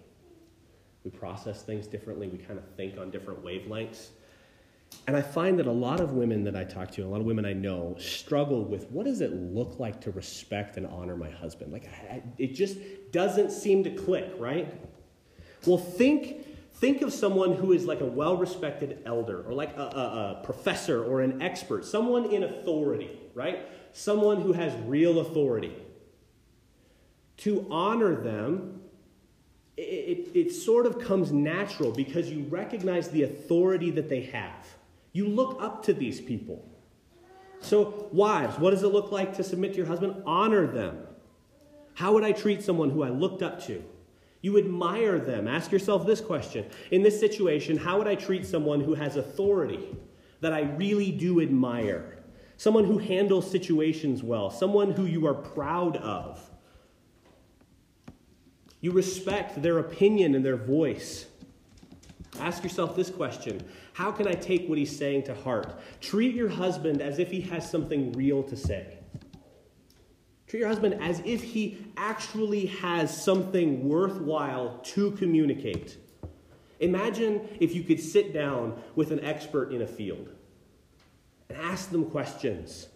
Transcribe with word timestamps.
We 1.04 1.10
process 1.10 1.62
things 1.62 1.88
differently, 1.88 2.28
we 2.28 2.38
kind 2.38 2.58
of 2.58 2.64
think 2.76 2.96
on 2.96 3.10
different 3.10 3.44
wavelengths. 3.44 4.10
And 5.06 5.16
I 5.16 5.22
find 5.22 5.58
that 5.58 5.66
a 5.66 5.72
lot 5.72 6.00
of 6.00 6.12
women 6.12 6.44
that 6.44 6.54
I 6.54 6.62
talk 6.64 6.92
to, 6.92 7.02
a 7.02 7.08
lot 7.08 7.20
of 7.20 7.26
women 7.26 7.44
I 7.44 7.52
know, 7.52 7.96
struggle 7.98 8.64
with 8.64 8.88
what 8.90 9.06
does 9.06 9.20
it 9.20 9.32
look 9.32 9.80
like 9.80 10.00
to 10.02 10.12
respect 10.12 10.76
and 10.76 10.86
honor 10.86 11.16
my 11.16 11.30
husband? 11.30 11.72
Like, 11.72 11.88
I, 12.08 12.22
it 12.38 12.54
just 12.54 12.76
doesn't 13.10 13.50
seem 13.50 13.82
to 13.84 13.90
click, 13.90 14.30
right? 14.38 14.72
Well, 15.66 15.78
think, 15.78 16.46
Think 16.82 17.00
of 17.02 17.12
someone 17.12 17.54
who 17.54 17.70
is 17.70 17.84
like 17.84 18.00
a 18.00 18.04
well 18.04 18.36
respected 18.36 19.02
elder 19.06 19.44
or 19.46 19.52
like 19.52 19.76
a, 19.76 19.82
a, 19.82 20.40
a, 20.40 20.42
professor 20.42 21.04
or 21.04 21.20
an 21.20 21.40
expert, 21.40 21.84
someone 21.84 22.32
in 22.32 22.42
authority, 22.42 23.20
right? 23.34 23.68
Someone 23.92 24.40
who 24.40 24.52
has 24.52 24.74
real 24.88 25.20
authority. 25.20 25.76
To 27.36 27.68
honor 27.70 28.16
them, 28.16 28.80
it, 29.76 29.82
it, 29.82 30.36
it 30.36 30.50
sort 30.50 30.86
of 30.86 30.98
comes 30.98 31.30
natural 31.30 31.92
because 31.92 32.28
you 32.28 32.46
recognize 32.50 33.10
the 33.10 33.22
authority 33.22 33.92
that 33.92 34.08
they 34.08 34.22
have. 34.22 34.66
You 35.12 35.28
look 35.28 35.62
up 35.62 35.84
to 35.84 35.94
these 35.94 36.20
people. 36.20 36.68
So, 37.60 38.08
wives, 38.10 38.58
what 38.58 38.72
does 38.72 38.82
it 38.82 38.88
look 38.88 39.12
like 39.12 39.36
to 39.36 39.44
submit 39.44 39.74
to 39.74 39.76
your 39.76 39.86
husband? 39.86 40.20
Honor 40.26 40.66
them. 40.66 41.06
How 41.94 42.12
would 42.12 42.24
I 42.24 42.32
treat 42.32 42.60
someone 42.60 42.90
who 42.90 43.04
I 43.04 43.10
looked 43.10 43.40
up 43.40 43.64
to? 43.66 43.84
You 44.42 44.58
admire 44.58 45.20
them. 45.20 45.46
Ask 45.48 45.70
yourself 45.72 46.04
this 46.04 46.20
question 46.20 46.66
In 46.90 47.02
this 47.02 47.18
situation, 47.18 47.78
how 47.78 47.98
would 47.98 48.08
I 48.08 48.16
treat 48.16 48.44
someone 48.44 48.80
who 48.80 48.94
has 48.94 49.16
authority 49.16 49.96
that 50.40 50.52
I 50.52 50.62
really 50.62 51.12
do 51.12 51.40
admire? 51.40 52.18
Someone 52.56 52.84
who 52.84 52.98
handles 52.98 53.50
situations 53.50 54.22
well, 54.22 54.50
someone 54.50 54.92
who 54.92 55.06
you 55.06 55.26
are 55.26 55.34
proud 55.34 55.96
of. 55.96 56.48
You 58.80 58.90
respect 58.90 59.62
their 59.62 59.78
opinion 59.78 60.34
and 60.34 60.44
their 60.44 60.56
voice. 60.56 61.26
Ask 62.40 62.62
yourself 62.64 62.96
this 62.96 63.10
question 63.10 63.62
How 63.92 64.10
can 64.10 64.26
I 64.26 64.32
take 64.32 64.68
what 64.68 64.76
he's 64.76 64.96
saying 64.96 65.24
to 65.24 65.34
heart? 65.34 65.80
Treat 66.00 66.34
your 66.34 66.48
husband 66.48 67.00
as 67.00 67.20
if 67.20 67.30
he 67.30 67.40
has 67.42 67.70
something 67.70 68.12
real 68.12 68.42
to 68.44 68.56
say. 68.56 68.98
Treat 70.52 70.60
your 70.60 70.68
husband 70.68 70.98
as 71.00 71.22
if 71.24 71.42
he 71.42 71.78
actually 71.96 72.66
has 72.66 73.24
something 73.24 73.88
worthwhile 73.88 74.80
to 74.82 75.12
communicate. 75.12 75.96
Imagine 76.80 77.48
if 77.58 77.74
you 77.74 77.82
could 77.82 77.98
sit 77.98 78.34
down 78.34 78.78
with 78.94 79.12
an 79.12 79.24
expert 79.24 79.72
in 79.72 79.80
a 79.80 79.86
field 79.86 80.28
and 81.48 81.56
ask 81.56 81.88
them 81.88 82.04
questions. 82.04 82.88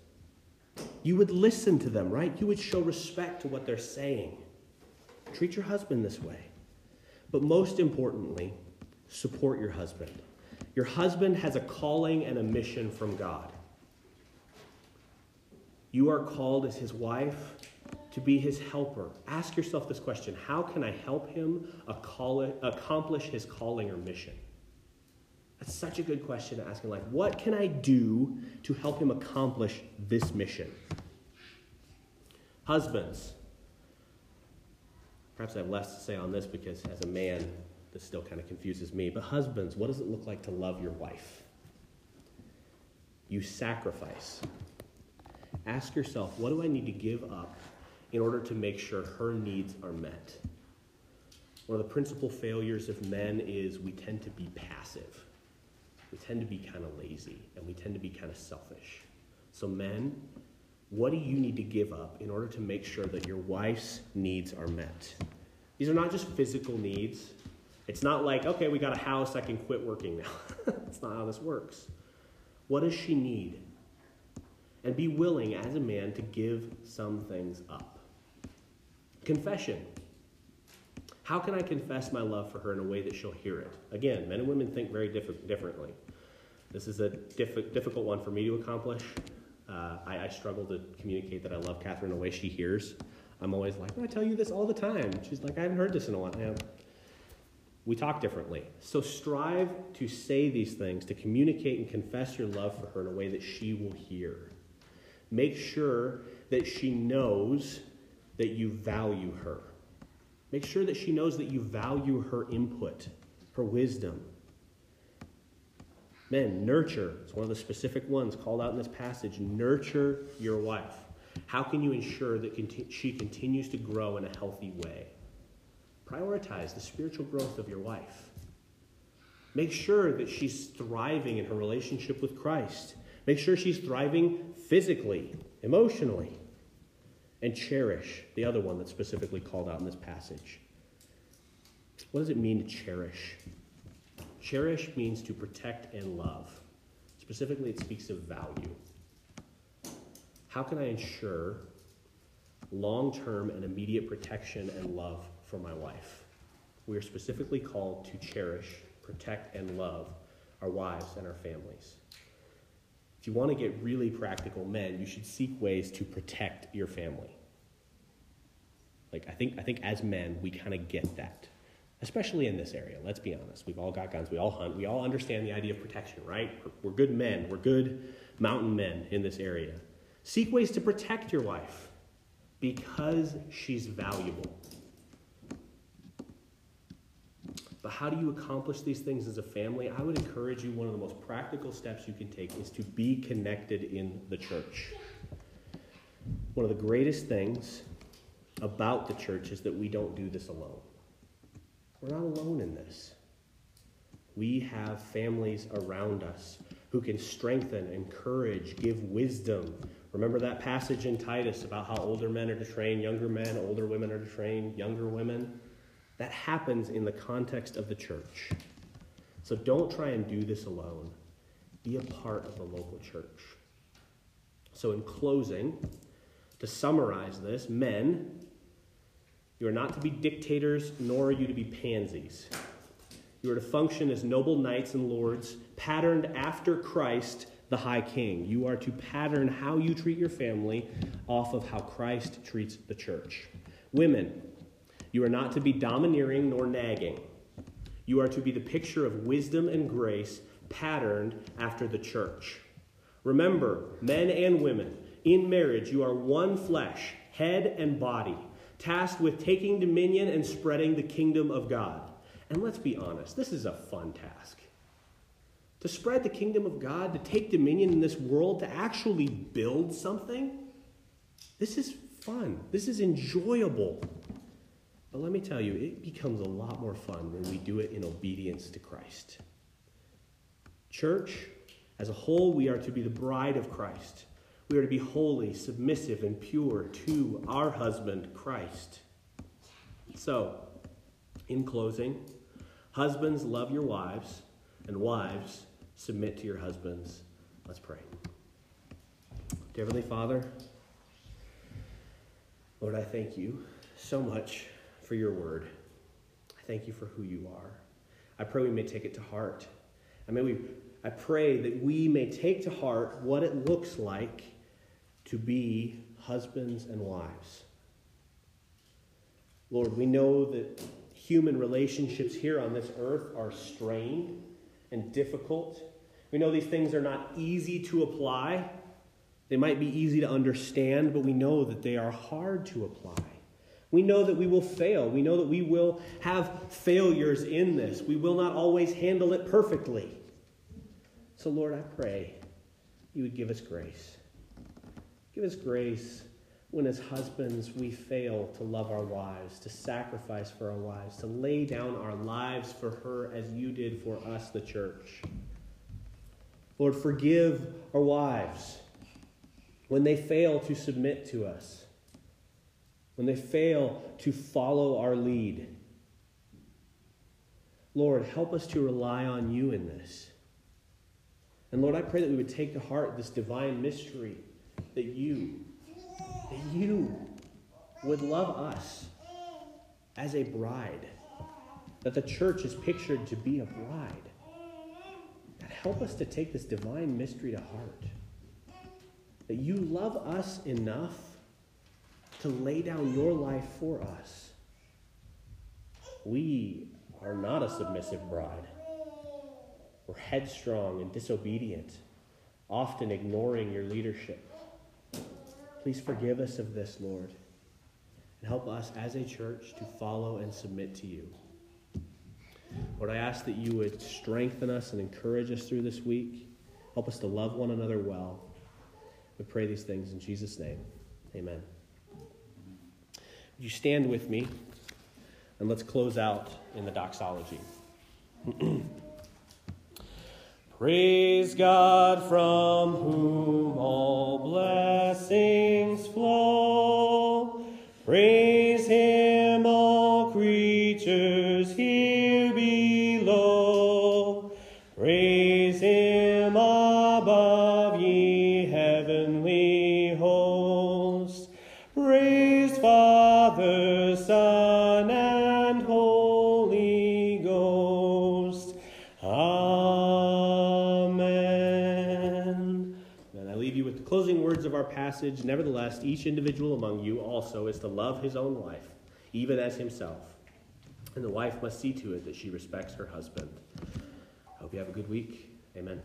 You 1.02 1.16
would 1.16 1.30
listen 1.30 1.78
to 1.78 1.88
them, 1.88 2.10
right? 2.10 2.38
You 2.38 2.46
would 2.46 2.58
show 2.58 2.80
respect 2.80 3.40
to 3.40 3.48
what 3.48 3.64
they're 3.64 3.78
saying. 3.78 4.36
Treat 5.32 5.56
your 5.56 5.64
husband 5.64 6.04
this 6.04 6.20
way. 6.20 6.50
But 7.30 7.40
most 7.40 7.80
importantly, 7.80 8.52
support 9.08 9.60
your 9.60 9.70
husband. 9.70 10.12
Your 10.74 10.84
husband 10.84 11.38
has 11.38 11.56
a 11.56 11.60
calling 11.60 12.26
and 12.26 12.36
a 12.36 12.42
mission 12.42 12.90
from 12.90 13.16
God. 13.16 13.50
You 15.96 16.10
are 16.10 16.18
called 16.18 16.66
as 16.66 16.76
his 16.76 16.92
wife 16.92 17.54
to 18.12 18.20
be 18.20 18.38
his 18.38 18.60
helper. 18.70 19.08
Ask 19.26 19.56
yourself 19.56 19.88
this 19.88 19.98
question 19.98 20.36
How 20.46 20.60
can 20.60 20.84
I 20.84 20.90
help 20.90 21.26
him 21.30 21.66
accomplish 21.88 23.30
his 23.30 23.46
calling 23.46 23.88
or 23.88 23.96
mission? 23.96 24.34
That's 25.58 25.74
such 25.74 25.98
a 25.98 26.02
good 26.02 26.26
question 26.26 26.58
to 26.58 26.68
ask 26.68 26.84
in 26.84 26.90
life. 26.90 27.02
What 27.04 27.38
can 27.38 27.54
I 27.54 27.68
do 27.68 28.36
to 28.64 28.74
help 28.74 29.00
him 29.00 29.10
accomplish 29.10 29.80
this 30.06 30.34
mission? 30.34 30.70
Husbands, 32.64 33.32
perhaps 35.34 35.54
I 35.54 35.60
have 35.60 35.70
less 35.70 35.94
to 35.94 36.02
say 36.02 36.14
on 36.14 36.30
this 36.30 36.46
because 36.46 36.82
as 36.92 37.00
a 37.00 37.06
man, 37.06 37.50
this 37.94 38.02
still 38.02 38.20
kind 38.20 38.38
of 38.38 38.46
confuses 38.46 38.92
me. 38.92 39.08
But 39.08 39.22
husbands, 39.22 39.76
what 39.76 39.86
does 39.86 40.00
it 40.00 40.08
look 40.08 40.26
like 40.26 40.42
to 40.42 40.50
love 40.50 40.82
your 40.82 40.92
wife? 40.92 41.42
You 43.30 43.40
sacrifice. 43.40 44.42
Ask 45.66 45.96
yourself, 45.96 46.38
what 46.38 46.50
do 46.50 46.62
I 46.62 46.68
need 46.68 46.86
to 46.86 46.92
give 46.92 47.24
up 47.24 47.56
in 48.12 48.20
order 48.20 48.38
to 48.40 48.54
make 48.54 48.78
sure 48.78 49.02
her 49.02 49.34
needs 49.34 49.74
are 49.82 49.92
met? 49.92 50.36
One 51.66 51.80
of 51.80 51.86
the 51.86 51.92
principal 51.92 52.28
failures 52.28 52.88
of 52.88 53.04
men 53.08 53.40
is 53.40 53.80
we 53.80 53.90
tend 53.90 54.22
to 54.22 54.30
be 54.30 54.48
passive. 54.54 55.24
We 56.12 56.18
tend 56.18 56.40
to 56.40 56.46
be 56.46 56.58
kind 56.58 56.84
of 56.84 56.96
lazy 56.96 57.42
and 57.56 57.66
we 57.66 57.74
tend 57.74 57.94
to 57.94 58.00
be 58.00 58.08
kind 58.08 58.30
of 58.30 58.36
selfish. 58.36 59.00
So, 59.50 59.66
men, 59.66 60.14
what 60.90 61.10
do 61.10 61.18
you 61.18 61.36
need 61.36 61.56
to 61.56 61.64
give 61.64 61.92
up 61.92 62.16
in 62.20 62.30
order 62.30 62.46
to 62.46 62.60
make 62.60 62.84
sure 62.84 63.06
that 63.06 63.26
your 63.26 63.38
wife's 63.38 64.02
needs 64.14 64.52
are 64.52 64.68
met? 64.68 65.14
These 65.78 65.88
are 65.88 65.94
not 65.94 66.12
just 66.12 66.28
physical 66.28 66.78
needs. 66.78 67.30
It's 67.88 68.04
not 68.04 68.24
like, 68.24 68.46
okay, 68.46 68.68
we 68.68 68.78
got 68.78 68.96
a 68.96 69.00
house, 69.00 69.34
I 69.34 69.40
can 69.40 69.56
quit 69.56 69.84
working 69.84 70.18
now. 70.18 70.30
That's 70.66 71.02
not 71.02 71.16
how 71.16 71.26
this 71.26 71.40
works. 71.40 71.88
What 72.68 72.80
does 72.80 72.94
she 72.94 73.16
need? 73.16 73.60
And 74.86 74.94
be 74.96 75.08
willing 75.08 75.54
as 75.54 75.74
a 75.74 75.80
man 75.80 76.12
to 76.12 76.22
give 76.22 76.72
some 76.84 77.24
things 77.24 77.62
up. 77.68 77.98
Confession. 79.24 79.84
How 81.24 81.40
can 81.40 81.54
I 81.54 81.62
confess 81.62 82.12
my 82.12 82.20
love 82.20 82.52
for 82.52 82.60
her 82.60 82.72
in 82.72 82.78
a 82.78 82.84
way 82.84 83.02
that 83.02 83.16
she'll 83.16 83.32
hear 83.32 83.58
it? 83.58 83.72
Again, 83.90 84.28
men 84.28 84.38
and 84.38 84.48
women 84.48 84.68
think 84.68 84.92
very 84.92 85.08
diff- 85.08 85.44
differently. 85.48 85.92
This 86.70 86.86
is 86.86 87.00
a 87.00 87.08
diff- 87.10 87.74
difficult 87.74 88.06
one 88.06 88.22
for 88.22 88.30
me 88.30 88.44
to 88.44 88.54
accomplish. 88.54 89.02
Uh, 89.68 89.98
I, 90.06 90.18
I, 90.18 90.28
struggle 90.28 90.64
to 90.66 90.80
communicate 91.00 91.42
that 91.42 91.52
I 91.52 91.56
love 91.56 91.82
Catherine 91.82 92.12
in 92.12 92.16
a 92.16 92.20
way 92.20 92.30
she 92.30 92.48
hears. 92.48 92.94
I'm 93.40 93.52
always 93.52 93.74
like, 93.76 93.90
I 94.00 94.06
tell 94.06 94.22
you 94.22 94.36
this 94.36 94.52
all 94.52 94.64
the 94.64 94.72
time. 94.72 95.10
She's 95.28 95.42
like, 95.42 95.58
I 95.58 95.62
haven't 95.62 95.76
heard 95.76 95.92
this 95.92 96.06
in 96.06 96.14
a 96.14 96.18
while. 96.18 96.32
Yeah. 96.38 96.54
We 97.84 97.96
talk 97.96 98.20
differently. 98.20 98.62
So 98.78 99.00
strive 99.00 99.70
to 99.94 100.06
say 100.06 100.48
these 100.48 100.74
things, 100.74 101.04
to 101.06 101.14
communicate 101.14 101.80
and 101.80 101.90
confess 101.90 102.38
your 102.38 102.46
love 102.46 102.78
for 102.78 102.86
her 102.86 103.00
in 103.00 103.06
a 103.08 103.16
way 103.16 103.26
that 103.28 103.42
she 103.42 103.74
will 103.74 103.92
hear. 103.92 104.52
Make 105.30 105.56
sure 105.56 106.22
that 106.50 106.66
she 106.66 106.90
knows 106.90 107.80
that 108.36 108.50
you 108.50 108.70
value 108.70 109.34
her. 109.42 109.60
Make 110.52 110.64
sure 110.64 110.84
that 110.84 110.96
she 110.96 111.12
knows 111.12 111.36
that 111.38 111.48
you 111.48 111.60
value 111.60 112.22
her 112.30 112.50
input, 112.50 113.08
her 113.52 113.64
wisdom. 113.64 114.22
Men, 116.30 116.64
nurture. 116.64 117.18
It's 117.24 117.34
one 117.34 117.44
of 117.44 117.48
the 117.48 117.56
specific 117.56 118.08
ones 118.08 118.36
called 118.36 118.60
out 118.60 118.72
in 118.72 118.78
this 118.78 118.88
passage. 118.88 119.38
Nurture 119.38 120.26
your 120.40 120.58
wife. 120.58 120.94
How 121.46 121.62
can 121.62 121.82
you 121.82 121.92
ensure 121.92 122.38
that 122.38 122.56
conti- 122.56 122.86
she 122.90 123.12
continues 123.12 123.68
to 123.70 123.76
grow 123.76 124.16
in 124.16 124.24
a 124.24 124.38
healthy 124.38 124.72
way? 124.84 125.06
Prioritize 126.08 126.74
the 126.74 126.80
spiritual 126.80 127.24
growth 127.26 127.58
of 127.58 127.68
your 127.68 127.78
wife. 127.78 128.30
Make 129.54 129.72
sure 129.72 130.12
that 130.16 130.28
she's 130.28 130.66
thriving 130.66 131.38
in 131.38 131.46
her 131.46 131.54
relationship 131.54 132.20
with 132.22 132.38
Christ. 132.38 132.94
Make 133.26 133.38
sure 133.38 133.56
she's 133.56 133.78
thriving 133.78 134.54
physically, 134.68 135.34
emotionally, 135.62 136.38
and 137.42 137.54
cherish 137.54 138.24
the 138.34 138.44
other 138.44 138.60
one 138.60 138.78
that's 138.78 138.90
specifically 138.90 139.40
called 139.40 139.68
out 139.68 139.78
in 139.78 139.84
this 139.84 139.96
passage. 139.96 140.60
What 142.12 142.20
does 142.20 142.30
it 142.30 142.36
mean 142.36 142.62
to 142.62 142.68
cherish? 142.68 143.36
Cherish 144.40 144.90
means 144.96 145.22
to 145.22 145.32
protect 145.32 145.92
and 145.92 146.16
love. 146.16 146.50
Specifically, 147.20 147.70
it 147.70 147.80
speaks 147.80 148.10
of 148.10 148.18
value. 148.20 148.74
How 150.48 150.62
can 150.62 150.78
I 150.78 150.88
ensure 150.88 151.58
long 152.70 153.12
term 153.12 153.50
and 153.50 153.64
immediate 153.64 154.08
protection 154.08 154.70
and 154.70 154.96
love 154.96 155.26
for 155.44 155.58
my 155.58 155.74
wife? 155.74 156.24
We 156.86 156.96
are 156.96 157.02
specifically 157.02 157.58
called 157.58 158.06
to 158.06 158.16
cherish, 158.18 158.68
protect, 159.02 159.54
and 159.54 159.76
love 159.76 160.14
our 160.62 160.70
wives 160.70 161.16
and 161.16 161.26
our 161.26 161.34
families. 161.34 161.96
If 163.26 163.34
you 163.34 163.40
want 163.40 163.50
to 163.50 163.56
get 163.56 163.76
really 163.82 164.08
practical, 164.08 164.64
men, 164.64 165.00
you 165.00 165.04
should 165.04 165.26
seek 165.26 165.60
ways 165.60 165.90
to 165.90 166.04
protect 166.04 166.72
your 166.72 166.86
family. 166.86 167.36
Like 169.12 169.26
I 169.28 169.32
think 169.32 169.58
I 169.58 169.62
think 169.62 169.80
as 169.82 170.04
men, 170.04 170.38
we 170.40 170.48
kind 170.48 170.72
of 170.72 170.86
get 170.86 171.16
that. 171.16 171.48
Especially 172.02 172.46
in 172.46 172.56
this 172.56 172.72
area, 172.72 172.98
let's 173.04 173.18
be 173.18 173.34
honest. 173.34 173.66
We've 173.66 173.80
all 173.80 173.90
got 173.90 174.12
guns, 174.12 174.30
we 174.30 174.38
all 174.38 174.52
hunt, 174.52 174.76
we 174.76 174.86
all 174.86 175.02
understand 175.02 175.44
the 175.44 175.50
idea 175.50 175.74
of 175.74 175.80
protection, 175.80 176.24
right? 176.24 176.56
We're 176.84 176.92
good 176.92 177.10
men, 177.10 177.48
we're 177.50 177.56
good 177.56 178.14
mountain 178.38 178.76
men 178.76 179.08
in 179.10 179.22
this 179.22 179.38
area. 179.38 179.74
Seek 180.22 180.52
ways 180.52 180.70
to 180.70 180.80
protect 180.80 181.32
your 181.32 181.42
wife 181.42 181.88
because 182.60 183.34
she's 183.50 183.88
valuable. 183.88 184.56
But 187.86 187.92
how 187.92 188.10
do 188.10 188.18
you 188.18 188.30
accomplish 188.30 188.80
these 188.80 188.98
things 188.98 189.28
as 189.28 189.38
a 189.38 189.44
family? 189.44 189.90
I 189.90 190.02
would 190.02 190.18
encourage 190.18 190.64
you, 190.64 190.72
one 190.72 190.88
of 190.88 190.92
the 190.92 190.98
most 190.98 191.20
practical 191.24 191.72
steps 191.72 192.08
you 192.08 192.14
can 192.14 192.28
take 192.28 192.52
is 192.58 192.68
to 192.70 192.82
be 192.82 193.14
connected 193.14 193.84
in 193.84 194.22
the 194.28 194.36
church. 194.36 194.92
One 196.54 196.64
of 196.64 196.68
the 196.68 196.82
greatest 196.82 197.28
things 197.28 197.82
about 198.60 199.06
the 199.06 199.14
church 199.14 199.52
is 199.52 199.60
that 199.60 199.72
we 199.72 199.88
don't 199.88 200.16
do 200.16 200.28
this 200.28 200.48
alone. 200.48 200.80
We're 202.00 202.08
not 202.08 202.22
alone 202.22 202.60
in 202.60 202.74
this. 202.74 203.14
We 204.34 204.58
have 204.58 205.00
families 205.00 205.68
around 205.72 206.24
us 206.24 206.58
who 206.90 207.00
can 207.00 207.20
strengthen, 207.20 207.86
encourage, 207.92 208.74
give 208.78 209.00
wisdom. 209.04 209.72
Remember 210.10 210.40
that 210.40 210.58
passage 210.58 211.06
in 211.06 211.16
Titus 211.16 211.62
about 211.62 211.86
how 211.86 211.98
older 211.98 212.28
men 212.28 212.50
are 212.50 212.58
to 212.58 212.64
train 212.64 212.98
younger 212.98 213.28
men, 213.28 213.56
older 213.56 213.86
women 213.86 214.10
are 214.10 214.18
to 214.18 214.28
train 214.28 214.76
younger 214.76 215.06
women? 215.06 215.60
That 216.18 216.32
happens 216.32 216.88
in 216.88 217.04
the 217.04 217.12
context 217.12 217.76
of 217.76 217.88
the 217.88 217.94
church. 217.94 218.50
So 219.42 219.54
don't 219.54 219.90
try 219.90 220.08
and 220.08 220.26
do 220.26 220.42
this 220.42 220.66
alone. 220.66 221.10
Be 221.82 221.96
a 221.96 222.00
part 222.00 222.46
of 222.46 222.56
the 222.56 222.64
local 222.64 222.98
church. 222.98 223.42
So, 224.72 224.92
in 224.92 225.02
closing, 225.02 225.78
to 226.58 226.66
summarize 226.66 227.40
this, 227.40 227.68
men, 227.68 228.40
you 229.58 229.66
are 229.68 229.72
not 229.72 229.94
to 229.94 230.00
be 230.00 230.10
dictators, 230.10 230.92
nor 230.98 231.26
are 231.26 231.32
you 231.32 231.46
to 231.46 231.54
be 231.54 231.64
pansies. 231.64 232.48
You 233.40 233.52
are 233.52 233.54
to 233.54 233.60
function 233.60 234.10
as 234.10 234.24
noble 234.24 234.56
knights 234.58 234.94
and 234.94 235.08
lords, 235.08 235.56
patterned 235.76 236.26
after 236.34 236.76
Christ, 236.76 237.46
the 237.68 237.76
High 237.76 238.00
King. 238.02 238.44
You 238.44 238.66
are 238.66 238.76
to 238.76 238.90
pattern 238.90 239.48
how 239.48 239.78
you 239.78 239.94
treat 239.94 240.18
your 240.18 240.28
family 240.28 240.88
off 241.26 241.54
of 241.54 241.68
how 241.68 241.80
Christ 241.80 242.44
treats 242.44 242.76
the 242.76 242.94
church. 242.94 243.48
Women, 243.92 244.42
you 245.16 245.24
are 245.24 245.30
not 245.30 245.50
to 245.50 245.62
be 245.62 245.72
domineering 245.72 246.50
nor 246.50 246.66
nagging. 246.66 247.18
You 248.04 248.20
are 248.20 248.28
to 248.28 248.42
be 248.42 248.50
the 248.50 248.60
picture 248.60 249.06
of 249.06 249.24
wisdom 249.24 249.66
and 249.66 249.88
grace 249.88 250.40
patterned 250.68 251.34
after 251.58 251.88
the 251.88 251.96
church. 251.96 252.60
Remember, 253.24 253.86
men 254.02 254.28
and 254.28 254.60
women, 254.60 254.94
in 255.24 255.48
marriage, 255.48 255.88
you 255.88 256.02
are 256.04 256.12
one 256.12 256.58
flesh, 256.58 257.14
head 257.32 257.76
and 257.78 257.98
body, 257.98 258.36
tasked 258.78 259.18
with 259.18 259.42
taking 259.42 259.80
dominion 259.80 260.28
and 260.28 260.44
spreading 260.44 260.94
the 260.94 261.02
kingdom 261.02 261.50
of 261.50 261.70
God. 261.70 262.02
And 262.50 262.62
let's 262.62 262.76
be 262.76 262.94
honest, 262.94 263.36
this 263.36 263.54
is 263.54 263.64
a 263.64 263.72
fun 263.72 264.12
task. 264.12 264.58
To 265.80 265.88
spread 265.88 266.24
the 266.24 266.28
kingdom 266.28 266.66
of 266.66 266.78
God, 266.78 267.14
to 267.14 267.30
take 267.30 267.50
dominion 267.50 267.90
in 267.90 268.00
this 268.02 268.16
world, 268.16 268.60
to 268.60 268.68
actually 268.68 269.28
build 269.28 269.94
something, 269.94 270.58
this 271.58 271.78
is 271.78 271.94
fun. 272.20 272.60
This 272.70 272.86
is 272.86 273.00
enjoyable. 273.00 274.02
But 275.16 275.22
let 275.22 275.32
me 275.32 275.40
tell 275.40 275.62
you, 275.62 275.72
it 275.72 276.02
becomes 276.02 276.42
a 276.42 276.44
lot 276.44 276.78
more 276.78 276.94
fun 276.94 277.32
when 277.32 277.50
we 277.50 277.56
do 277.56 277.78
it 277.78 277.90
in 277.90 278.04
obedience 278.04 278.68
to 278.68 278.78
Christ. 278.78 279.38
Church, 280.90 281.46
as 281.98 282.10
a 282.10 282.12
whole, 282.12 282.52
we 282.52 282.68
are 282.68 282.76
to 282.76 282.92
be 282.92 283.00
the 283.00 283.08
bride 283.08 283.56
of 283.56 283.70
Christ. 283.70 284.26
We 284.68 284.76
are 284.76 284.82
to 284.82 284.86
be 284.86 284.98
holy, 284.98 285.54
submissive, 285.54 286.22
and 286.22 286.38
pure 286.38 286.82
to 287.06 287.42
our 287.48 287.70
husband, 287.70 288.28
Christ. 288.34 289.00
So, 290.16 290.60
in 291.48 291.64
closing, 291.64 292.22
husbands, 292.90 293.42
love 293.42 293.70
your 293.70 293.84
wives, 293.84 294.42
and 294.86 294.98
wives, 294.98 295.64
submit 295.96 296.36
to 296.40 296.46
your 296.46 296.58
husbands. 296.58 297.22
Let's 297.66 297.80
pray. 297.80 298.00
Dear 299.72 299.86
Heavenly 299.86 300.06
Father, 300.06 300.44
Lord, 302.82 302.94
I 302.94 303.02
thank 303.02 303.38
you 303.38 303.64
so 303.96 304.20
much 304.20 304.66
for 305.06 305.14
your 305.14 305.32
word. 305.32 305.66
I 306.58 306.66
thank 306.66 306.86
you 306.86 306.92
for 306.92 307.06
who 307.06 307.22
you 307.22 307.48
are. 307.54 307.70
I 308.38 308.44
pray 308.44 308.62
we 308.62 308.70
may 308.70 308.82
take 308.82 309.04
it 309.04 309.14
to 309.14 309.22
heart. 309.22 309.66
I 310.28 310.32
may 310.32 310.42
we 310.42 310.58
I 311.04 311.10
pray 311.10 311.58
that 311.58 311.82
we 311.82 312.08
may 312.08 312.30
take 312.30 312.64
to 312.64 312.70
heart 312.70 313.20
what 313.22 313.44
it 313.44 313.66
looks 313.66 313.96
like 313.96 314.42
to 315.26 315.38
be 315.38 316.04
husbands 316.18 316.86
and 316.86 317.00
wives. 317.00 317.62
Lord, 319.70 319.96
we 319.96 320.04
know 320.04 320.44
that 320.46 320.80
human 321.12 321.58
relationships 321.58 322.34
here 322.34 322.60
on 322.60 322.72
this 322.72 322.90
earth 322.98 323.36
are 323.36 323.52
strained 323.52 324.42
and 324.90 325.12
difficult. 325.12 325.80
We 326.32 326.38
know 326.38 326.50
these 326.50 326.66
things 326.66 326.92
are 326.92 327.00
not 327.00 327.32
easy 327.36 327.80
to 327.84 328.02
apply. 328.02 328.68
They 329.48 329.56
might 329.56 329.78
be 329.78 329.86
easy 329.86 330.20
to 330.20 330.28
understand, 330.28 331.12
but 331.12 331.20
we 331.20 331.32
know 331.32 331.64
that 331.64 331.82
they 331.82 331.96
are 331.96 332.10
hard 332.10 332.66
to 332.66 332.84
apply. 332.84 333.35
We 333.90 334.02
know 334.02 334.24
that 334.24 334.36
we 334.36 334.46
will 334.46 334.62
fail. 334.62 335.08
We 335.08 335.22
know 335.22 335.36
that 335.36 335.46
we 335.46 335.62
will 335.62 336.00
have 336.20 336.50
failures 336.68 337.44
in 337.44 337.76
this. 337.76 338.02
We 338.02 338.16
will 338.16 338.34
not 338.34 338.54
always 338.54 338.92
handle 338.92 339.32
it 339.32 339.48
perfectly. 339.48 340.16
So, 341.36 341.50
Lord, 341.50 341.74
I 341.74 341.82
pray 342.00 342.34
you 343.14 343.22
would 343.22 343.36
give 343.36 343.50
us 343.50 343.60
grace. 343.60 344.16
Give 345.34 345.44
us 345.44 345.54
grace 345.54 346.22
when, 346.70 346.86
as 346.86 346.98
husbands, 346.98 347.70
we 347.74 347.90
fail 347.90 348.48
to 348.58 348.64
love 348.64 348.90
our 348.90 349.04
wives, 349.04 349.58
to 349.60 349.70
sacrifice 349.70 350.50
for 350.50 350.70
our 350.70 350.76
wives, 350.76 351.16
to 351.18 351.26
lay 351.26 351.64
down 351.64 351.96
our 351.96 352.14
lives 352.14 352.72
for 352.72 352.90
her 352.90 353.32
as 353.34 353.50
you 353.52 353.70
did 353.70 354.02
for 354.02 354.18
us, 354.26 354.50
the 354.50 354.60
church. 354.60 355.22
Lord, 356.78 356.94
forgive 356.94 357.74
our 357.94 358.02
wives 358.02 358.78
when 359.88 360.04
they 360.04 360.16
fail 360.16 360.60
to 360.60 360.74
submit 360.74 361.26
to 361.30 361.46
us, 361.46 361.85
when 363.16 363.26
they 363.26 363.36
fail 363.36 364.02
to 364.18 364.32
follow 364.32 364.98
our 364.98 365.16
lead. 365.16 365.68
Lord, 367.94 368.24
help 368.26 368.52
us 368.52 368.66
to 368.68 368.80
rely 368.82 369.24
on 369.24 369.50
you 369.50 369.72
in 369.72 369.88
this. 369.88 370.28
And 371.72 371.82
Lord, 371.82 371.94
I 371.94 372.02
pray 372.02 372.20
that 372.20 372.30
we 372.30 372.36
would 372.36 372.48
take 372.48 372.74
to 372.74 372.80
heart 372.80 373.16
this 373.16 373.30
divine 373.30 373.82
mystery 373.82 374.36
that 374.94 375.04
you, 375.04 375.64
that 376.50 376.60
you 376.72 377.14
would 378.04 378.20
love 378.20 378.56
us 378.58 379.06
as 380.16 380.34
a 380.34 380.42
bride, 380.42 381.08
that 382.02 382.14
the 382.14 382.22
church 382.22 382.64
is 382.64 382.74
pictured 382.74 383.26
to 383.26 383.36
be 383.36 383.60
a 383.60 383.64
bride. 383.64 384.12
God, 385.60 385.70
help 385.70 386.02
us 386.02 386.14
to 386.14 386.24
take 386.24 386.52
this 386.52 386.64
divine 386.64 387.16
mystery 387.16 387.52
to 387.52 387.58
heart. 387.60 388.02
That 389.48 389.56
you 389.56 389.76
love 389.76 390.16
us 390.16 390.60
enough 390.66 391.35
to 392.40 392.48
lay 392.48 392.82
down 392.82 393.14
your 393.14 393.32
life 393.32 393.66
for 393.80 394.00
us. 394.20 394.50
We 396.24 396.88
are 397.22 397.34
not 397.34 397.62
a 397.62 397.70
submissive 397.70 398.28
bride. 398.28 398.66
We're 400.06 400.18
headstrong 400.18 401.02
and 401.02 401.12
disobedient, 401.12 401.92
often 402.68 403.10
ignoring 403.10 403.72
your 403.72 403.84
leadership. 403.84 404.52
Please 405.82 406.00
forgive 406.00 406.40
us 406.40 406.58
of 406.58 406.74
this, 406.74 406.98
Lord, 407.00 407.32
and 408.40 408.48
help 408.48 408.68
us 408.68 408.92
as 408.96 409.14
a 409.14 409.24
church 409.24 409.74
to 409.78 409.84
follow 409.98 410.38
and 410.38 410.52
submit 410.52 410.94
to 410.96 411.06
you. 411.06 411.28
Lord, 412.98 413.10
I 413.10 413.16
ask 413.16 413.44
that 413.44 413.56
you 413.56 413.76
would 413.76 414.00
strengthen 414.00 414.70
us 414.70 414.92
and 414.92 415.00
encourage 415.00 415.50
us 415.50 415.68
through 415.68 415.82
this 415.82 416.00
week. 416.00 416.48
Help 416.94 417.08
us 417.08 417.18
to 417.20 417.26
love 417.26 417.54
one 417.54 417.70
another 417.70 417.98
well. 417.98 418.40
We 419.38 419.44
pray 419.44 419.66
these 419.66 419.84
things 419.84 420.12
in 420.12 420.20
Jesus' 420.20 420.58
name. 420.58 420.80
Amen. 421.34 421.62
You 423.58 423.70
stand 423.70 424.10
with 424.10 424.28
me 424.28 424.46
and 425.58 425.68
let's 425.68 425.82
close 425.82 426.18
out 426.18 426.50
in 426.74 426.84
the 426.84 426.90
doxology? 426.90 427.60
Praise 430.78 431.54
God 431.54 432.22
from 432.28 432.92
whom 432.96 433.78
all 433.78 434.38
blessings 434.40 436.06
flow. 436.08 437.64
Praise 438.04 438.86
Him, 438.86 439.64
all 439.64 440.32
creatures 440.32 441.74
here 441.74 442.15
passage. 464.86 465.44
Nevertheless, 465.44 466.00
each 466.02 466.26
individual 466.26 466.74
among 466.74 467.00
you 467.00 467.20
also 467.20 467.66
is 467.66 467.78
to 467.80 467.88
love 467.88 468.22
his 468.22 468.36
own 468.36 468.62
wife, 468.62 468.88
even 469.32 469.58
as 469.58 469.76
himself. 469.76 470.20
And 471.14 471.24
the 471.24 471.30
wife 471.30 471.62
must 471.62 471.80
see 471.80 471.92
to 471.94 472.14
it 472.14 472.24
that 472.24 472.34
she 472.34 472.50
respects 472.50 472.94
her 472.94 473.06
husband. 473.06 473.48
I 473.82 474.62
hope 474.62 474.72
you 474.72 474.78
have 474.78 474.88
a 474.88 474.92
good 474.92 475.08
week. 475.08 475.50
Amen. 475.76 476.02